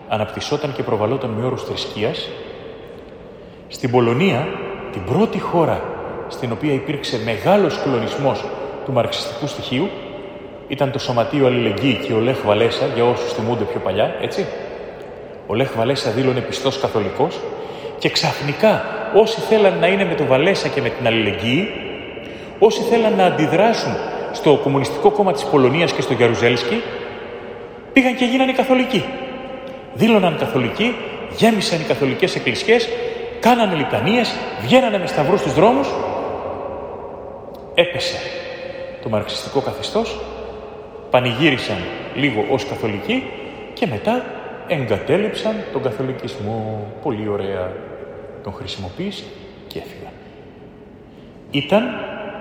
αναπτυσσόταν 0.07 0.73
και 0.73 0.83
προβαλόταν 0.83 1.29
με 1.29 1.45
όρους 1.45 1.63
θρησκείας, 1.63 2.29
στην 3.67 3.91
Πολωνία, 3.91 4.47
την 4.91 5.03
πρώτη 5.03 5.39
χώρα 5.39 5.98
στην 6.29 6.51
οποία 6.51 6.73
υπήρξε 6.73 7.19
μεγάλος 7.25 7.79
κλονισμός 7.83 8.45
του 8.85 8.91
μαρξιστικού 8.91 9.47
στοιχείου, 9.47 9.89
ήταν 10.67 10.91
το 10.91 10.99
Σωματείο 10.99 11.45
Αλληλεγγύη 11.45 11.99
και 12.05 12.13
ο 12.13 12.19
Λέχ 12.19 12.37
Βαλέσα, 12.45 12.85
για 12.95 13.05
όσους 13.05 13.33
θυμούνται 13.33 13.63
πιο 13.63 13.79
παλιά, 13.79 14.15
έτσι. 14.21 14.45
Ο 15.47 15.53
Λέχ 15.53 15.71
Βαλέσα 15.75 16.11
δήλωνε 16.11 16.39
πιστός 16.39 16.79
καθολικός 16.79 17.39
και 17.97 18.09
ξαφνικά 18.09 18.83
όσοι 19.15 19.39
θέλαν 19.39 19.77
να 19.79 19.87
είναι 19.87 20.05
με 20.05 20.15
το 20.15 20.25
Βαλέσα 20.25 20.67
και 20.67 20.81
με 20.81 20.89
την 20.89 21.07
αλληλεγγύη, 21.07 21.71
όσοι 22.59 22.81
θέλαν 22.81 23.15
να 23.15 23.25
αντιδράσουν 23.25 23.91
στο 24.31 24.59
Κομμουνιστικό 24.63 25.11
Κόμμα 25.11 25.31
της 25.31 25.43
Πολωνίας 25.43 25.91
και 25.91 26.01
στο 26.01 26.13
Γιαρουζέλσκι, 26.13 26.81
πήγαν 27.93 28.15
και 28.15 28.25
γίνανε 28.25 28.51
καθολικοί. 28.51 29.03
Δήλωναν 29.93 30.37
καθολικοί, 30.39 30.95
γέμισαν 31.37 31.79
οι 31.79 31.83
καθολικές 31.83 32.35
εκκλησιές, 32.35 32.89
κάνανε 33.39 33.75
λιτανίες, 33.75 34.35
βγαίνανε 34.61 34.97
με 34.97 35.07
σταυρούς 35.07 35.39
στους 35.39 35.53
δρόμους. 35.53 35.87
Έπεσε 37.79 38.17
το 39.01 39.09
μαρξιστικό 39.09 39.61
καθεστώς 39.61 40.19
πανηγύρισαν 41.09 41.77
λίγο 42.15 42.45
ως 42.49 42.65
καθολικοί 42.65 43.23
και 43.73 43.87
μετά 43.87 44.25
εγκατέλειψαν 44.67 45.55
τον 45.71 45.81
καθολικισμό. 45.81 46.87
Πολύ 47.01 47.27
ωραία 47.27 47.71
τον 48.43 48.53
χρησιμοποίησαν 48.53 49.27
και 49.67 49.79
έφυγαν. 49.79 50.11
Ήταν 51.51 51.83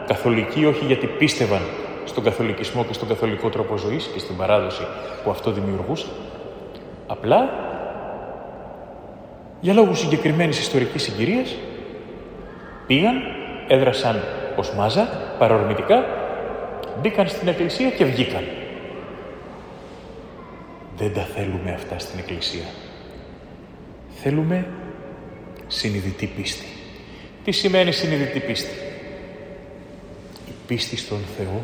καθολικοί 0.06 0.64
όχι 0.64 0.84
γιατί 0.84 1.06
πίστευαν 1.06 1.62
στον 2.04 2.24
καθολικισμό 2.24 2.84
και 2.84 2.92
στον 2.92 3.08
καθολικό 3.08 3.48
τρόπο 3.48 3.76
ζωής 3.76 4.10
και 4.12 4.18
στην 4.18 4.36
παράδοση 4.36 4.82
που 5.24 5.30
αυτό 5.30 5.50
δημιουργούσε, 5.50 6.06
απλά 7.06 7.50
για 9.60 9.72
λόγους 9.72 9.98
συγκεκριμένης 9.98 10.60
ιστορικής 10.60 11.02
συγκυρίας 11.02 11.54
πήγαν, 12.86 13.22
έδρασαν 13.68 14.22
ως 14.58 14.74
μάζα, 14.74 15.08
παρορμητικά, 15.38 16.04
μπήκαν 17.00 17.28
στην 17.28 17.48
εκκλησία 17.48 17.90
και 17.90 18.04
βγήκαν. 18.04 18.44
Δεν 20.96 21.14
τα 21.14 21.20
θέλουμε 21.20 21.72
αυτά 21.74 21.98
στην 21.98 22.18
Εκκλησία. 22.18 22.64
Θέλουμε 24.22 24.66
συνειδητή 25.66 26.26
πίστη. 26.26 26.66
Τι 27.44 27.52
σημαίνει 27.52 27.92
συνειδητή 27.92 28.40
πίστη; 28.40 28.74
Η 30.48 30.52
πίστη 30.66 30.96
στον 30.96 31.18
Θεό 31.36 31.62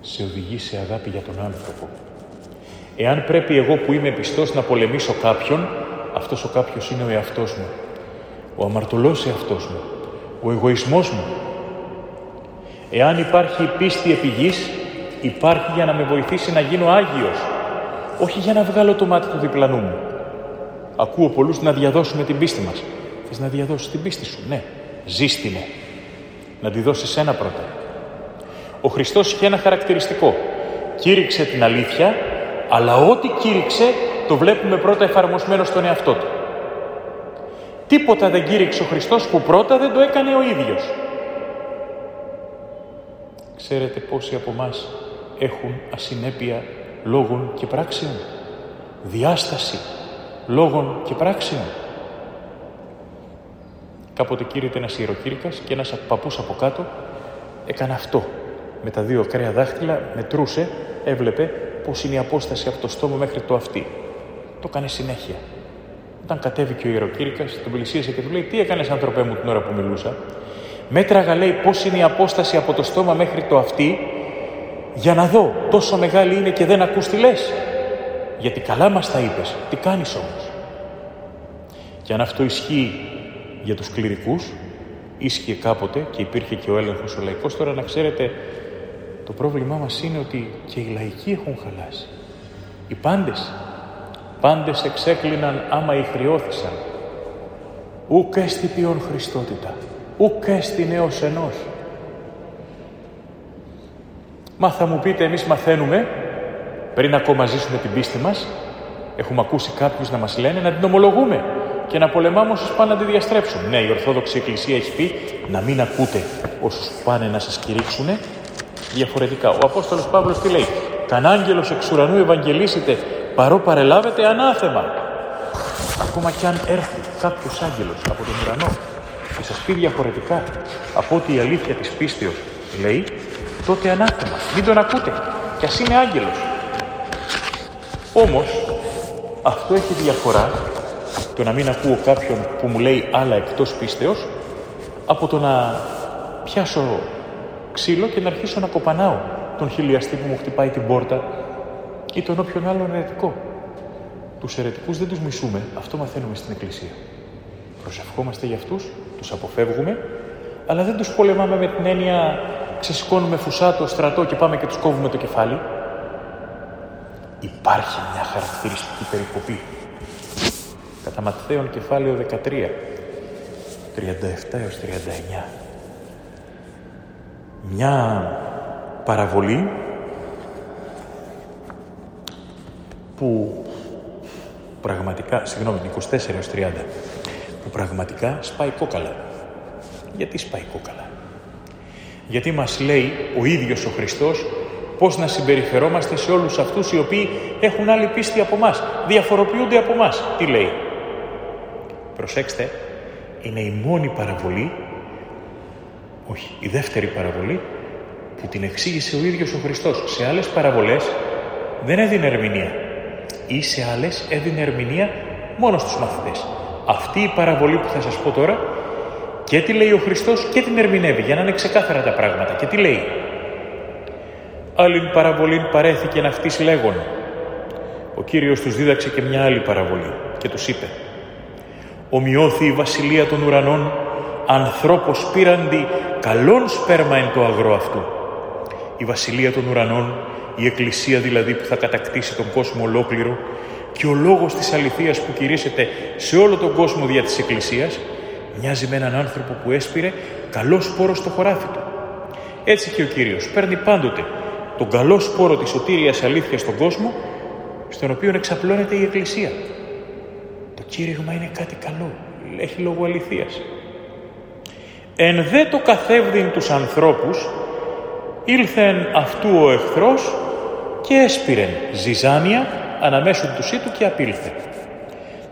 σε 0.00 0.22
οδηγεί 0.22 0.58
σε 0.58 0.76
αγάπη 0.76 1.10
για 1.10 1.20
τον 1.20 1.44
άνθρωπο. 1.44 1.88
Εάν 2.96 3.24
πρέπει 3.24 3.56
εγώ 3.56 3.76
που 3.76 3.92
είμαι 3.92 4.10
πιστός 4.10 4.54
να 4.54 4.62
πολεμήσω 4.62 5.12
κάποιον, 5.22 5.68
αυτός 6.14 6.44
ο 6.44 6.48
κάποιος 6.48 6.90
είναι 6.90 7.02
ο 7.02 7.08
εαυτός 7.08 7.56
μου. 7.56 7.66
Ο 8.56 8.64
αμαρτωλός 8.64 9.26
εαυτός 9.26 9.66
μου. 9.66 9.80
Ο 10.42 10.50
εγωισμός 10.50 11.10
μου. 11.10 11.24
Εάν 12.90 13.18
υπάρχει 13.18 13.70
πίστη 13.78 14.12
επί 14.12 14.26
γης, 14.26 14.70
υπάρχει 15.20 15.70
για 15.74 15.84
να 15.84 15.92
με 15.92 16.02
βοηθήσει 16.02 16.52
να 16.52 16.60
γίνω 16.60 16.88
Άγιος 16.88 17.38
όχι 18.20 18.38
για 18.38 18.52
να 18.52 18.62
βγάλω 18.62 18.94
το 18.94 19.06
μάτι 19.06 19.26
του 19.28 19.38
διπλανού 19.38 19.76
μου. 19.76 19.94
Ακούω 20.96 21.28
πολλούς 21.28 21.60
να 21.60 21.72
διαδώσουμε 21.72 22.22
την 22.22 22.38
πίστη 22.38 22.60
μας. 22.60 22.82
Θες 23.28 23.38
να 23.38 23.48
διαδώσεις 23.48 23.90
την 23.90 24.02
πίστη 24.02 24.24
σου, 24.24 24.38
ναι. 24.48 24.62
Ζήστηνε. 25.06 25.64
Να 26.60 26.70
τη 26.70 26.80
δώσεις 26.80 27.16
ένα 27.16 27.32
πρώτα. 27.32 27.64
Ο 28.80 28.88
Χριστός 28.88 29.32
είχε 29.32 29.46
ένα 29.46 29.56
χαρακτηριστικό. 29.56 30.34
Κήρυξε 31.00 31.44
την 31.44 31.64
αλήθεια, 31.64 32.14
αλλά 32.68 32.96
ό,τι 32.96 33.28
κήρυξε 33.28 33.84
το 34.28 34.36
βλέπουμε 34.36 34.76
πρώτα 34.76 35.04
εφαρμοσμένο 35.04 35.64
στον 35.64 35.84
εαυτό 35.84 36.12
του. 36.12 36.26
Τίποτα 37.86 38.28
δεν 38.28 38.44
κήρυξε 38.44 38.82
ο 38.82 38.86
Χριστός 38.86 39.26
που 39.26 39.40
πρώτα 39.40 39.78
δεν 39.78 39.92
το 39.92 40.00
έκανε 40.00 40.34
ο 40.34 40.42
ίδιος. 40.42 40.82
Ξέρετε 43.62 44.00
πόσοι 44.00 44.34
από 44.34 44.50
εμάς 44.50 44.88
έχουν 45.38 45.74
ασυνέπεια 45.94 46.62
λόγων 47.04 47.52
και 47.54 47.66
πράξεων; 47.66 48.12
Διάσταση 49.02 49.78
λόγων 50.46 51.00
και 51.04 51.14
πράξεων. 51.14 51.62
Κάποτε 54.14 54.44
κήρυτε 54.44 54.78
ένας 54.78 54.98
ιεροκήρυκας 54.98 55.58
και 55.66 55.72
ένας 55.72 55.94
παππούς 56.08 56.38
από 56.38 56.52
κάτω 56.52 56.86
έκανε 57.66 57.92
αυτό. 57.92 58.24
Με 58.84 58.90
τα 58.90 59.02
δύο 59.02 59.20
ακραία 59.20 59.52
δάχτυλα 59.52 60.00
μετρούσε, 60.14 60.68
έβλεπε 61.04 61.50
πώς 61.84 62.04
είναι 62.04 62.14
η 62.14 62.18
απόσταση 62.18 62.68
από 62.68 62.78
το 62.78 62.88
στόμα 62.88 63.16
μέχρι 63.16 63.40
το 63.40 63.54
αυτί. 63.54 63.86
Το 64.60 64.68
έκανε 64.70 64.88
συνέχεια. 64.88 65.34
Όταν 66.24 66.38
κατέβηκε 66.38 66.88
ο 66.88 66.90
ιεροκήρυκας, 66.90 67.62
τον 67.62 67.72
πλησίασε 67.72 68.12
και 68.12 68.22
του 68.22 68.30
λέει 68.30 68.42
«Τι 68.42 68.60
έκανες 68.60 68.90
άνθρωπέ 68.90 69.22
μου 69.22 69.34
την 69.34 69.48
ώρα 69.48 69.60
που 69.60 69.74
μιλούσα» 69.74 70.16
Μέτραγα 70.92 71.34
λέει 71.34 71.52
πώς 71.52 71.84
είναι 71.84 71.96
η 71.96 72.02
απόσταση 72.02 72.56
από 72.56 72.72
το 72.72 72.82
στόμα 72.82 73.14
μέχρι 73.14 73.42
το 73.42 73.58
αυτί 73.58 73.98
για 74.94 75.14
να 75.14 75.26
δω 75.26 75.52
τόσο 75.70 75.96
μεγάλη 75.96 76.36
είναι 76.36 76.50
και 76.50 76.66
δεν 76.66 76.82
ακούς 76.82 77.08
τι 77.08 77.16
λες. 77.16 77.52
Γιατί 78.38 78.60
καλά 78.60 78.88
μας 78.88 79.12
τα 79.12 79.18
είπες. 79.18 79.54
Τι 79.70 79.76
κάνεις 79.76 80.14
όμως; 80.14 80.50
Και 82.02 82.12
αν 82.12 82.20
αυτό 82.20 82.42
ισχύει 82.42 82.92
για 83.62 83.74
τους 83.74 83.90
κληρικούς, 83.90 84.52
ίσχυε 85.18 85.54
κάποτε 85.54 86.06
και 86.10 86.22
υπήρχε 86.22 86.54
και 86.54 86.70
ο 86.70 86.78
έλεγχος 86.78 87.16
ο 87.16 87.22
λαϊκός, 87.22 87.56
τώρα 87.56 87.72
να 87.72 87.82
ξέρετε 87.82 88.30
το 89.24 89.32
πρόβλημά 89.32 89.76
μας 89.76 90.02
είναι 90.02 90.18
ότι 90.18 90.50
και 90.66 90.80
οι 90.80 90.90
λαϊκοί 90.94 91.30
έχουν 91.30 91.58
χαλάσει. 91.62 92.06
Οι 92.88 92.94
πάντες, 92.94 93.52
πάντες 94.40 94.84
εξέκλειναν 94.84 95.64
άμα 95.70 95.94
ηχριώθησαν. 95.94 96.72
Ουκ 98.08 98.36
έστι 98.36 98.66
ποιον 98.66 99.00
Χριστότητα, 99.00 99.74
ουκ 100.20 100.46
έστι 100.46 100.84
νέος 100.84 101.22
ενός. 101.22 101.54
Μα 104.58 104.70
θα 104.70 104.86
μου 104.86 104.98
πείτε, 104.98 105.24
εμείς 105.24 105.44
μαθαίνουμε, 105.44 106.06
πριν 106.94 107.14
ακόμα 107.14 107.46
ζήσουμε 107.46 107.78
την 107.78 107.92
πίστη 107.92 108.18
μας, 108.18 108.46
έχουμε 109.16 109.40
ακούσει 109.40 109.70
κάποιους 109.70 110.10
να 110.10 110.18
μας 110.18 110.38
λένε 110.38 110.60
να 110.60 110.72
την 110.72 110.84
ομολογούμε 110.84 111.44
και 111.86 111.98
να 111.98 112.08
πολεμάμε 112.08 112.52
όσους 112.52 112.70
πάνε 112.70 112.94
να 112.94 113.00
τη 113.00 113.04
διαστρέψουν. 113.04 113.68
Ναι, 113.68 113.76
η 113.76 113.90
Ορθόδοξη 113.90 114.36
Εκκλησία 114.38 114.76
έχει 114.76 114.96
πει 114.96 115.14
να 115.48 115.60
μην 115.60 115.80
ακούτε 115.80 116.22
όσους 116.62 116.88
πάνε 117.04 117.26
να 117.26 117.38
σας 117.38 117.58
κηρύξουν 117.58 118.06
διαφορετικά. 118.94 119.48
Ο 119.48 119.58
Απόστολος 119.62 120.06
Παύλος 120.06 120.38
τι 120.38 120.48
λέει, 120.48 120.66
«Καν 121.06 121.26
άγγελος 121.26 121.70
εξ 121.70 121.92
ουρανού 121.92 122.16
ευαγγελίσετε, 122.16 122.96
παρό 123.34 123.58
παρελάβετε 123.58 124.26
ανάθεμα». 124.26 124.84
Ακόμα 126.08 126.30
κι 126.30 126.46
αν 126.46 126.60
έρθει 126.68 127.00
κάποιος 127.20 127.62
άγγελος 127.62 127.98
από 128.10 128.22
τον 128.24 128.34
ουρανό 128.44 128.89
και 129.36 129.42
σας 129.42 129.58
πει 129.58 129.72
διαφορετικά 129.72 130.42
από 130.94 131.16
ότι 131.16 131.34
η 131.34 131.38
αλήθεια 131.38 131.74
της 131.74 131.88
πίστεως 131.88 132.34
λέει, 132.80 133.04
τότε 133.66 133.90
ανάθεμα. 133.90 134.36
Μην 134.54 134.64
τον 134.64 134.78
ακούτε. 134.78 135.12
Κι 135.58 135.64
ας 135.64 135.78
είναι 135.80 135.96
άγγελος. 135.96 136.38
Όμως, 138.12 138.46
αυτό 139.42 139.74
έχει 139.74 139.92
διαφορά 139.92 140.50
το 141.34 141.42
να 141.42 141.52
μην 141.52 141.68
ακούω 141.68 141.98
κάποιον 142.04 142.38
που 142.60 142.66
μου 142.66 142.78
λέει 142.78 143.08
άλλα 143.12 143.34
εκτός 143.36 143.72
πίστεως 143.72 144.26
από 145.06 145.26
το 145.26 145.38
να 145.38 145.80
πιάσω 146.44 147.00
ξύλο 147.72 148.06
και 148.06 148.20
να 148.20 148.28
αρχίσω 148.28 148.60
να 148.60 148.66
κοπανάω 148.66 149.16
τον 149.58 149.70
χιλιαστή 149.70 150.16
που 150.16 150.28
μου 150.28 150.36
χτυπάει 150.36 150.68
την 150.68 150.86
πόρτα 150.86 151.24
ή 152.14 152.22
τον 152.22 152.38
όποιον 152.38 152.68
άλλον 152.68 152.94
ερετικό. 152.94 153.34
Τους 154.40 154.58
ερετικούς 154.58 154.98
δεν 154.98 155.08
τους 155.08 155.18
μισούμε, 155.18 155.62
αυτό 155.78 155.96
μαθαίνουμε 155.96 156.34
στην 156.34 156.52
Εκκλησία. 156.52 156.88
Προσευχόμαστε 157.82 158.46
για 158.46 158.56
αυτούς, 158.56 158.84
τους 159.18 159.32
αποφεύγουμε, 159.32 159.98
αλλά 160.66 160.82
δεν 160.84 160.96
τους 160.96 161.08
πολεμάμε 161.14 161.56
με 161.56 161.66
την 161.66 161.86
έννοια 161.86 162.38
ξεσηκώνουμε 162.80 163.36
φουσάτο, 163.36 163.86
στρατό 163.86 164.24
και 164.24 164.34
πάμε 164.34 164.56
και 164.56 164.66
τους 164.66 164.76
κόβουμε 164.76 165.08
το 165.08 165.16
κεφάλι. 165.16 165.58
Υπάρχει 167.40 167.98
μια 168.12 168.24
χαρακτηριστική 168.24 169.04
περικοπή. 169.10 169.60
Κατά 171.04 171.22
Ματθαίον 171.22 171.70
κεφάλαιο 171.70 172.16
13, 172.16 172.70
37 173.96 174.58
έως 174.62 174.78
39. 175.40 175.44
Μια 177.62 178.26
παραβολή 179.04 179.70
που 183.16 183.62
πραγματικά, 184.80 185.44
συγγνώμη, 185.44 185.78
24 185.78 186.34
έως 186.34 186.50
30, 186.54 186.84
που 187.62 187.70
πραγματικά 187.70 188.38
σπάει 188.40 188.70
κόκαλα. 188.78 189.16
Γιατί 190.16 190.38
σπάει 190.38 190.62
κόκαλα; 190.72 191.10
Γιατί 192.28 192.52
μας 192.52 192.80
λέει 192.80 193.12
ο 193.40 193.44
ίδιος 193.44 193.84
ο 193.84 193.90
Χριστός 193.90 194.46
πώς 194.98 195.18
να 195.18 195.26
συμπεριφερόμαστε 195.26 196.16
σε 196.16 196.32
όλους 196.32 196.58
αυτούς 196.58 196.92
οι 196.92 196.98
οποίοι 196.98 197.28
έχουν 197.60 197.88
άλλη 197.88 198.06
πίστη 198.06 198.40
από 198.40 198.56
μας, 198.56 198.82
διαφοροποιούνται 199.06 199.78
από 199.78 199.94
μας. 199.94 200.22
Τι 200.38 200.46
λέει; 200.46 200.70
Προσέξτε, 202.16 202.70
είναι 203.42 203.60
η 203.60 203.80
μόνη 203.84 204.08
παραβολή, 204.08 204.72
όχι, 206.26 206.54
η 206.60 206.68
δεύτερη 206.68 207.06
παραβολή, 207.06 207.60
που 208.40 208.46
την 208.46 208.62
εξήγησε 208.62 209.16
ο 209.16 209.18
ίδιος 209.18 209.52
ο 209.52 209.58
Χριστός. 209.62 210.02
Σε 210.06 210.26
άλλες 210.26 210.48
παραβολές 210.48 211.10
δεν 211.84 211.98
έδινε 211.98 212.26
ερμηνεία 212.26 212.72
ή 213.46 213.62
σε 213.62 213.86
άλλες 213.92 214.26
έδινε 214.30 214.60
ερμηνεία 214.60 215.10
μόνο 215.56 215.78
στους 215.78 215.98
μαθητές. 215.98 216.46
Αυτή 216.90 217.20
η 217.20 217.32
παραβολή 217.34 217.76
που 217.76 217.88
θα 217.88 218.00
σας 218.00 218.16
πω 218.16 218.30
τώρα 218.30 218.58
και 219.44 219.60
τι 219.60 219.72
λέει 219.72 219.92
ο 219.92 219.98
Χριστός 219.98 220.48
και 220.52 220.60
την 220.60 220.78
ερμηνεύει 220.78 221.22
για 221.22 221.34
να 221.34 221.40
είναι 221.40 221.52
ξεκάθαρα 221.52 222.02
τα 222.02 222.12
πράγματα. 222.12 222.52
Και 222.52 222.66
τι 222.66 222.76
λέει; 222.76 223.02
Άλλην 224.74 225.10
παραβολήν 225.12 225.68
παρέθηκε 225.70 226.20
να 226.20 226.28
αυτής 226.28 226.60
λέγον. 226.60 226.94
Ο 228.14 228.22
Κύριος 228.22 228.60
τους 228.60 228.74
δίδαξε 228.74 229.08
και 229.08 229.22
μια 229.22 229.44
άλλη 229.44 229.60
παραβολή 229.60 230.12
και 230.38 230.48
τους 230.48 230.68
είπε 230.68 230.86
«Ομοιώθη 232.10 232.66
η 232.66 232.72
βασιλεία 232.72 233.26
των 233.26 233.42
ουρανών 233.42 233.92
ανθρώπος 234.46 235.30
πήραντι 235.32 235.86
καλόν 236.20 236.68
σπέρμα 236.68 237.16
εν 237.16 237.30
το 237.34 237.44
αγρό 237.44 237.74
αυτού». 237.74 238.02
Η 238.96 239.04
βασιλεία 239.04 239.52
των 239.52 239.62
ουρανών, 239.70 240.14
η 240.56 240.66
εκκλησία 240.66 241.18
δηλαδή 241.18 241.54
που 241.54 241.64
θα 241.64 241.76
κατακτήσει 241.76 242.36
τον 242.36 242.46
κόσμο 242.54 242.84
ολόκληρο 242.84 243.38
και 244.00 244.06
ο 244.06 244.14
λόγος 244.14 244.54
της 244.54 244.72
αληθείας 244.72 245.20
που 245.20 245.32
κηρύσσεται 245.32 245.88
σε 246.16 246.36
όλο 246.36 246.56
τον 246.56 246.74
κόσμο 246.74 247.06
δια 247.06 247.22
της 247.22 247.38
εκκλησίας 247.38 247.98
Μοιάζει 248.60 248.86
με 248.86 248.96
έναν 248.96 249.14
άνθρωπο 249.14 249.52
που 249.52 249.70
έσπηρε 249.70 250.12
καλός 250.50 250.84
σπόρος 250.84 251.18
στο 251.18 251.30
χωράφι 251.30 251.66
του. 251.66 251.80
Έτσι 252.64 252.90
και 252.90 253.02
ο 253.02 253.04
Κύριος 253.04 253.50
παίρνει 253.50 253.76
πάντοτε 253.76 254.24
τον 254.78 254.90
καλό 254.90 255.20
σπόρο 255.20 255.56
της 255.56 255.70
σωτήριας 255.70 256.22
αλήθειας 256.22 256.60
στον 256.60 256.76
κόσμο, 256.76 257.12
στον 257.88 258.10
οποίο 258.10 258.32
εξαπλώνεται 258.34 258.94
η 258.94 259.02
Εκκλησία. 259.02 259.50
Το 260.74 260.82
κήρυγμα 260.88 261.32
είναι 261.32 261.50
κάτι 261.58 261.74
καλό, 261.74 262.10
έχει 262.58 262.80
λόγο 262.80 263.04
αληθείας. 263.04 263.60
Εν 265.16 265.44
δε 265.50 265.64
το 265.64 265.78
καθεύδιν 265.78 266.50
τους 266.50 266.70
ανθρώπους, 266.70 267.48
ήλθεν 268.44 269.06
αυτού 269.14 269.48
ο 269.62 269.70
εχθρός 269.70 270.34
και 271.00 271.14
έσπηρεν 271.14 271.70
ζυζάνια 271.92 272.66
αναμέσου 273.00 273.46
του 273.56 273.62
σύτου 273.62 273.92
και 273.98 274.04
απήλθε. 274.04 274.52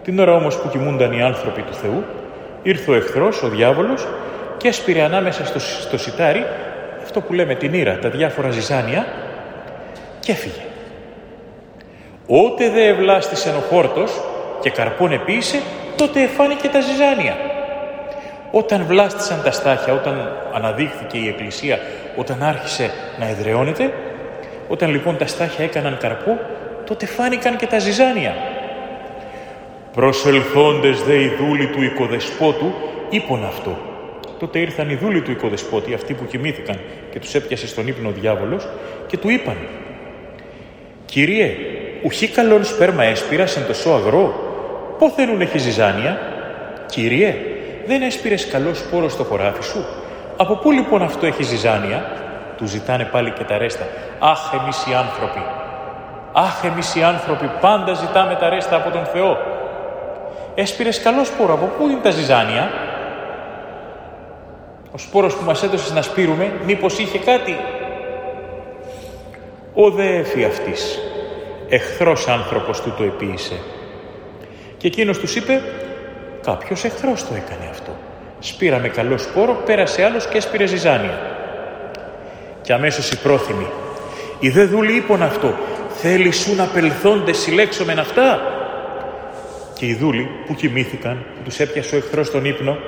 Την 0.03 0.19
ώρα 0.19 0.35
όμως 0.35 0.57
που 0.57 0.69
κοιμούνταν 0.69 1.13
οι 1.13 1.23
άνθρωποι 1.23 1.63
του 1.63 1.75
Θεού, 1.75 2.05
ήρθε 2.63 2.91
ο 2.91 2.95
εχθρός, 2.95 3.43
ο 3.43 3.49
διάβολος 3.49 4.07
και 4.57 4.69
έσπηρε 4.69 5.03
ανάμεσα 5.03 5.47
στο, 5.47 5.59
στο 5.59 5.99
σιτάρι 5.99 6.47
αυτό 7.03 7.21
που 7.21 7.33
λέμε 7.33 7.55
την 7.55 7.75
ήρα, 7.75 7.99
τα 7.99 8.09
διάφορα 8.09 8.51
ζυζάνια 8.51 9.07
και 10.21 10.33
έφυγε. 10.33 10.63
Ότε 12.27 12.71
δε 12.71 12.87
ευλάστησε 12.87 13.49
ο 13.49 13.61
χόρτος 13.61 14.21
και 14.61 14.71
καρπόν 14.71 15.13
επίησε, 15.13 15.61
τότε 15.97 16.23
εφάνηκε 16.23 16.69
τα 16.69 16.81
ζυζάνια. 16.81 17.37
Όταν 18.51 18.85
βλάστησαν 18.85 19.43
τα 19.43 19.51
στάχια, 19.51 19.93
όταν 19.93 20.33
αναδείχθηκε 20.55 21.19
η 21.19 21.29
Εκκλησία, 21.29 21.79
όταν 22.17 22.43
άρχισε 22.43 22.91
να 23.19 23.29
εδραιώνεται, 23.29 23.93
όταν 24.69 24.91
λοιπόν 24.91 25.17
τα 25.17 25.27
στάχια 25.27 25.65
έκαναν 25.65 25.97
καρπό, 26.01 26.39
τότε 26.89 27.07
φάνηκαν 27.07 27.57
και 27.57 27.67
τα 27.67 27.79
ζυζάνια. 27.79 28.35
Προσελθόντες 29.93 31.03
δε 31.03 31.15
οι 31.15 31.29
δούλοι 31.29 31.67
του 31.67 31.83
οικοδεσπότου, 31.83 32.73
είπον 33.11 33.45
αυτό. 33.45 33.77
Τότε 34.39 34.59
ήρθαν 34.59 34.91
οι 34.91 34.95
δούλοι 34.95 35.21
του 35.21 35.31
οικοδεσπότη, 35.31 35.95
αυτοί 35.95 36.15
που 36.15 36.27
κοιμήθηκαν 36.27 36.81
και 37.11 37.19
τους 37.19 37.35
έπιασε 37.35 37.67
στον 37.67 37.87
ύπνο 37.87 38.09
ο 38.09 38.13
διάβολος 38.13 38.69
και 39.07 39.17
του 39.17 39.29
είπαν 39.29 39.57
«Κύριε, 41.05 41.57
ουχή 42.03 42.29
καλόν 42.29 42.65
σπέρμα 42.65 43.05
έσπηρας 43.05 43.57
εν 43.57 43.67
τόσο 43.67 43.91
αγρό, 43.91 44.35
πόθενουν 44.99 45.41
έχει 45.41 45.59
ζυζάνια» 45.59 46.19
«Κύριε, 46.87 47.35
δεν 47.87 48.03
έσπηρες 48.03 48.47
καλό 48.47 48.75
σπόρο 48.75 49.09
στο 49.09 49.25
χωράφι 49.25 49.63
σου, 49.63 49.85
από 50.37 50.57
πού 50.57 50.73
λοιπόν 50.73 51.03
αυτό 51.03 51.27
έχει 51.27 51.43
ζυζάνια» 51.43 52.13
Του 52.57 52.67
ζητάνε 52.67 53.05
πάλι 53.05 53.31
και 53.31 53.45
τα 53.45 53.59
ρέστα 53.59 53.87
«Αχ, 54.19 54.39
εμείς 54.63 54.87
οι 54.87 54.95
άνθρωποι, 54.95 55.41
αχ, 56.39 56.65
εμείς 56.65 56.95
οι 56.95 57.03
άνθρωποι 57.03 57.51
πάντα 57.61 57.95
ζητάμε 57.95 58.35
τα 58.35 58.49
ρέστα 58.49 58.77
από 58.77 58.91
τον 58.91 59.05
Θεό, 59.05 59.37
έσπηρες 60.55 61.01
καλό 61.01 61.25
σπόρο. 61.25 61.53
Από 61.53 61.67
πού 61.67 61.89
είναι 61.89 62.01
τα 62.03 62.11
ζυζάνια; 62.11 62.71
Ο 64.95 64.99
σπόρος 64.99 65.35
που 65.35 65.45
μας 65.45 65.63
έδωσε 65.63 65.95
να 65.95 66.03
σπείρουμε, 66.03 66.53
μήπως 66.65 66.99
είχε 66.99 67.19
κάτι; 67.19 67.57
Ο 69.75 69.91
δε 69.91 70.17
έφη 70.17 70.45
αυτής, 70.45 70.99
εχθρός 71.69 72.29
άνθρωπος 72.29 72.81
του 72.81 72.95
το 72.97 73.03
επίησε. 73.03 73.55
Και 74.77 74.87
εκείνος 74.87 75.19
τους 75.19 75.37
είπε, 75.37 75.63
κάποιος 76.43 76.85
εχθρός 76.85 77.29
το 77.29 77.35
έκανε 77.35 77.69
αυτό. 77.71 77.91
Σπήραμε 78.39 78.89
καλός 78.89 79.23
σπόρο, 79.23 79.53
πέρασε 79.53 80.05
άλλος 80.05 80.27
και 80.27 80.37
έσπηρε 80.37 80.67
ζυζάνια. 80.67 81.19
Και 82.63 82.73
αμέσως 82.73 83.11
οι 83.11 83.19
πρόθυμοι, 83.19 83.67
οι 84.39 84.49
δε 84.51 84.65
δούλοι 84.65 84.97
είπαν 84.97 85.23
αυτό, 85.23 85.55
θέλει 86.01 86.31
σου 86.33 86.55
να 86.55 86.65
πελθόνται 86.65 87.33
συλλέξομεν 87.33 87.99
αυτά, 87.99 88.41
και 89.75 89.87
οι 89.87 89.95
δούλοι 89.95 90.29
που 90.47 90.55
κοιμήθηκαν, 90.55 91.25
που 91.35 91.43
τους 91.45 91.59
έπιασε 91.59 91.95
ο 91.95 91.99
εχθρός 91.99 92.31
τον 92.31 92.45
ύπνο, 92.45 92.79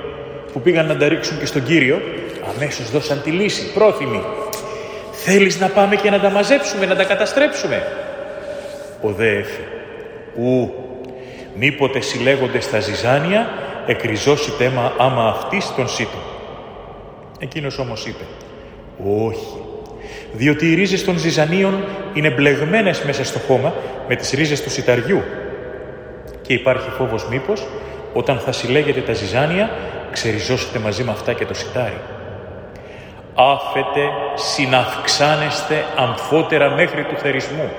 που 0.53 0.61
πήγαν 0.61 0.85
να 0.85 0.97
τα 0.97 1.07
ρίξουν 1.07 1.39
και 1.39 1.45
στον 1.45 1.63
Κύριο, 1.63 2.01
αμέσως 2.55 2.91
δώσαν 2.91 3.21
τη 3.21 3.31
λύση, 3.31 3.73
πρόθυμοι. 3.73 4.23
Θέλεις 5.11 5.59
να 5.59 5.67
πάμε 5.67 5.95
και 5.95 6.09
να 6.09 6.19
τα 6.19 6.29
μαζέψουμε, 6.29 6.85
να 6.85 6.95
τα 6.95 7.03
καταστρέψουμε; 7.03 7.83
Ο 9.01 9.11
δε 9.11 9.41
ου, 10.35 10.73
μήποτε 11.55 11.99
συλλέγονται 11.99 12.59
στα 12.59 12.79
ζυζάνια, 12.79 13.49
εκριζώσει 13.85 14.51
τέμα 14.57 14.93
άμα 14.97 15.27
αυτής 15.27 15.73
τον 15.75 15.87
σύτο. 15.87 16.17
Εκείνος 17.39 17.77
όμως 17.77 18.05
είπε, 18.05 18.23
όχι, 19.25 19.60
διότι 20.31 20.71
οι 20.71 20.73
ρίζες 20.75 21.03
των 21.03 21.17
ζυζανίων 21.17 21.83
είναι 22.13 22.29
μπλεγμένες 22.29 23.03
μέσα 23.03 23.25
στο 23.25 23.39
χώμα 23.39 23.73
με 24.07 24.15
τις 24.15 24.31
ρίζες 24.31 24.61
του 24.61 24.69
σιταριού 24.69 25.23
και 26.41 26.53
υπάρχει 26.53 26.89
φόβος 26.89 27.27
μήπως 27.27 27.67
όταν 28.13 28.39
θα 28.39 28.51
συλλέγετε 28.51 28.99
τα 28.99 29.13
ζυζάνια 29.13 29.69
ξεριζώσετε 30.11 30.79
μαζί 30.79 31.03
με 31.03 31.11
αυτά 31.11 31.33
και 31.33 31.45
το 31.45 31.53
σιτάρι. 31.53 32.01
άφετε 33.35 34.01
συναυξάνεστε 34.35 35.85
αμφότερα 35.95 36.69
μέχρι 36.69 37.03
του 37.03 37.15
θερισμού. 37.17 37.69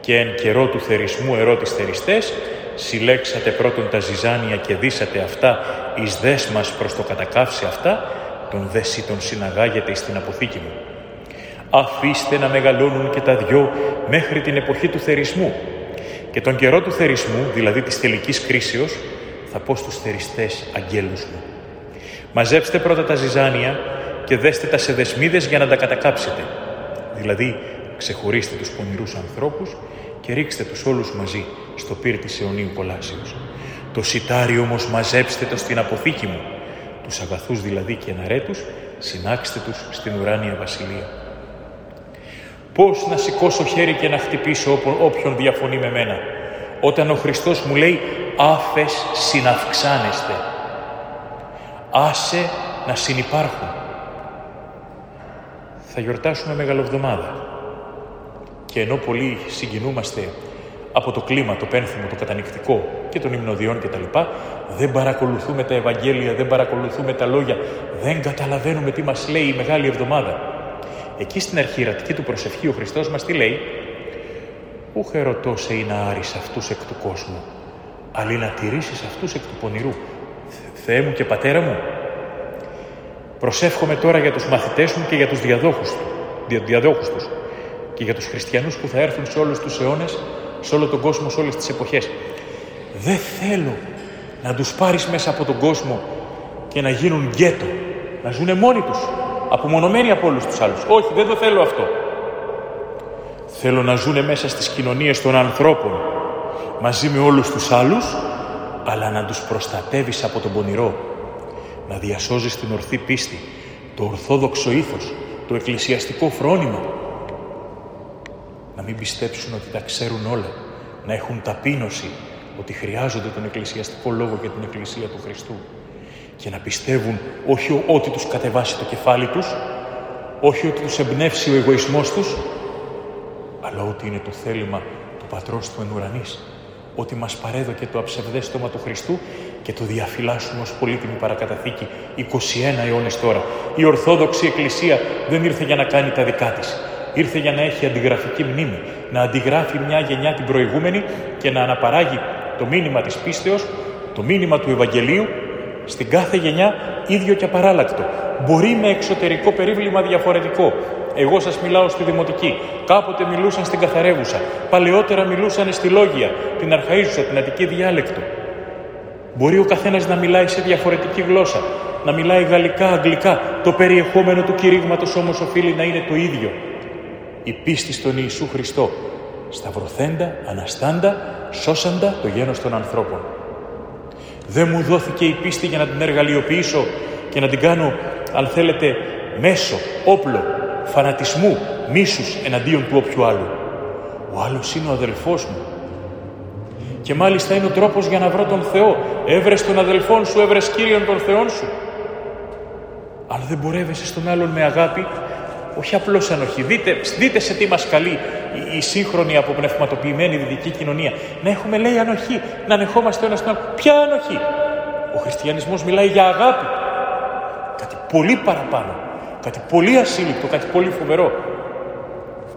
Και 0.00 0.18
εν 0.18 0.34
καιρό 0.34 0.66
του 0.66 0.80
θερισμού 0.80 1.34
ερώτης 1.34 1.70
θεριστές, 1.72 2.32
συλλέξατε 2.74 3.50
πρώτον 3.50 3.88
τα 3.90 3.98
ζυζάνια 3.98 4.56
και 4.56 4.74
δίσατε 4.74 5.18
αυτά 5.18 5.60
εις 6.02 6.16
δέσμας 6.20 6.72
προς 6.72 6.94
το 6.94 7.02
κατακάψει 7.02 7.64
αυτά, 7.64 8.10
τον 8.50 8.68
δέσι 8.72 9.02
τον 9.02 9.20
συναγάγετε 9.20 9.94
στην 9.94 10.16
αποθήκη 10.16 10.58
μου. 10.58 10.91
Αφήστε 11.74 12.38
να 12.38 12.48
μεγαλώνουν 12.48 13.10
και 13.10 13.20
τα 13.20 13.36
δυο 13.36 13.72
μέχρι 14.08 14.40
την 14.40 14.56
εποχή 14.56 14.88
του 14.88 14.98
θερισμού. 14.98 15.54
Και 16.30 16.40
τον 16.40 16.56
καιρό 16.56 16.82
του 16.82 16.92
θερισμού, 16.92 17.50
δηλαδή 17.54 17.82
της 17.82 18.00
τελικής 18.00 18.46
κρίσεως, 18.46 18.96
θα 19.52 19.58
πω 19.58 19.76
στους 19.76 19.98
θεριστές 19.98 20.64
αγγέλους 20.76 21.24
μου. 21.24 21.42
Μαζέψτε 22.32 22.78
πρώτα 22.78 23.04
τα 23.04 23.14
ζυζάνια 23.14 23.78
και 24.24 24.36
δέστε 24.36 24.66
τα 24.66 24.78
σε 24.78 24.92
δεσμίδες 24.92 25.46
για 25.46 25.58
να 25.58 25.66
τα 25.66 25.76
κατακάψετε. 25.76 26.42
Δηλαδή, 27.16 27.56
ξεχωρίστε 27.96 28.56
τους 28.56 28.70
πονηρούς 28.70 29.14
ανθρώπους 29.14 29.76
και 30.20 30.32
ρίξτε 30.32 30.64
τους 30.64 30.86
όλους 30.86 31.14
μαζί 31.14 31.44
στο 31.76 31.94
πύρ 31.94 32.18
της 32.18 32.40
αιωνίου 32.40 32.70
κολάσεως. 32.74 33.36
Το 33.92 34.02
σιτάρι 34.02 34.58
όμως 34.58 34.86
μαζέψτε 34.86 35.44
το 35.44 35.56
στην 35.56 35.78
αποθήκη 35.78 36.26
μου. 36.26 36.40
Τους 37.04 37.20
αγαθούς 37.20 37.60
δηλαδή 37.60 37.94
και 37.94 38.10
εναρέτους, 38.10 38.58
συνάξτε 38.98 39.60
τους 39.64 39.86
στην 39.90 40.12
ουράνια 40.20 40.56
βασιλεία. 40.58 41.21
Πώς 42.74 43.06
να 43.10 43.16
σηκώσω 43.16 43.64
χέρι 43.64 43.92
και 43.92 44.08
να 44.08 44.18
χτυπήσω 44.18 44.78
όποιον 45.00 45.36
διαφωνεί 45.36 45.78
με 45.78 45.90
μένα, 45.90 46.16
όταν 46.80 47.10
ο 47.10 47.14
Χριστός 47.14 47.62
μου 47.62 47.74
λέει 47.74 48.00
«άφες 48.36 49.06
συναυξάνεστε». 49.12 50.32
Άσε 51.90 52.50
να 52.86 52.94
συνυπάρχουν. 52.94 53.68
Θα 55.78 56.00
γιορτάσουμε 56.00 56.54
Μεγαλοβδομάδα 56.54 57.34
και 58.64 58.80
ενώ 58.80 58.96
πολλοί 58.96 59.38
συγκινούμαστε 59.46 60.28
από 60.92 61.12
το 61.12 61.20
κλίμα, 61.20 61.56
το 61.56 61.66
πένθυμο, 61.66 62.06
το 62.08 62.14
κατανικτικό 62.14 62.84
και 63.08 63.20
των 63.20 63.32
υμνοδιών 63.32 63.80
κτλ. 63.80 64.18
Δεν 64.76 64.92
παρακολουθούμε 64.92 65.64
τα 65.64 65.74
Ευαγγέλια, 65.74 66.34
δεν 66.34 66.46
παρακολουθούμε 66.46 67.12
τα 67.12 67.26
λόγια, 67.26 67.56
δεν 68.02 68.22
καταλαβαίνουμε 68.22 68.90
τι 68.90 69.02
μας 69.02 69.28
λέει 69.28 69.42
η 69.42 69.54
Μεγάλη 69.56 69.86
Εβδομάδα. 69.86 70.51
Εκεί 71.22 71.40
στην 71.40 71.58
αρχιερατική 71.58 72.12
του 72.12 72.22
προσευχή 72.22 72.68
ο 72.68 72.72
Χριστός 72.72 73.08
μας 73.08 73.24
τι 73.24 73.32
λέει; 73.32 73.58
«Ου 74.94 75.04
χερωτώσε 75.10 75.74
ή 75.74 75.84
να 75.88 75.94
άρεις 75.94 76.34
αυτούς 76.34 76.70
εκ 76.70 76.78
του 76.78 76.94
κόσμου, 77.02 77.42
αλλά 78.12 78.30
να 78.30 78.48
τηρήσεις 78.60 79.02
αυτούς 79.02 79.34
εκ 79.34 79.40
του 79.40 79.54
πονηρού. 79.60 79.92
Θεέ 80.84 81.00
μου 81.00 81.12
και 81.12 81.24
Πατέρα 81.24 81.60
μου, 81.60 81.76
προσεύχομαι 83.38 83.94
τώρα 83.94 84.18
για 84.18 84.32
τους 84.32 84.48
μαθητές 84.48 84.92
μου 84.92 85.06
και 85.08 85.16
για 85.16 85.28
τους 85.28 85.40
διαδόχους, 85.40 85.90
του, 85.90 86.62
διαδόχους 86.64 87.08
τους 87.08 87.28
και 87.94 88.04
για 88.04 88.14
τους 88.14 88.26
χριστιανούς 88.26 88.76
που 88.76 88.88
θα 88.88 89.00
έρθουν 89.00 89.26
σε 89.26 89.38
όλους 89.38 89.58
τους 89.58 89.80
αιώνες 89.80 90.18
σε 90.60 90.74
όλο 90.74 90.86
τον 90.86 91.00
κόσμο, 91.00 91.28
σε 91.28 91.40
όλες 91.40 91.56
τις 91.56 91.68
εποχές. 91.68 92.10
Δεν 92.98 93.16
θέλω 93.16 93.76
να 94.42 94.54
τους 94.54 94.72
πάρεις 94.72 95.06
μέσα 95.06 95.30
από 95.30 95.44
τον 95.44 95.58
κόσμο 95.58 96.00
και 96.68 96.80
να 96.80 96.90
γίνουν 96.90 97.30
γκέτο, 97.34 97.66
να 98.24 98.30
ζουν 98.30 98.58
μόνοι 98.58 98.80
τους, 98.80 98.98
απομονωμένοι 99.52 100.10
από 100.10 100.26
όλους 100.26 100.46
τους 100.46 100.60
άλλους. 100.60 100.84
Όχι, 100.88 101.14
δεν 101.14 101.26
το 101.26 101.36
θέλω 101.36 101.62
αυτό. 101.62 101.82
Θέλω 103.46 103.82
να 103.82 103.94
ζουν 103.94 104.24
μέσα 104.24 104.48
στις 104.48 104.68
κοινωνίες 104.68 105.22
των 105.22 105.36
ανθρώπων, 105.36 105.92
μαζί 106.80 107.08
με 107.08 107.18
όλους 107.18 107.50
τους 107.50 107.72
άλλους, 107.72 108.04
αλλά 108.84 109.10
να 109.10 109.24
τους 109.24 109.40
προστατεύεις 109.40 110.24
από 110.24 110.38
τον 110.38 110.52
πονηρό, 110.52 110.94
να 111.88 111.98
διασώζεις 111.98 112.56
την 112.56 112.72
ορθή 112.72 112.98
πίστη, 112.98 113.38
το 113.96 114.04
ορθόδοξο 114.04 114.70
ήθος, 114.70 115.12
το 115.48 115.54
εκκλησιαστικό 115.54 116.28
φρόνημα, 116.28 116.80
να 118.76 118.82
μην 118.82 118.96
πιστέψουν 118.96 119.54
ότι 119.54 119.70
τα 119.72 119.80
ξέρουν 119.80 120.26
όλα, 120.32 120.50
να 121.06 121.14
έχουν 121.14 121.40
ταπείνωση 121.44 122.10
ότι 122.58 122.72
χρειάζονται 122.72 123.28
τον 123.28 123.44
εκκλησιαστικό 123.44 124.10
λόγο 124.10 124.38
και 124.42 124.48
την 124.48 124.62
Εκκλησία 124.62 125.06
του 125.06 125.20
Χριστού 125.24 125.54
και 126.42 126.50
να 126.50 126.58
πιστεύουν 126.58 127.18
όχι 127.46 127.82
ότι 127.86 128.10
τους 128.10 128.28
κατεβάσει 128.28 128.78
το 128.78 128.84
κεφάλι 128.84 129.26
τους, 129.26 129.46
όχι 130.40 130.66
ότι 130.66 130.80
τους 130.80 130.98
εμπνεύσει 130.98 131.50
ο 131.50 131.54
εγωισμός 131.54 132.12
τους, 132.12 132.36
αλλά 133.60 133.82
ότι 133.82 134.06
είναι 134.06 134.20
το 134.24 134.30
θέλημα 134.30 134.82
του 135.18 135.24
Πατρός 135.30 135.68
του 135.68 135.80
εν 135.80 135.86
ουρανής, 135.96 136.38
ότι 136.94 137.14
μας 137.14 137.36
παρέδωκε 137.36 137.86
το 137.92 137.98
αψευδέστομα 137.98 138.68
του 138.68 138.78
Χριστού 138.84 139.18
και 139.62 139.72
το 139.72 139.84
διαφυλάσσουμε 139.84 140.60
ως 140.60 140.72
πολύτιμη 140.80 141.12
παρακαταθήκη 141.18 141.86
21 142.16 142.22
αιώνες 142.86 143.20
τώρα. 143.20 143.42
Η 143.76 143.84
Ορθόδοξη 143.84 144.46
Εκκλησία 144.46 144.98
δεν 145.28 145.44
ήρθε 145.44 145.64
για 145.64 145.76
να 145.76 145.84
κάνει 145.84 146.10
τα 146.10 146.24
δικά 146.24 146.52
της. 146.52 146.80
Ήρθε 147.14 147.38
για 147.38 147.52
να 147.52 147.60
έχει 147.60 147.86
αντιγραφική 147.86 148.44
μνήμη, 148.44 148.78
να 149.10 149.20
αντιγράφει 149.22 149.78
μια 149.86 150.00
γενιά 150.00 150.34
την 150.34 150.44
προηγούμενη 150.44 151.02
και 151.38 151.50
να 151.50 151.62
αναπαράγει 151.62 152.18
το 152.58 152.66
μήνυμα 152.66 153.00
της 153.02 153.16
πίστεως, 153.16 153.66
το 154.14 154.22
μήνυμα 154.22 154.58
του 154.58 154.70
Ευαγγελίου, 154.70 155.26
στην 155.84 156.10
κάθε 156.10 156.36
γενιά 156.36 156.74
ίδιο 157.06 157.34
και 157.34 157.44
απαράλλακτο. 157.44 158.04
Μπορεί 158.46 158.78
με 158.80 158.88
εξωτερικό 158.88 159.52
περίβλημα 159.52 160.02
διαφορετικό. 160.02 160.72
Εγώ 161.14 161.40
σας 161.40 161.58
μιλάω 161.62 161.88
στη 161.88 162.02
Δημοτική. 162.02 162.58
Κάποτε 162.86 163.26
μιλούσαν 163.26 163.64
στην 163.64 163.78
Καθαρέβουσα. 163.78 164.40
Παλαιότερα 164.70 165.24
μιλούσαν 165.24 165.72
στη 165.72 165.88
Λόγια, 165.88 166.30
την 166.58 166.72
Αρχαΐζουσα, 166.72 167.24
την 167.28 167.38
Αττική 167.38 167.66
διάλεκτο. 167.66 168.20
Μπορεί 169.34 169.58
ο 169.58 169.64
καθένας 169.64 170.08
να 170.08 170.16
μιλάει 170.16 170.46
σε 170.46 170.60
διαφορετική 170.60 171.20
γλώσσα, 171.20 171.60
να 172.04 172.12
μιλάει 172.12 172.42
γαλλικά, 172.42 172.88
αγγλικά. 172.88 173.40
Το 173.64 173.72
περιεχόμενο 173.72 174.42
του 174.42 174.54
κηρύγματος 174.54 175.16
όμως 175.16 175.40
οφείλει 175.40 175.74
να 175.74 175.82
είναι 175.82 176.04
το 176.08 176.14
ίδιο 176.14 176.50
η 177.44 177.52
πίστη 177.52 177.92
στον 177.92 178.12
Ιησού 178.18 178.48
Χριστό, 178.48 178.90
σταυρωθέντα, 179.48 180.36
αναστάντα, 180.46 181.16
σώσαντα 181.50 182.14
το 182.22 182.28
γένος 182.28 182.60
των 182.60 182.74
ανθρώπων. 182.74 183.20
Δεν 184.48 184.68
μου 184.68 184.82
δόθηκε 184.82 185.24
η 185.24 185.36
πίστη 185.42 185.66
για 185.66 185.78
να 185.78 185.86
την 185.86 186.00
εργαλειοποιήσω 186.00 186.84
και 187.30 187.40
να 187.40 187.48
την 187.48 187.58
κάνω, 187.58 187.92
αν 188.32 188.46
θέλετε, 188.46 188.96
μέσο, 189.40 189.76
όπλο, 190.04 190.42
φανατισμού, 190.84 191.58
μίσους 191.92 192.36
εναντίον 192.44 192.84
του 192.88 192.96
όποιου 192.96 193.24
άλλου. 193.24 193.46
Ο 194.34 194.40
άλλος 194.40 194.74
είναι 194.74 194.88
ο 194.88 194.92
αδελφός 194.92 195.44
μου. 195.44 195.56
Και 197.02 197.14
μάλιστα 197.14 197.54
είναι 197.54 197.66
ο 197.66 197.70
τρόπος 197.70 198.06
για 198.06 198.18
να 198.18 198.28
βρω 198.28 198.44
τον 198.44 198.62
Θεό. 198.62 198.96
Έβρες 199.26 199.66
τον 199.66 199.78
αδελφόν 199.78 200.26
σου, 200.26 200.40
έβρες 200.40 200.68
Κύριον 200.70 201.06
τον 201.06 201.18
Θεόν 201.18 201.50
σου. 201.50 201.64
Αν 203.28 203.40
δεν 203.48 203.58
μπορεύεσαι 203.58 204.06
στον 204.06 204.28
άλλον 204.28 204.48
με 204.48 204.62
αγάπη, 204.62 205.06
όχι 205.78 205.94
απλώς 205.94 206.30
ανοχή. 206.30 206.62
Δείτε, 206.62 206.96
δείτε 207.18 207.38
σε 207.38 207.54
τι 207.54 207.66
μας 207.66 207.88
καλεί 207.88 208.18
η, 208.54 208.76
η 208.76 208.80
σύγχρονη 208.80 209.36
αποπνευματοποιημένη 209.36 210.36
δυτική 210.36 210.70
κοινωνία. 210.70 211.12
Να 211.42 211.50
έχουμε, 211.50 211.78
λέει, 211.78 211.98
ανοχή, 211.98 212.40
να 212.66 212.74
ανεχόμαστε 212.74 213.26
ένα 213.26 213.36
τον 213.36 213.48
άλλο. 213.48 213.58
Ποια 213.74 213.94
ανοχή; 213.94 214.38
Ο 215.16 215.18
χριστιανισμός 215.18 215.84
μιλάει 215.84 216.06
για 216.06 216.26
αγάπη. 216.26 216.64
Κάτι 217.76 217.96
πολύ 218.12 218.36
παραπάνω. 218.36 218.94
Κάτι 219.42 219.60
πολύ 219.68 219.96
ασύλληπτο, 219.96 220.46
κάτι 220.46 220.66
πολύ 220.72 220.90
φοβερό. 220.90 221.32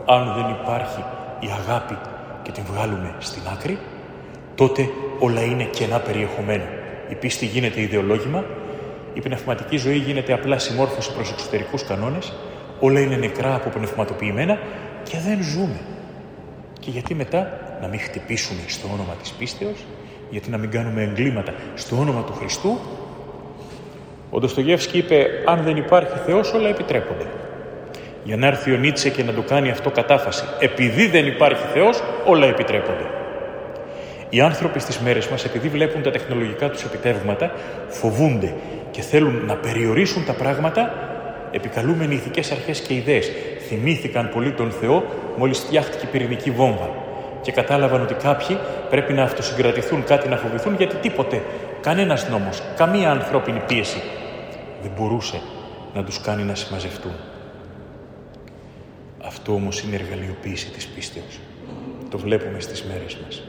Αν 0.05 0.33
δεν 0.35 0.55
υπάρχει 0.61 1.03
η 1.39 1.49
αγάπη 1.61 1.97
και 2.41 2.51
την 2.51 2.63
βγάλουμε 2.71 3.13
στην 3.19 3.41
άκρη, 3.53 3.77
τότε 4.55 4.89
όλα 5.19 5.41
είναι 5.41 5.63
κενά 5.63 5.99
περιεχομένο. 5.99 6.63
Η 7.09 7.15
πίστη 7.15 7.45
γίνεται 7.45 7.81
ιδεολόγημα, 7.81 8.43
η 9.13 9.21
πνευματική 9.21 9.77
ζωή 9.77 9.95
γίνεται 9.95 10.33
απλά 10.33 10.59
συμμόρφωση 10.59 11.13
προς 11.13 11.31
εξωτερικούς 11.31 11.83
κανόνες 11.83 12.33
όλα 12.79 12.99
είναι 12.99 13.15
νεκρά 13.15 13.55
από 13.55 13.69
πνευματοποιημένα 13.69 14.57
και 15.09 15.17
δεν 15.25 15.43
ζούμε. 15.43 15.79
Και 16.79 16.89
γιατί 16.89 17.15
μετά 17.15 17.59
να 17.81 17.87
μην 17.87 17.99
χτυπήσουμε 17.99 18.59
στο 18.67 18.87
όνομα 18.93 19.13
της 19.21 19.31
πίστεως, 19.31 19.85
γιατί 20.29 20.49
να 20.49 20.57
μην 20.57 20.69
κάνουμε 20.69 21.01
εγκλήματα 21.03 21.53
στο 21.75 21.95
όνομα 21.95 22.23
του 22.23 22.33
Χριστού; 22.33 22.79
Ο 24.29 24.39
Ντοστογεύσκη 24.39 24.97
είπε, 24.97 25.27
αν 25.45 25.63
δεν 25.63 25.77
υπάρχει 25.77 26.17
Θεός 26.25 26.53
όλα 26.53 26.69
επιτρέπονται. 26.69 27.25
Για 28.23 28.37
να 28.37 28.47
έρθει 28.47 28.73
ο 28.73 28.77
Νίτσε 28.77 29.09
και 29.09 29.23
να 29.23 29.33
το 29.33 29.41
κάνει 29.41 29.69
αυτό 29.69 29.91
κατάφαση. 29.91 30.43
Επειδή 30.59 31.07
δεν 31.07 31.27
υπάρχει 31.27 31.65
Θεός, 31.73 32.03
όλα 32.25 32.45
επιτρέπονται. 32.45 33.05
Οι 34.29 34.41
άνθρωποι 34.41 34.79
στις 34.79 34.99
μέρες 34.99 35.27
μας, 35.27 35.45
επειδή 35.45 35.67
βλέπουν 35.67 36.01
τα 36.01 36.11
τεχνολογικά 36.11 36.69
τους 36.69 36.83
επιτεύγματα, 36.83 37.51
φοβούνται 37.87 38.53
και 38.91 39.01
θέλουν 39.01 39.45
να 39.45 39.55
περιορίσουν 39.55 40.25
τα 40.25 40.33
πράγματα 40.33 40.93
επικαλούμενοι 41.51 42.15
ηθικές 42.15 42.51
αρχές 42.51 42.79
και 42.79 42.93
ιδέες, 42.93 43.31
θυμήθηκαν 43.67 44.29
πολύ 44.29 44.51
τον 44.51 44.71
Θεό 44.71 45.03
μόλις 45.37 45.59
φτιάχτηκε 45.59 46.05
η 46.05 46.09
πυρηνική 46.09 46.51
βόμβα 46.51 46.89
και 47.41 47.51
κατάλαβαν 47.51 48.01
ότι 48.01 48.13
κάποιοι 48.13 48.57
πρέπει 48.89 49.13
να 49.13 49.23
αυτοσυγκρατηθούν, 49.23 50.03
κάτι 50.03 50.27
να 50.27 50.37
φοβηθούν, 50.37 50.75
γιατί 50.75 50.95
τίποτε, 50.95 51.41
κανένας 51.81 52.29
νόμος, 52.29 52.61
καμία 52.75 53.11
ανθρώπινη 53.11 53.61
πίεση 53.67 54.01
δεν 54.81 54.91
μπορούσε 54.97 55.41
να 55.93 56.03
τους 56.03 56.21
κάνει 56.21 56.43
να 56.43 56.55
συμμαζευτούν. 56.55 57.15
Αυτό 59.25 59.53
όμως 59.53 59.81
είναι 59.81 59.95
εργαλειοποίηση 59.95 60.69
της 60.69 60.87
πίστεως. 60.87 61.39
Το 62.09 62.17
βλέπουμε 62.17 62.59
στις 62.59 62.83
μέρες 62.83 63.17
μας. 63.23 63.43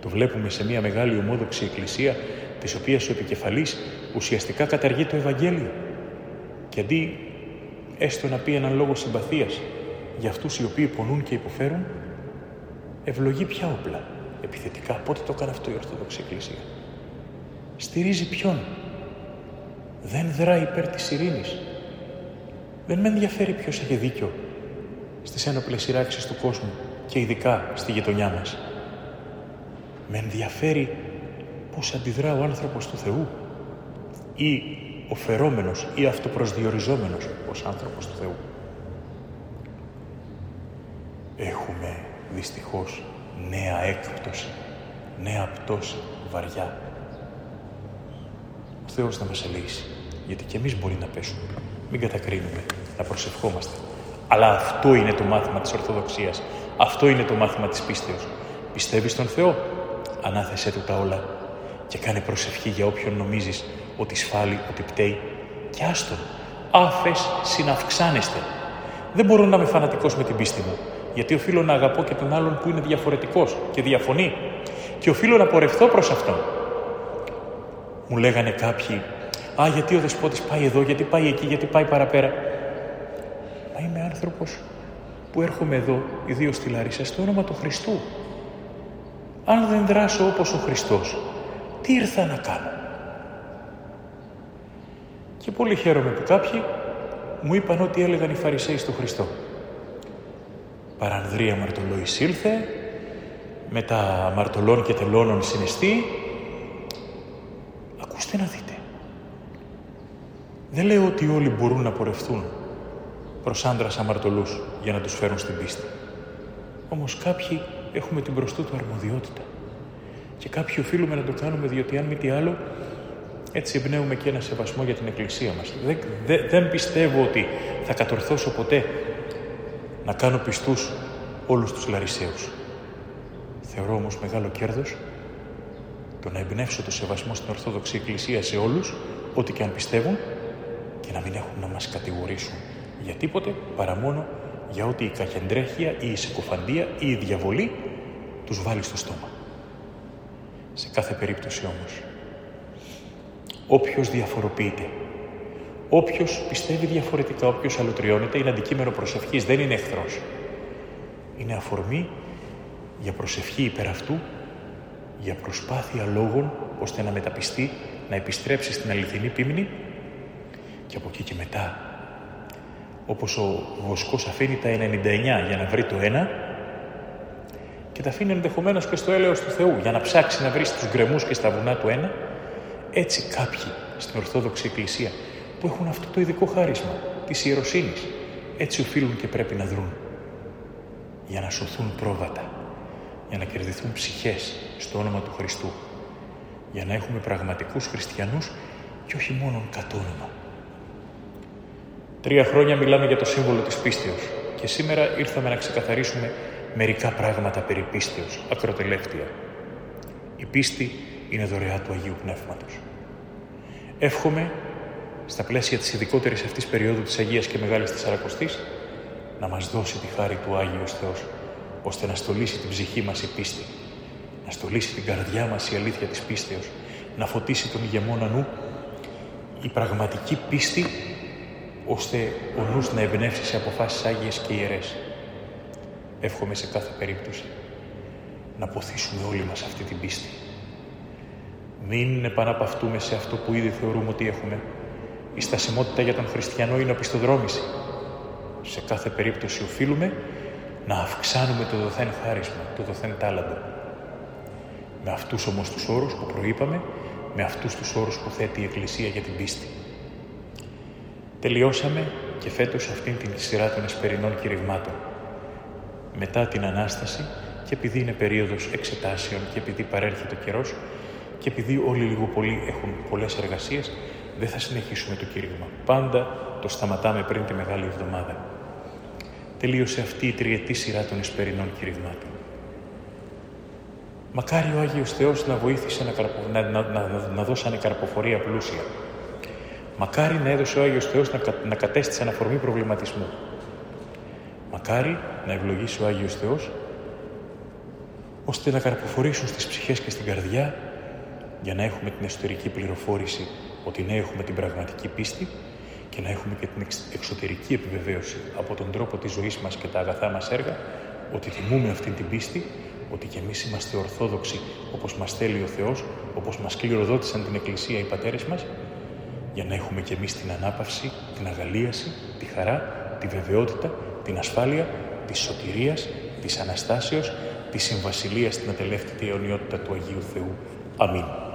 Το 0.00 0.08
βλέπουμε 0.08 0.48
σε 0.48 0.64
μια 0.64 0.80
μεγάλη 0.80 1.18
ομόδοξη 1.18 1.64
εκκλησία, 1.64 2.16
της 2.60 2.74
οποίας 2.74 3.08
ο 3.08 3.12
επικεφαλής 3.12 3.78
ουσιαστικά 4.16 4.64
καταργεί 4.64 5.04
το 5.04 5.16
Ευαγγέλιο. 5.16 5.70
Και 6.68 6.80
αντί 6.80 7.29
έστω 8.00 8.28
να 8.28 8.36
πει 8.36 8.54
έναν 8.54 8.76
λόγο 8.76 8.94
συμπαθίας 8.94 9.60
για 10.18 10.30
αυτούς 10.30 10.58
οι 10.58 10.64
οποίοι 10.64 10.86
πονούν 10.86 11.22
και 11.22 11.34
υποφέρουν, 11.34 11.84
ευλογεί 13.04 13.44
ποια 13.44 13.66
όπλα 13.66 14.02
επιθετικά. 14.44 14.94
Πότε 14.94 15.20
το 15.26 15.32
έκανε 15.36 15.50
αυτό 15.50 15.70
η 15.70 15.74
Ορθόδοξη 15.74 16.20
Εκκλησία. 16.22 16.58
Στηρίζει 17.76 18.28
ποιον; 18.28 18.58
Δεν 20.02 20.32
δράει 20.36 20.62
υπέρ 20.62 20.88
της 20.88 21.10
ειρήνης. 21.10 21.58
Δεν 22.86 22.98
με 22.98 23.08
ενδιαφέρει 23.08 23.52
ποιος 23.52 23.80
έχει 23.80 23.94
δίκιο 23.94 24.32
στις 25.22 25.46
ένοπλες 25.46 25.82
σειράξεις 25.82 26.26
του 26.26 26.36
κόσμου 26.42 26.70
και 27.06 27.18
ειδικά 27.20 27.72
στη 27.74 27.92
γειτονιά 27.92 28.32
μας. 28.38 28.58
Με 30.10 30.18
ενδιαφέρει 30.18 30.96
πώς 31.74 31.94
αντιδρά 31.94 32.34
ο 32.34 32.42
άνθρωπος 32.42 32.86
του 32.86 32.96
Θεού 32.96 33.28
ή 34.34 34.62
ο 35.10 35.14
φερόμενος 35.14 35.86
ή 35.94 36.06
αυτοπροσδιοριζόμενος 36.06 37.28
ως 37.50 37.64
άνθρωπος 37.64 38.06
του 38.06 38.16
Θεού. 38.20 38.34
Έχουμε 41.36 41.96
δυστυχώς 42.34 43.02
νέα 43.48 43.82
έκπτωση, 43.82 44.46
νέα 45.22 45.48
πτώση 45.54 45.96
βαριά. 46.30 46.78
Ο 48.86 48.92
Θεός 48.92 49.20
να 49.20 49.26
μας 49.26 49.44
ελεήσει, 49.44 49.84
γιατί 50.26 50.44
και 50.44 50.56
εμείς 50.56 50.78
μπορεί 50.78 50.96
να 51.00 51.06
πέσουμε. 51.06 51.40
Μην 51.90 52.00
κατακρίνουμε, 52.00 52.64
να 52.98 53.04
προσευχόμαστε. 53.04 53.78
Αλλά 54.28 54.56
αυτό 54.56 54.94
είναι 54.94 55.12
το 55.12 55.24
μάθημα 55.24 55.60
της 55.60 55.72
Ορθοδοξίας. 55.72 56.42
Αυτό 56.76 57.08
είναι 57.08 57.22
το 57.22 57.34
μάθημα 57.34 57.68
της 57.68 57.82
πίστεως. 57.82 58.26
Πιστεύεις 58.72 59.12
στον 59.12 59.26
Θεό, 59.26 59.56
ανάθεσέ 60.22 60.72
του 60.72 60.80
τα 60.86 60.98
όλα 60.98 61.24
και 61.88 61.98
κάνε 61.98 62.20
προσευχή 62.20 62.68
για 62.68 62.86
όποιον 62.86 63.16
νομίζεις 63.16 63.64
ότι 64.00 64.14
σφάλει, 64.14 64.58
ότι 64.70 64.82
πταίει 64.82 65.20
και 65.70 65.84
άστον. 65.84 66.16
Άφες 66.70 67.28
συναυξάνεστε. 67.42 68.38
Δεν 69.14 69.24
μπορώ 69.24 69.44
να 69.44 69.56
είμαι 69.56 69.64
φανατικός 69.64 70.16
με 70.16 70.24
την 70.24 70.36
πίστη 70.36 70.60
μου, 70.60 70.76
γιατί 71.14 71.34
οφείλω 71.34 71.62
να 71.62 71.72
αγαπώ 71.72 72.02
και 72.02 72.14
τον 72.14 72.32
άλλον 72.32 72.58
που 72.62 72.68
είναι 72.68 72.80
διαφορετικός 72.80 73.56
και 73.72 73.82
διαφωνεί 73.82 74.32
και 74.98 75.10
οφείλω 75.10 75.36
να 75.36 75.46
πορευθώ 75.46 75.86
προς 75.86 76.10
αυτόν. 76.10 76.36
Μου 78.08 78.16
λέγανε 78.16 78.50
κάποιοι, 78.50 79.02
«Α, 79.60 79.68
γιατί 79.68 79.96
ο 79.96 80.00
δεσπότης 80.00 80.40
πάει 80.40 80.64
εδώ, 80.64 80.82
γιατί 80.82 81.02
πάει 81.02 81.28
εκεί, 81.28 81.46
γιατί 81.46 81.66
πάει 81.66 81.84
παραπέρα». 81.84 82.32
Μα 83.74 83.86
είμαι 83.86 84.02
άνθρωπος 84.12 84.58
που 85.32 85.42
έρχομαι 85.42 85.76
εδώ, 85.76 86.02
ιδίως 86.26 86.56
στη 86.56 86.70
Λαρίσα, 86.70 87.04
στο 87.04 87.22
όνομα 87.22 87.44
του 87.44 87.54
Χριστού. 87.54 88.00
Αν 89.44 89.68
δεν 89.68 89.86
δράσω 89.86 90.26
όπως 90.26 90.52
ο 90.52 90.56
Χριστός, 90.56 91.18
τι 91.82 91.92
ήρθα 91.92 92.24
να 92.24 92.36
κάνω. 92.36 92.79
Και 95.42 95.50
πολύ 95.50 95.76
χαίρομαι 95.76 96.10
που 96.10 96.22
κάποιοι 96.26 96.62
μου 97.42 97.54
είπαν 97.54 97.80
ό,τι 97.80 98.02
έλεγαν 98.02 98.30
οι 98.30 98.34
Φαρισαίοι 98.34 98.76
στο 98.76 98.92
Χριστό. 98.92 99.26
Παρανδρία 100.98 101.56
μαρτωλό 101.56 101.98
εισήλθε, 102.02 102.50
με 103.70 103.82
τα 103.82 104.32
μαρτωλών 104.36 104.82
και 104.82 104.92
τελώνων 104.92 105.42
συναισθή. 105.42 106.04
Ακούστε 108.02 108.36
να 108.36 108.44
δείτε. 108.44 108.72
Δεν 110.70 110.84
λέω 110.84 111.06
ότι 111.06 111.28
όλοι 111.28 111.48
μπορούν 111.48 111.82
να 111.82 111.90
πορευθούν 111.90 112.44
προς 113.44 113.64
άντρας 113.64 113.98
αμαρτωλούς 113.98 114.60
για 114.82 114.92
να 114.92 115.00
τους 115.00 115.14
φέρουν 115.14 115.38
στην 115.38 115.56
πίστη. 115.58 115.82
Όμως 116.88 117.16
κάποιοι 117.16 117.60
έχουμε 117.92 118.20
την 118.20 118.32
μπροστού 118.32 118.64
του 118.64 118.76
αρμοδιότητα. 118.76 119.42
Και 120.38 120.48
κάποιοι 120.48 120.76
οφείλουμε 120.80 121.14
να 121.14 121.22
το 121.22 121.32
κάνουμε 121.40 121.66
διότι 121.66 121.98
αν 121.98 122.04
μη 122.04 122.14
τι 122.14 122.30
άλλο 122.30 122.56
έτσι 123.52 123.82
εμπνέουμε 123.84 124.14
και 124.14 124.28
ένα 124.28 124.40
σεβασμό 124.40 124.82
για 124.84 124.94
την 124.94 125.06
Εκκλησία 125.06 125.52
μας. 125.56 125.72
Δεν, 126.26 126.48
δεν 126.48 126.70
πιστεύω 126.70 127.22
ότι 127.22 127.46
θα 127.84 127.94
κατορθώσω 127.94 128.50
ποτέ 128.50 128.84
να 130.04 130.12
κάνω 130.12 130.38
πιστούς 130.38 130.92
όλους 131.46 131.72
τους 131.72 131.88
Λαρισαίους. 131.88 132.48
Θεωρώ 133.62 133.94
όμως 133.94 134.18
μεγάλο 134.18 134.48
κέρδος 134.48 134.96
το 136.22 136.30
να 136.30 136.38
εμπνεύσω 136.38 136.82
το 136.82 136.90
σεβασμό 136.90 137.34
στην 137.34 137.50
Ορθόδοξη 137.50 137.96
Εκκλησία 137.96 138.42
σε 138.42 138.56
όλους, 138.56 138.94
ό,τι 139.34 139.52
και 139.52 139.62
αν 139.62 139.72
πιστεύουν, 139.72 140.16
και 141.00 141.12
να 141.12 141.20
μην 141.20 141.34
έχουν 141.34 141.60
να 141.60 141.66
μας 141.66 141.88
κατηγορήσουν 141.88 142.54
για 143.02 143.14
τίποτε 143.14 143.54
παρά 143.76 143.96
μόνο 143.96 144.26
για 144.70 144.86
ό,τι 144.86 145.04
η 145.04 145.08
καχεντρέχεια 145.08 145.94
ή 146.00 146.10
η 146.10 146.16
συκοφαντία 146.16 146.88
ή 146.98 147.10
η 147.10 147.16
διαβολή 147.16 147.72
τους 148.46 148.62
βάλει 148.62 148.82
στο 148.82 148.96
στόμα. 148.96 149.28
Σε 150.74 150.88
κάθε 150.92 151.14
περίπτωση 151.14 151.66
όμως, 151.66 152.00
όποιος 153.70 154.10
διαφοροποιείται, 154.10 154.86
όποιος 155.88 156.44
πιστεύει 156.48 156.86
διαφορετικά, 156.86 157.46
όποιος 157.46 157.78
αλωτριώνεται, 157.78 158.38
είναι 158.38 158.50
αντικείμενο 158.50 158.90
προσευχής, 158.90 159.44
δεν 159.44 159.60
είναι 159.60 159.74
εχθρός. 159.74 160.20
Είναι 161.38 161.54
αφορμή 161.54 162.08
για 163.00 163.12
προσευχή 163.12 163.62
υπέρ 163.62 163.86
αυτού, 163.86 164.14
για 165.18 165.34
προσπάθεια 165.34 166.04
λόγων, 166.14 166.52
ώστε 166.80 167.02
να 167.02 167.10
μεταπιστεί, 167.10 167.70
να 168.08 168.16
επιστρέψει 168.16 168.72
στην 168.72 168.90
αληθινή 168.90 169.28
πίμνη 169.28 169.68
και 170.86 170.96
από 170.96 171.08
εκεί 171.08 171.22
και 171.22 171.34
μετά, 171.38 171.78
όπως 173.06 173.36
ο 173.38 173.62
βοσκός 173.86 174.26
αφήνει 174.26 174.58
τα 174.62 174.68
99 174.68 175.46
για 175.46 175.56
να 175.56 175.64
βρει 175.64 175.84
το 175.84 175.96
ένα 176.00 176.28
και 177.92 178.02
τα 178.02 178.08
αφήνει 178.08 178.32
ενδεχομένως 178.32 178.86
και 178.86 178.96
στο 178.96 179.12
έλεος 179.12 179.40
του 179.40 179.50
Θεού 179.50 179.76
για 179.82 179.92
να 179.92 180.00
ψάξει 180.00 180.42
να 180.42 180.50
βρει 180.50 180.64
στους 180.64 180.90
γκρεμούς 180.90 181.24
και 181.24 181.34
στα 181.34 181.50
βουνά 181.50 181.76
του 181.76 181.88
ένα, 181.88 182.10
έτσι 182.92 183.22
κάποιοι 183.22 183.72
στην 183.98 184.20
Ορθόδοξη 184.20 184.66
Εκκλησία 184.66 185.10
που 185.60 185.66
έχουν 185.66 185.86
αυτό 185.86 186.08
το 186.12 186.20
ειδικό 186.20 186.46
χάρισμα 186.46 186.92
της 187.26 187.44
ιεροσύνης, 187.44 188.06
έτσι 188.58 188.80
οφείλουν 188.80 189.16
και 189.16 189.26
πρέπει 189.26 189.54
να 189.54 189.64
δρουν 189.64 189.92
για 191.26 191.40
να 191.40 191.50
σωθούν 191.50 191.92
πρόβατα, 192.00 192.50
για 193.28 193.38
να 193.38 193.44
κερδιθούν 193.44 193.92
ψυχές 193.92 194.54
στο 194.78 194.98
όνομα 194.98 195.20
του 195.20 195.30
Χριστού, 195.30 195.70
για 196.72 196.84
να 196.84 196.94
έχουμε 196.94 197.18
πραγματικούς 197.18 197.86
χριστιανούς 197.86 198.50
και 199.06 199.16
όχι 199.16 199.32
μόνον 199.32 199.62
κατ' 199.70 199.92
όνομα. 199.92 200.28
Τρία 202.20 202.44
χρόνια 202.44 202.76
μιλάμε 202.76 203.06
για 203.06 203.16
το 203.16 203.24
σύμβολο 203.24 203.60
της 203.60 203.76
πίστεως 203.76 204.28
και 204.60 204.66
σήμερα 204.66 205.18
ήρθαμε 205.18 205.48
να 205.48 205.56
ξεκαθαρίσουμε 205.56 206.32
μερικά 206.74 207.10
πράγματα 207.10 207.60
περί 207.60 207.86
πίστεως, 207.90 208.40
ακροτελεύτια. 208.52 209.26
Η 210.36 210.44
πίστη 210.44 210.90
είναι 211.30 211.44
δωρεά 211.44 211.80
του 211.80 211.92
Αγίου 211.92 212.14
Πνεύματος. 212.22 212.78
Εύχομαι, 213.98 214.52
στα 215.26 215.44
πλαίσια 215.44 215.78
της 215.78 215.92
ειδικότερης 215.92 216.42
αυτής 216.44 216.66
περίοδου 216.66 217.02
της 217.02 217.18
Αγίας 217.18 217.46
και 217.46 217.58
Μεγάλης 217.58 217.90
Τεσσαρακοστής, 217.90 218.58
να 219.40 219.48
μας 219.48 219.70
δώσει 219.70 219.98
τη 219.98 220.06
χάρη 220.06 220.38
του 220.46 220.56
Άγιος 220.56 220.92
Θεός, 220.92 221.24
ώστε 221.82 222.06
να 222.06 222.14
στολίσει 222.14 222.58
την 222.58 222.68
ψυχή 222.68 223.02
μας 223.02 223.22
η 223.22 223.28
πίστη, 223.36 223.64
να 224.44 224.50
στολίσει 224.50 224.94
την 224.94 225.04
καρδιά 225.04 225.46
μας 225.46 225.70
η 225.70 225.76
αλήθεια 225.76 226.06
της 226.06 226.20
πίστεως, 226.20 226.68
να 227.16 227.26
φωτίσει 227.26 227.68
τον 227.68 227.82
ηγεμόνα 227.82 228.28
νου 228.28 228.46
η 229.62 229.68
πραγματική 229.68 230.38
πίστη, 230.48 230.86
ώστε 231.86 232.32
ο 232.58 232.62
νους 232.62 232.92
να 232.92 233.00
εμπνεύσει 233.00 233.44
σε 233.44 233.56
αποφάσεις 233.56 234.04
άγιες 234.04 234.44
και 234.46 234.52
ιερές. 234.52 234.96
Εύχομαι 236.20 236.54
σε 236.54 236.66
κάθε 236.66 236.90
περίπτωση 236.98 237.44
να 238.58 238.68
ποθήσουμε 238.68 239.20
όλοι 239.28 239.44
μας 239.48 239.62
αυτή 239.62 239.82
την 239.82 240.00
πίστη. 240.00 240.28
Μην 241.92 242.24
επαναπαυτούμε 242.24 242.98
σε 242.98 243.14
αυτό 243.14 243.36
που 243.36 243.54
ήδη 243.54 243.68
θεωρούμε 243.68 244.08
ότι 244.08 244.28
έχουμε. 244.28 244.58
Η 245.34 245.40
στασιμότητα 245.40 246.02
για 246.02 246.14
τον 246.14 246.26
χριστιανό 246.26 246.80
είναι 246.80 246.90
οπισθοδρόμηση. 246.90 247.60
Σε 248.62 248.80
κάθε 248.86 249.08
περίπτωση 249.08 249.62
οφείλουμε 249.62 250.12
να 250.86 250.94
αυξάνουμε 250.94 251.66
το 251.70 251.76
δοθέν 251.76 252.08
χάρισμα, 252.24 252.62
το 252.76 252.82
δοθέν 252.82 253.14
τάλαντο. 253.18 253.56
Με 255.04 255.10
αυτούς 255.10 255.46
όμως 255.46 255.70
τους 255.70 255.88
όρους 255.88 256.14
που 256.14 256.26
προείπαμε, 256.32 256.80
με 257.36 257.42
αυτούς 257.42 257.74
τους 257.74 257.94
όρους 257.94 258.18
που 258.18 258.30
θέτει 258.30 258.60
η 258.60 258.64
Εκκλησία 258.64 259.08
για 259.08 259.20
την 259.20 259.36
πίστη. 259.36 259.66
Τελειώσαμε 261.40 262.12
και 262.38 262.50
φέτος 262.50 262.88
αυτήν 262.88 263.16
την 263.16 263.30
σειρά 263.34 263.74
των 263.74 263.84
εσπερινών 263.84 264.40
κηρυγμάτων. 264.40 264.92
Μετά 266.18 266.46
την 266.46 266.64
Ανάσταση 266.64 267.24
και 267.68 267.74
επειδή 267.74 268.00
είναι 268.00 268.12
περίοδος 268.12 268.68
εξετάσεων 268.72 269.40
και 269.52 269.58
επειδή 269.58 269.82
παρέρχεται 269.82 270.34
ο 270.40 270.44
καιρός 270.44 270.74
και 271.40 271.48
επειδή 271.48 271.82
όλοι 271.86 272.04
λίγο 272.04 272.30
πολύ 272.34 272.62
έχουν 272.68 272.90
πολλές 273.10 273.38
εργασίες, 273.38 273.90
δεν 274.38 274.48
θα 274.48 274.58
συνεχίσουμε 274.58 275.16
το 275.16 275.24
κήρυγμα. 275.24 275.66
Πάντα 275.84 276.26
το 276.60 276.68
σταματάμε 276.68 277.22
πριν 277.22 277.44
τη 277.44 277.54
Μεγάλη 277.54 277.84
Εβδομάδα. 277.84 278.36
Τελείωσε 279.58 280.00
αυτή 280.00 280.26
η 280.26 280.32
τριετή 280.32 280.72
σειρά 280.72 281.04
των 281.04 281.18
εσπερινών 281.18 281.68
κηρυγμάτων. 281.78 282.30
Μακάρι 284.32 284.72
ο 284.76 284.80
Άγιος 284.80 285.12
Θεός 285.12 285.46
να 285.46 285.56
βοήθησε 285.56 286.04
να, 286.04 286.10
καρπο... 286.10 286.40
να, 286.52 286.62
να, 286.62 286.82
να, 286.82 287.30
να 287.34 287.44
δώσανε 287.44 287.76
καρποφορία 287.76 288.38
πλούσια. 288.38 288.82
Μακάρι 289.98 290.34
να 290.34 290.48
έδωσε 290.50 290.78
ο 290.78 290.82
Άγιος 290.82 291.06
Θεός 291.06 291.32
να, 291.32 291.40
να 291.68 291.74
κατέστησε 291.74 292.22
αναφορμή 292.22 292.56
προβληματισμού. 292.56 293.26
Μακάρι 294.72 295.18
να 295.46 295.52
ευλογήσει 295.52 296.02
ο 296.02 296.06
Άγιος 296.06 296.34
Θεός 296.34 296.70
ώστε 298.44 298.70
να 298.70 298.80
καρποφορήσουν 298.80 299.48
στις 299.48 299.66
ψυχές 299.66 300.00
και 300.00 300.10
στην 300.10 300.24
καρδιά 300.24 300.74
για 301.62 301.74
να 301.74 301.82
έχουμε 301.82 302.10
την 302.10 302.24
εσωτερική 302.24 302.68
πληροφόρηση 302.68 303.46
ότι 303.84 304.02
ναι 304.02 304.16
έχουμε 304.16 304.42
την 304.42 304.54
πραγματική 304.54 305.08
πίστη 305.08 305.46
και 306.08 306.20
να 306.20 306.28
έχουμε 306.30 306.56
και 306.60 306.66
την 306.66 306.86
εξωτερική 307.12 307.74
επιβεβαίωση 307.74 308.36
από 308.58 308.74
τον 308.74 308.90
τρόπο 308.90 309.16
της 309.16 309.32
ζωής 309.32 309.58
μας 309.58 309.76
και 309.76 309.86
τα 309.86 309.98
αγαθά 309.98 310.28
μας 310.28 310.50
έργα 310.50 310.76
ότι 311.34 311.50
τιμούμε 311.50 311.90
αυτή 311.90 312.10
την 312.10 312.28
πίστη, 312.28 312.64
ότι 313.12 313.26
κι 313.26 313.38
εμείς 313.38 313.64
είμαστε 313.64 313.96
ορθόδοξοι 313.96 314.60
όπως 314.94 315.16
μας 315.16 315.32
θέλει 315.32 315.62
ο 315.62 315.66
Θεός, 315.66 316.04
όπως 316.34 316.58
μας 316.58 316.76
κληροδότησαν 316.76 317.44
την 317.44 317.54
Εκκλησία 317.54 317.98
οι 317.98 318.02
πατέρες 318.02 318.44
μας, 318.44 318.66
για 319.54 319.64
να 319.64 319.74
έχουμε 319.74 320.00
κι 320.00 320.12
εμείς 320.12 320.34
την 320.34 320.50
ανάπαυση, 320.50 321.10
την 321.36 321.46
αγαλίαση, 321.46 322.12
τη 322.38 322.44
χαρά, 322.44 322.78
τη 323.20 323.26
βεβαιότητα, 323.26 323.94
την 324.24 324.38
ασφάλεια, 324.38 324.86
της 325.26 325.38
σωτηρίας, 325.38 326.08
της 326.40 326.58
Αναστάσεως, 326.58 327.32
της 327.70 327.82
Συμβασιλείας 327.82 328.54
στην 328.54 328.70
ατελεύτητη 328.70 329.28
αιωνιότητα 329.28 329.78
του 329.78 329.92
Αγίου 329.92 330.22
Θεού. 330.32 330.54
Αμήν. 330.96 331.49